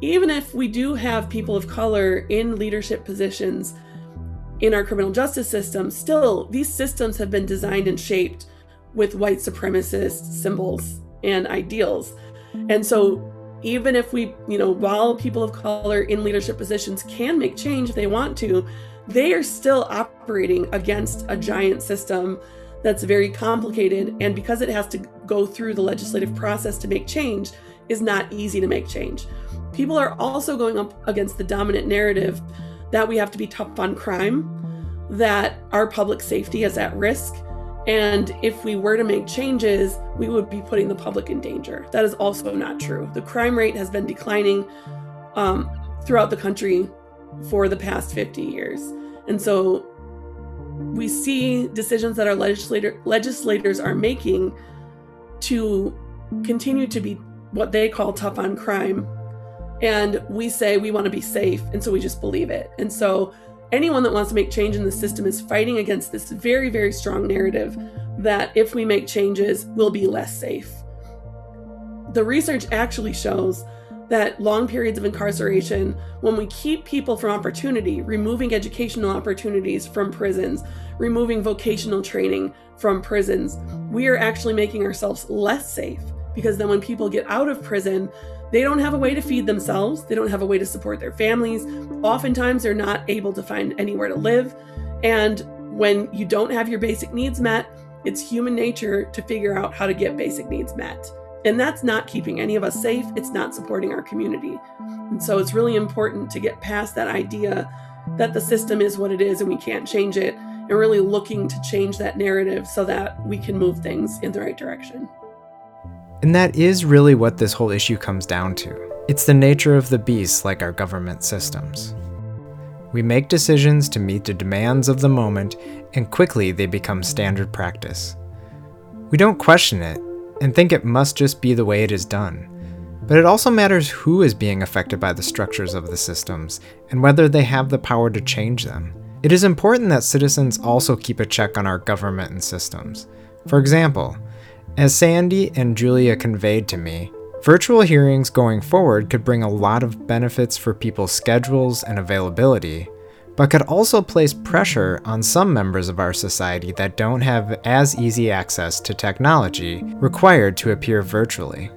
Even 0.00 0.30
if 0.30 0.54
we 0.54 0.68
do 0.68 0.94
have 0.94 1.28
people 1.28 1.56
of 1.56 1.66
color 1.66 2.26
in 2.28 2.56
leadership 2.56 3.04
positions 3.04 3.74
in 4.60 4.74
our 4.74 4.84
criminal 4.84 5.10
justice 5.10 5.48
system, 5.48 5.90
still, 5.90 6.46
these 6.46 6.72
systems 6.72 7.16
have 7.16 7.30
been 7.30 7.46
designed 7.46 7.88
and 7.88 7.98
shaped 7.98 8.46
with 8.94 9.14
white 9.14 9.38
supremacist 9.38 10.32
symbols 10.32 11.00
and 11.24 11.46
ideals. 11.46 12.12
And 12.68 12.84
so, 12.84 13.32
even 13.62 13.96
if 13.96 14.12
we, 14.12 14.34
you 14.46 14.56
know, 14.56 14.70
while 14.70 15.16
people 15.16 15.42
of 15.42 15.52
color 15.52 16.02
in 16.02 16.22
leadership 16.22 16.56
positions 16.56 17.02
can 17.08 17.38
make 17.38 17.56
change 17.56 17.90
if 17.90 17.96
they 17.96 18.06
want 18.06 18.38
to, 18.38 18.64
they 19.08 19.32
are 19.32 19.42
still 19.42 19.86
operating 19.90 20.72
against 20.72 21.24
a 21.28 21.36
giant 21.36 21.82
system 21.82 22.38
that's 22.82 23.02
very 23.02 23.28
complicated 23.28 24.16
and 24.20 24.34
because 24.34 24.60
it 24.60 24.68
has 24.68 24.86
to 24.88 24.98
go 25.26 25.46
through 25.46 25.74
the 25.74 25.82
legislative 25.82 26.34
process 26.34 26.78
to 26.78 26.88
make 26.88 27.06
change 27.06 27.50
is 27.88 28.00
not 28.00 28.32
easy 28.32 28.60
to 28.60 28.66
make 28.66 28.88
change. 28.88 29.26
People 29.72 29.96
are 29.96 30.12
also 30.14 30.56
going 30.56 30.78
up 30.78 31.06
against 31.08 31.38
the 31.38 31.44
dominant 31.44 31.86
narrative 31.86 32.40
that 32.92 33.06
we 33.06 33.16
have 33.16 33.30
to 33.30 33.38
be 33.38 33.46
tough 33.46 33.78
on 33.78 33.94
crime, 33.94 35.06
that 35.10 35.58
our 35.72 35.86
public 35.86 36.20
safety 36.20 36.64
is 36.64 36.78
at 36.78 36.94
risk, 36.96 37.34
and 37.86 38.36
if 38.42 38.64
we 38.64 38.76
were 38.76 38.98
to 38.98 39.04
make 39.04 39.26
changes, 39.26 39.98
we 40.18 40.28
would 40.28 40.50
be 40.50 40.60
putting 40.60 40.88
the 40.88 40.94
public 40.94 41.30
in 41.30 41.40
danger. 41.40 41.86
That 41.90 42.04
is 42.04 42.12
also 42.14 42.54
not 42.54 42.78
true. 42.78 43.10
The 43.14 43.22
crime 43.22 43.56
rate 43.56 43.74
has 43.76 43.88
been 43.88 44.04
declining 44.04 44.68
um, 45.34 45.70
throughout 46.04 46.28
the 46.28 46.36
country 46.36 46.88
for 47.48 47.66
the 47.66 47.76
past 47.76 48.14
50 48.14 48.42
years. 48.42 48.80
And 49.26 49.40
so 49.40 49.86
we 50.78 51.08
see 51.08 51.68
decisions 51.68 52.16
that 52.16 52.26
our 52.26 52.34
legislator 52.34 53.00
legislators 53.04 53.80
are 53.80 53.94
making 53.94 54.56
to 55.40 55.96
continue 56.44 56.86
to 56.86 57.00
be 57.00 57.14
what 57.52 57.72
they 57.72 57.88
call 57.88 58.12
tough 58.12 58.38
on 58.38 58.56
crime. 58.56 59.06
And 59.82 60.22
we 60.28 60.48
say 60.48 60.76
we 60.76 60.90
want 60.90 61.04
to 61.04 61.10
be 61.10 61.20
safe 61.20 61.62
and 61.72 61.82
so 61.82 61.90
we 61.90 62.00
just 62.00 62.20
believe 62.20 62.50
it. 62.50 62.70
And 62.78 62.92
so 62.92 63.32
anyone 63.72 64.02
that 64.02 64.12
wants 64.12 64.30
to 64.30 64.34
make 64.34 64.50
change 64.50 64.76
in 64.76 64.84
the 64.84 64.92
system 64.92 65.26
is 65.26 65.40
fighting 65.40 65.78
against 65.78 66.12
this 66.12 66.30
very 66.30 66.70
very 66.70 66.92
strong 66.92 67.26
narrative 67.26 67.76
that 68.18 68.50
if 68.56 68.74
we 68.74 68.84
make 68.84 69.06
changes 69.06 69.66
we'll 69.66 69.90
be 69.90 70.06
less 70.06 70.38
safe. 70.38 70.70
The 72.12 72.24
research 72.24 72.66
actually 72.72 73.12
shows 73.12 73.64
that 74.08 74.40
long 74.40 74.66
periods 74.66 74.98
of 74.98 75.04
incarceration, 75.04 75.92
when 76.20 76.36
we 76.36 76.46
keep 76.46 76.84
people 76.84 77.16
from 77.16 77.30
opportunity, 77.30 78.00
removing 78.00 78.54
educational 78.54 79.10
opportunities 79.10 79.86
from 79.86 80.10
prisons, 80.10 80.64
removing 80.98 81.42
vocational 81.42 82.02
training 82.02 82.52
from 82.76 83.02
prisons, 83.02 83.58
we 83.90 84.06
are 84.06 84.16
actually 84.16 84.54
making 84.54 84.84
ourselves 84.84 85.28
less 85.28 85.72
safe 85.72 86.00
because 86.34 86.56
then 86.56 86.68
when 86.68 86.80
people 86.80 87.08
get 87.08 87.28
out 87.28 87.48
of 87.48 87.62
prison, 87.62 88.08
they 88.52 88.62
don't 88.62 88.78
have 88.78 88.94
a 88.94 88.98
way 88.98 89.14
to 89.14 89.20
feed 89.20 89.44
themselves, 89.46 90.04
they 90.04 90.14
don't 90.14 90.30
have 90.30 90.40
a 90.40 90.46
way 90.46 90.56
to 90.56 90.64
support 90.64 91.00
their 91.00 91.12
families. 91.12 91.66
Oftentimes, 92.02 92.62
they're 92.62 92.74
not 92.74 93.02
able 93.08 93.32
to 93.32 93.42
find 93.42 93.78
anywhere 93.78 94.08
to 94.08 94.14
live. 94.14 94.54
And 95.02 95.40
when 95.76 96.08
you 96.14 96.24
don't 96.24 96.50
have 96.50 96.68
your 96.68 96.78
basic 96.78 97.12
needs 97.12 97.40
met, 97.40 97.68
it's 98.04 98.20
human 98.20 98.54
nature 98.54 99.04
to 99.06 99.22
figure 99.22 99.58
out 99.58 99.74
how 99.74 99.86
to 99.86 99.94
get 99.94 100.16
basic 100.16 100.48
needs 100.48 100.74
met. 100.76 101.10
And 101.48 101.58
that's 101.58 101.82
not 101.82 102.06
keeping 102.06 102.40
any 102.40 102.56
of 102.56 102.62
us 102.62 102.82
safe, 102.82 103.06
it's 103.16 103.30
not 103.30 103.54
supporting 103.54 103.90
our 103.90 104.02
community. 104.02 104.60
And 104.78 105.22
so 105.22 105.38
it's 105.38 105.54
really 105.54 105.76
important 105.76 106.30
to 106.32 106.40
get 106.40 106.60
past 106.60 106.94
that 106.94 107.08
idea 107.08 107.72
that 108.18 108.34
the 108.34 108.40
system 108.40 108.82
is 108.82 108.98
what 108.98 109.10
it 109.10 109.22
is 109.22 109.40
and 109.40 109.48
we 109.48 109.56
can't 109.56 109.88
change 109.88 110.18
it, 110.18 110.34
and 110.34 110.70
really 110.70 111.00
looking 111.00 111.48
to 111.48 111.58
change 111.62 111.96
that 111.96 112.18
narrative 112.18 112.66
so 112.66 112.84
that 112.84 113.26
we 113.26 113.38
can 113.38 113.56
move 113.56 113.78
things 113.78 114.18
in 114.22 114.30
the 114.30 114.42
right 114.42 114.58
direction. 114.58 115.08
And 116.20 116.34
that 116.34 116.54
is 116.54 116.84
really 116.84 117.14
what 117.14 117.38
this 117.38 117.54
whole 117.54 117.70
issue 117.70 117.96
comes 117.96 118.26
down 118.26 118.54
to. 118.56 119.04
It's 119.08 119.24
the 119.24 119.32
nature 119.32 119.74
of 119.74 119.88
the 119.88 119.98
beast, 119.98 120.44
like 120.44 120.60
our 120.60 120.72
government 120.72 121.24
systems. 121.24 121.94
We 122.92 123.00
make 123.00 123.28
decisions 123.28 123.88
to 123.88 123.98
meet 123.98 124.24
the 124.24 124.34
demands 124.34 124.90
of 124.90 125.00
the 125.00 125.08
moment, 125.08 125.56
and 125.94 126.10
quickly 126.10 126.52
they 126.52 126.66
become 126.66 127.02
standard 127.02 127.54
practice. 127.54 128.16
We 129.08 129.16
don't 129.16 129.38
question 129.38 129.80
it 129.80 129.98
and 130.40 130.54
think 130.54 130.72
it 130.72 130.84
must 130.84 131.16
just 131.16 131.40
be 131.40 131.54
the 131.54 131.64
way 131.64 131.84
it 131.84 131.92
is 131.92 132.04
done. 132.04 132.48
But 133.06 133.18
it 133.18 133.24
also 133.24 133.50
matters 133.50 133.88
who 133.88 134.22
is 134.22 134.34
being 134.34 134.62
affected 134.62 135.00
by 135.00 135.12
the 135.12 135.22
structures 135.22 135.74
of 135.74 135.86
the 135.86 135.96
systems 135.96 136.60
and 136.90 137.02
whether 137.02 137.28
they 137.28 137.44
have 137.44 137.68
the 137.68 137.78
power 137.78 138.10
to 138.10 138.20
change 138.20 138.64
them. 138.64 138.94
It 139.22 139.32
is 139.32 139.44
important 139.44 139.88
that 139.88 140.04
citizens 140.04 140.58
also 140.58 140.94
keep 140.94 141.20
a 141.20 141.26
check 141.26 141.56
on 141.56 141.66
our 141.66 141.78
government 141.78 142.30
and 142.30 142.44
systems. 142.44 143.08
For 143.46 143.58
example, 143.58 144.16
as 144.76 144.94
Sandy 144.94 145.50
and 145.56 145.76
Julia 145.76 146.16
conveyed 146.16 146.68
to 146.68 146.76
me, 146.76 147.10
Virtual 147.42 147.82
hearings 147.82 148.30
going 148.30 148.60
forward 148.60 149.08
could 149.08 149.24
bring 149.24 149.44
a 149.44 149.48
lot 149.48 149.84
of 149.84 150.08
benefits 150.08 150.56
for 150.56 150.74
people's 150.74 151.12
schedules 151.12 151.84
and 151.84 151.98
availability, 151.98 152.88
but 153.38 153.50
could 153.50 153.62
also 153.62 154.02
place 154.02 154.34
pressure 154.34 155.00
on 155.04 155.22
some 155.22 155.52
members 155.52 155.88
of 155.88 156.00
our 156.00 156.12
society 156.12 156.72
that 156.72 156.96
don't 156.96 157.20
have 157.20 157.60
as 157.62 157.96
easy 157.96 158.32
access 158.32 158.80
to 158.80 158.92
technology 158.92 159.80
required 160.00 160.56
to 160.56 160.72
appear 160.72 161.02
virtually. 161.02 161.70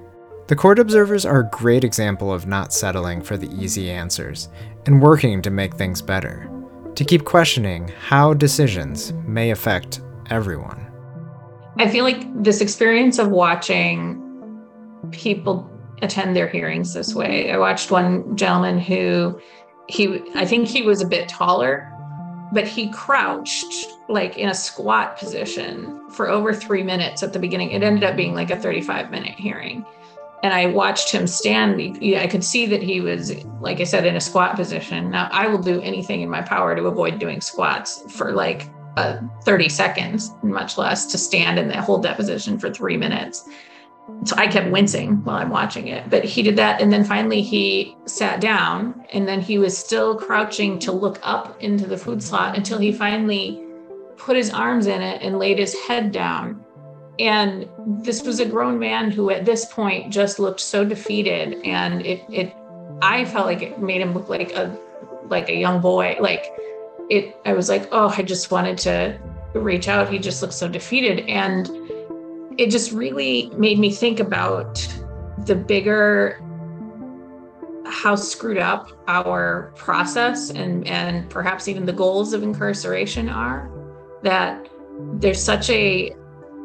The 0.48 0.56
court 0.56 0.80
observers 0.80 1.24
are 1.24 1.38
a 1.38 1.50
great 1.50 1.84
example 1.84 2.32
of 2.32 2.48
not 2.48 2.72
settling 2.72 3.22
for 3.22 3.36
the 3.36 3.48
easy 3.52 3.92
answers 3.92 4.48
and 4.86 5.00
working 5.00 5.40
to 5.40 5.50
make 5.50 5.74
things 5.74 6.02
better, 6.02 6.50
to 6.96 7.04
keep 7.04 7.24
questioning 7.24 7.86
how 8.08 8.34
decisions 8.34 9.12
may 9.24 9.52
affect 9.52 10.00
everyone. 10.30 10.84
I 11.78 11.88
feel 11.88 12.02
like 12.02 12.42
this 12.42 12.60
experience 12.60 13.20
of 13.20 13.28
watching 13.28 14.18
people 15.12 15.70
attend 16.02 16.34
their 16.34 16.48
hearings 16.48 16.92
this 16.92 17.14
way. 17.14 17.52
I 17.52 17.56
watched 17.56 17.92
one 17.92 18.36
gentleman 18.36 18.80
who 18.80 19.40
he 19.88 20.22
I 20.34 20.46
think 20.46 20.68
he 20.68 20.82
was 20.82 21.00
a 21.00 21.06
bit 21.06 21.28
taller, 21.28 21.92
but 22.52 22.66
he 22.66 22.90
crouched 22.90 23.86
like 24.08 24.36
in 24.38 24.48
a 24.48 24.54
squat 24.54 25.16
position 25.16 26.10
for 26.10 26.28
over 26.28 26.52
3 26.52 26.82
minutes 26.82 27.22
at 27.22 27.32
the 27.32 27.38
beginning. 27.38 27.70
It 27.70 27.82
ended 27.82 28.04
up 28.04 28.16
being 28.16 28.34
like 28.34 28.50
a 28.50 28.56
35 28.56 29.10
minute 29.10 29.38
hearing. 29.38 29.84
And 30.42 30.52
I 30.52 30.66
watched 30.66 31.12
him 31.12 31.28
stand. 31.28 31.80
I 32.16 32.26
could 32.26 32.42
see 32.42 32.66
that 32.66 32.82
he 32.82 33.00
was, 33.00 33.32
like 33.60 33.80
I 33.80 33.84
said, 33.84 34.04
in 34.04 34.16
a 34.16 34.20
squat 34.20 34.56
position. 34.56 35.08
Now, 35.08 35.28
I 35.30 35.46
will 35.46 35.62
do 35.62 35.80
anything 35.80 36.20
in 36.20 36.28
my 36.28 36.42
power 36.42 36.74
to 36.74 36.86
avoid 36.86 37.20
doing 37.20 37.40
squats 37.40 38.02
for 38.12 38.32
like 38.32 38.68
uh, 38.96 39.18
30 39.44 39.68
seconds, 39.68 40.32
much 40.42 40.76
less 40.76 41.06
to 41.12 41.18
stand 41.18 41.60
in 41.60 41.68
the 41.68 41.80
whole 41.80 41.98
deposition 41.98 42.58
for 42.58 42.70
three 42.70 42.96
minutes 42.96 43.48
so 44.24 44.36
I 44.36 44.46
kept 44.46 44.70
wincing 44.70 45.24
while 45.24 45.36
I'm 45.36 45.50
watching 45.50 45.88
it. 45.88 46.08
But 46.08 46.24
he 46.24 46.42
did 46.42 46.56
that. 46.56 46.80
And 46.80 46.92
then 46.92 47.04
finally 47.04 47.42
he 47.42 47.96
sat 48.06 48.40
down 48.40 49.04
and 49.12 49.26
then 49.26 49.40
he 49.40 49.58
was 49.58 49.76
still 49.76 50.16
crouching 50.16 50.78
to 50.80 50.92
look 50.92 51.18
up 51.22 51.60
into 51.60 51.86
the 51.86 51.96
food 51.96 52.22
slot 52.22 52.56
until 52.56 52.78
he 52.78 52.92
finally 52.92 53.64
put 54.16 54.36
his 54.36 54.50
arms 54.50 54.86
in 54.86 55.02
it 55.02 55.22
and 55.22 55.38
laid 55.38 55.58
his 55.58 55.74
head 55.86 56.12
down. 56.12 56.64
And 57.18 57.68
this 58.04 58.22
was 58.22 58.40
a 58.40 58.46
grown 58.46 58.78
man 58.78 59.10
who 59.10 59.30
at 59.30 59.44
this 59.44 59.66
point 59.66 60.12
just 60.12 60.38
looked 60.38 60.60
so 60.60 60.84
defeated. 60.84 61.60
And 61.64 62.04
it 62.06 62.24
it 62.30 62.54
I 63.02 63.24
felt 63.24 63.46
like 63.46 63.62
it 63.62 63.80
made 63.80 64.00
him 64.00 64.14
look 64.14 64.28
like 64.28 64.52
a 64.52 64.76
like 65.28 65.48
a 65.48 65.54
young 65.54 65.80
boy. 65.80 66.16
Like 66.20 66.46
it 67.10 67.36
I 67.44 67.52
was 67.54 67.68
like, 67.68 67.88
oh, 67.92 68.14
I 68.16 68.22
just 68.22 68.50
wanted 68.50 68.78
to 68.78 69.18
reach 69.54 69.88
out. 69.88 70.08
He 70.08 70.18
just 70.18 70.42
looked 70.42 70.54
so 70.54 70.68
defeated. 70.68 71.26
And 71.28 71.68
it 72.58 72.70
just 72.70 72.92
really 72.92 73.50
made 73.56 73.78
me 73.78 73.90
think 73.90 74.20
about 74.20 74.86
the 75.46 75.54
bigger 75.54 76.40
how 77.84 78.14
screwed 78.14 78.58
up 78.58 78.90
our 79.08 79.72
process 79.76 80.50
and 80.50 80.86
and 80.86 81.28
perhaps 81.28 81.68
even 81.68 81.84
the 81.84 81.92
goals 81.92 82.32
of 82.32 82.42
incarceration 82.42 83.28
are 83.28 83.70
that 84.22 84.68
there's 85.14 85.42
such 85.42 85.68
a 85.70 86.14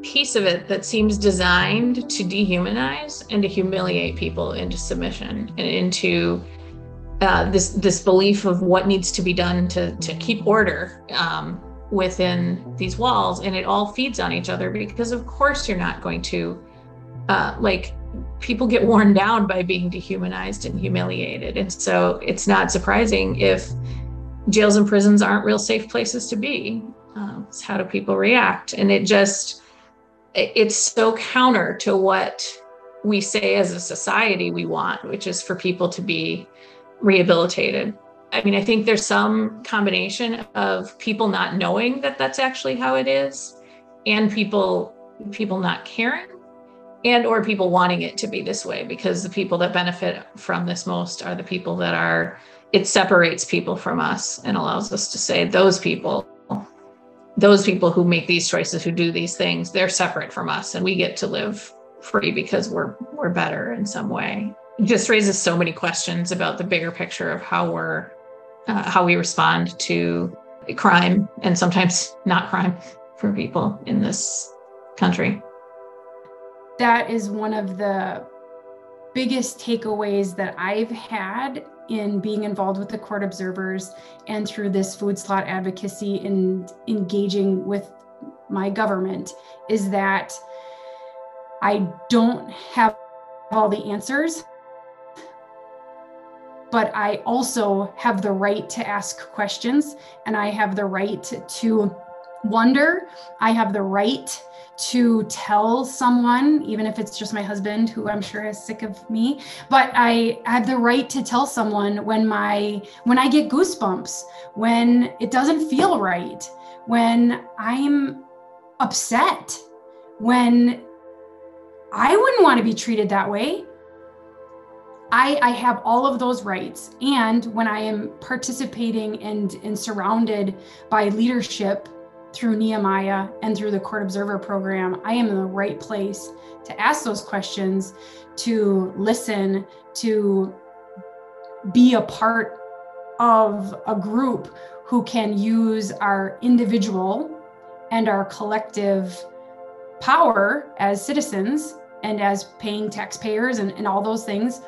piece 0.03 0.35
of 0.35 0.45
it 0.45 0.67
that 0.67 0.85
seems 0.85 1.17
designed 1.17 2.09
to 2.09 2.23
dehumanize 2.23 3.25
and 3.31 3.41
to 3.41 3.47
humiliate 3.47 4.15
people 4.15 4.53
into 4.53 4.77
submission 4.77 5.51
and 5.57 5.67
into 5.67 6.41
uh, 7.21 7.49
this 7.49 7.69
this 7.69 8.03
belief 8.03 8.45
of 8.45 8.61
what 8.61 8.87
needs 8.87 9.11
to 9.11 9.21
be 9.21 9.33
done 9.33 9.67
to 9.67 9.95
to 9.97 10.13
keep 10.15 10.45
order 10.45 11.03
um, 11.11 11.59
within 11.91 12.75
these 12.77 12.97
walls 12.97 13.41
and 13.41 13.55
it 13.55 13.65
all 13.65 13.93
feeds 13.93 14.19
on 14.19 14.31
each 14.33 14.49
other 14.49 14.69
because 14.69 15.11
of 15.11 15.25
course 15.25 15.69
you're 15.69 15.77
not 15.77 16.01
going 16.01 16.21
to 16.21 16.61
uh, 17.29 17.55
like 17.59 17.93
people 18.39 18.67
get 18.67 18.85
worn 18.85 19.13
down 19.13 19.47
by 19.47 19.63
being 19.63 19.89
dehumanized 19.89 20.65
and 20.65 20.79
humiliated. 20.79 21.57
And 21.57 21.71
so 21.71 22.19
it's 22.23 22.47
not 22.47 22.71
surprising 22.71 23.39
if 23.39 23.69
jails 24.49 24.75
and 24.75 24.87
prisons 24.87 25.21
aren't 25.21 25.45
real 25.45 25.59
safe 25.59 25.89
places 25.89 26.27
to 26.29 26.35
be. 26.35 26.83
Uh, 27.15 27.41
how 27.63 27.77
do 27.77 27.83
people 27.83 28.15
react? 28.15 28.73
And 28.73 28.91
it 28.91 29.05
just 29.05 29.61
it's 30.33 30.75
so 30.75 31.15
counter 31.17 31.75
to 31.77 31.97
what 31.97 32.45
we 33.03 33.21
say 33.21 33.55
as 33.55 33.71
a 33.71 33.79
society 33.79 34.51
we 34.51 34.65
want 34.65 35.03
which 35.05 35.27
is 35.27 35.41
for 35.41 35.55
people 35.55 35.89
to 35.89 36.01
be 36.01 36.47
rehabilitated 37.01 37.97
I 38.31 38.43
mean, 38.43 38.55
I 38.55 38.63
think 38.63 38.85
there's 38.85 39.05
some 39.05 39.63
combination 39.63 40.45
of 40.53 40.97
people 40.99 41.27
not 41.27 41.55
knowing 41.55 42.01
that 42.01 42.17
that's 42.17 42.39
actually 42.39 42.75
how 42.75 42.95
it 42.95 43.07
is, 43.07 43.55
and 44.05 44.31
people 44.31 44.93
people 45.31 45.59
not 45.59 45.85
caring, 45.85 46.27
and 47.05 47.25
or 47.25 47.43
people 47.43 47.69
wanting 47.69 48.01
it 48.01 48.17
to 48.19 48.27
be 48.27 48.41
this 48.41 48.65
way 48.65 48.83
because 48.83 49.23
the 49.23 49.29
people 49.29 49.57
that 49.59 49.73
benefit 49.73 50.25
from 50.35 50.65
this 50.65 50.85
most 50.85 51.25
are 51.25 51.35
the 51.35 51.43
people 51.43 51.75
that 51.77 51.93
are. 51.93 52.39
It 52.73 52.85
separates 52.85 53.45
people 53.45 53.77
from 53.77 54.01
us 54.01 54.43
and 54.43 54.57
allows 54.57 54.91
us 54.91 55.09
to 55.13 55.17
say 55.17 55.45
those 55.45 55.79
people, 55.79 56.27
those 57.37 57.65
people 57.65 57.91
who 57.91 58.03
make 58.03 58.27
these 58.27 58.49
choices, 58.49 58.83
who 58.83 58.91
do 58.91 59.09
these 59.09 59.37
things, 59.37 59.71
they're 59.71 59.87
separate 59.87 60.33
from 60.33 60.49
us, 60.49 60.75
and 60.75 60.83
we 60.83 60.95
get 60.95 61.15
to 61.17 61.27
live 61.27 61.73
free 62.01 62.31
because 62.31 62.69
we're 62.69 62.95
we're 63.13 63.29
better 63.29 63.71
in 63.71 63.85
some 63.85 64.09
way. 64.09 64.53
It 64.79 64.85
just 64.85 65.07
raises 65.07 65.41
so 65.41 65.57
many 65.57 65.71
questions 65.71 66.31
about 66.31 66.57
the 66.57 66.63
bigger 66.65 66.91
picture 66.91 67.31
of 67.31 67.41
how 67.41 67.71
we're 67.71 68.11
uh, 68.67 68.89
how 68.89 69.05
we 69.05 69.15
respond 69.15 69.77
to 69.79 70.35
crime 70.75 71.29
and 71.41 71.57
sometimes 71.57 72.15
not 72.25 72.49
crime 72.49 72.77
for 73.17 73.31
people 73.33 73.79
in 73.85 74.01
this 74.01 74.51
country. 74.97 75.41
That 76.77 77.09
is 77.09 77.29
one 77.29 77.53
of 77.53 77.77
the 77.77 78.25
biggest 79.13 79.59
takeaways 79.59 80.35
that 80.35 80.53
I've 80.57 80.91
had 80.91 81.65
in 81.89 82.19
being 82.19 82.43
involved 82.43 82.79
with 82.79 82.89
the 82.89 82.97
court 82.97 83.23
observers 83.23 83.93
and 84.27 84.47
through 84.47 84.69
this 84.69 84.95
food 84.95 85.17
slot 85.17 85.45
advocacy 85.47 86.25
and 86.25 86.71
engaging 86.87 87.65
with 87.65 87.89
my 88.49 88.69
government 88.69 89.33
is 89.69 89.89
that 89.89 90.33
I 91.61 91.87
don't 92.09 92.51
have 92.51 92.95
all 93.51 93.69
the 93.69 93.83
answers 93.89 94.43
but 96.71 96.91
I 96.95 97.17
also 97.25 97.93
have 97.95 98.21
the 98.21 98.31
right 98.31 98.69
to 98.69 98.87
ask 98.87 99.29
questions 99.31 99.95
and 100.25 100.35
I 100.35 100.49
have 100.49 100.75
the 100.75 100.85
right 100.85 101.23
to 101.47 101.95
wonder. 102.43 103.07
I 103.39 103.51
have 103.51 103.73
the 103.73 103.81
right 103.81 104.43
to 104.77 105.23
tell 105.23 105.83
someone, 105.85 106.61
even 106.63 106.85
if 106.85 106.99
it's 106.99 107.17
just 107.17 107.33
my 107.33 107.41
husband, 107.41 107.89
who 107.89 108.09
I'm 108.09 108.21
sure 108.21 108.45
is 108.45 108.63
sick 108.63 108.83
of 108.83 109.09
me, 109.09 109.41
but 109.69 109.89
I 109.93 110.39
have 110.45 110.67
the 110.67 110.77
right 110.77 111.09
to 111.09 111.23
tell 111.23 111.47
someone 111.47 112.05
when 112.05 112.27
my 112.27 112.81
when 113.03 113.17
I 113.17 113.27
get 113.27 113.49
goosebumps, 113.49 114.23
when 114.53 115.13
it 115.19 115.31
doesn't 115.31 115.67
feel 115.67 115.99
right, 115.99 116.47
when 116.85 117.45
I'm 117.57 118.23
upset, 118.79 119.57
when 120.19 120.81
I 121.91 122.15
wouldn't 122.15 122.43
want 122.43 122.59
to 122.59 122.63
be 122.63 122.73
treated 122.73 123.09
that 123.09 123.29
way. 123.29 123.65
I, 125.11 125.39
I 125.41 125.49
have 125.51 125.81
all 125.85 126.05
of 126.05 126.19
those 126.19 126.43
rights. 126.43 126.95
And 127.01 127.45
when 127.53 127.67
I 127.67 127.79
am 127.79 128.11
participating 128.19 129.21
and, 129.23 129.53
and 129.63 129.77
surrounded 129.77 130.55
by 130.89 131.09
leadership 131.09 131.87
through 132.33 132.57
Nehemiah 132.57 133.29
and 133.41 133.55
through 133.55 133.71
the 133.71 133.79
Court 133.79 134.03
Observer 134.03 134.37
Program, 134.37 135.01
I 135.05 135.13
am 135.13 135.29
in 135.29 135.35
the 135.35 135.45
right 135.45 135.79
place 135.79 136.29
to 136.65 136.79
ask 136.79 137.03
those 137.05 137.21
questions, 137.21 137.93
to 138.37 138.93
listen, 138.97 139.65
to 139.95 140.53
be 141.73 141.93
a 141.93 142.01
part 142.01 142.59
of 143.19 143.81
a 143.87 143.95
group 143.95 144.55
who 144.85 145.03
can 145.03 145.37
use 145.37 145.91
our 145.93 146.37
individual 146.41 147.41
and 147.91 148.09
our 148.09 148.25
collective 148.25 149.25
power 149.99 150.69
as 150.77 151.03
citizens 151.03 151.75
and 152.03 152.21
as 152.21 152.45
paying 152.59 152.89
taxpayers 152.89 153.59
and, 153.59 153.71
and 153.71 153.87
all 153.87 154.01
those 154.01 154.23
things 154.23 154.61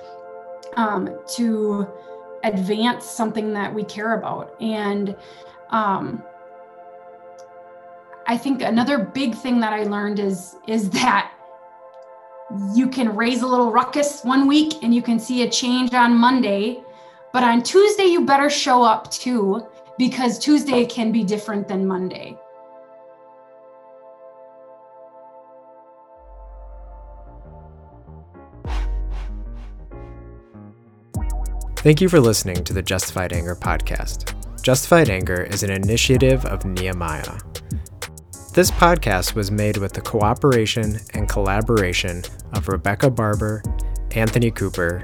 um, 0.76 1.20
to 1.36 1.88
advance 2.44 3.06
something 3.06 3.54
that 3.54 3.74
we 3.74 3.84
care 3.84 4.14
about. 4.14 4.56
And 4.62 5.16
um, 5.72 6.24
I 8.28 8.38
think 8.38 8.62
another 8.62 9.00
big 9.00 9.36
thing 9.36 9.60
that 9.60 9.74
I 9.74 9.84
learned 9.84 10.20
is 10.20 10.56
is 10.68 10.90
that 10.92 11.32
you 12.74 12.88
can 12.88 13.16
raise 13.16 13.42
a 13.42 13.48
little 13.48 13.72
ruckus 13.72 14.24
one 14.24 14.48
week 14.48 14.84
and 14.84 14.94
you 14.94 15.02
can 15.02 15.20
see 15.20 15.44
a 15.44 15.50
change 15.50 15.94
on 15.94 16.16
Monday, 16.16 16.82
but 17.32 17.44
on 17.44 17.62
Tuesday 17.62 18.06
you 18.06 18.26
better 18.26 18.50
show 18.50 18.84
up 18.84 19.12
too 19.12 19.68
because 19.98 20.40
Tuesday 20.40 20.86
can 20.86 21.12
be 21.12 21.24
different 21.24 21.68
than 21.68 21.86
Monday. 21.86 22.38
Thank 31.80 32.02
you 32.02 32.10
for 32.10 32.20
listening 32.20 32.62
to 32.66 32.74
the 32.74 32.82
Justified 32.82 33.32
Anger 33.32 33.56
podcast. 33.56 34.36
Justified 34.62 35.10
Anger 35.10 35.44
is 35.44 35.64
an 35.64 35.72
initiative 35.72 36.46
of 36.46 36.66
Nehemiah. 36.66 37.40
This 38.54 38.70
podcast 38.70 39.34
was 39.34 39.50
made 39.50 39.78
with 39.78 39.94
the 39.94 40.02
cooperation 40.02 41.00
and 41.14 41.30
collaboration 41.30 42.24
of 42.52 42.68
Rebecca 42.68 43.10
Barber, 43.10 43.64
Anthony 44.12 44.52
Cooper, 44.52 45.02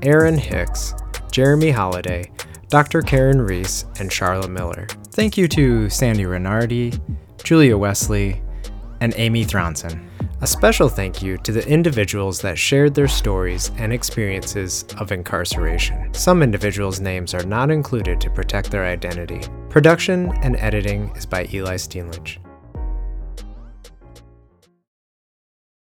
Aaron 0.00 0.38
Hicks, 0.38 0.94
Jeremy 1.32 1.70
Holliday, 1.70 2.32
Dr. 2.70 3.02
Karen 3.02 3.42
Reese, 3.42 3.84
and 4.00 4.10
Charlotte 4.10 4.50
Miller. 4.50 4.86
Thank 5.08 5.36
you 5.36 5.46
to 5.48 5.90
Sandy 5.90 6.24
Renardi, 6.24 6.98
Julia 7.44 7.76
Wesley, 7.76 8.40
and 9.02 9.12
Amy 9.18 9.44
Thronson. 9.44 10.08
A 10.42 10.46
special 10.46 10.90
thank 10.90 11.22
you 11.22 11.38
to 11.38 11.50
the 11.50 11.66
individuals 11.66 12.42
that 12.42 12.58
shared 12.58 12.94
their 12.94 13.08
stories 13.08 13.70
and 13.78 13.90
experiences 13.90 14.84
of 14.98 15.10
incarceration. 15.10 16.12
Some 16.12 16.42
individuals' 16.42 17.00
names 17.00 17.32
are 17.32 17.42
not 17.44 17.70
included 17.70 18.20
to 18.20 18.28
protect 18.28 18.70
their 18.70 18.84
identity. 18.84 19.40
Production 19.70 20.30
and 20.42 20.56
editing 20.56 21.10
is 21.16 21.24
by 21.24 21.48
Eli 21.54 21.76
Steenlich. 21.76 22.36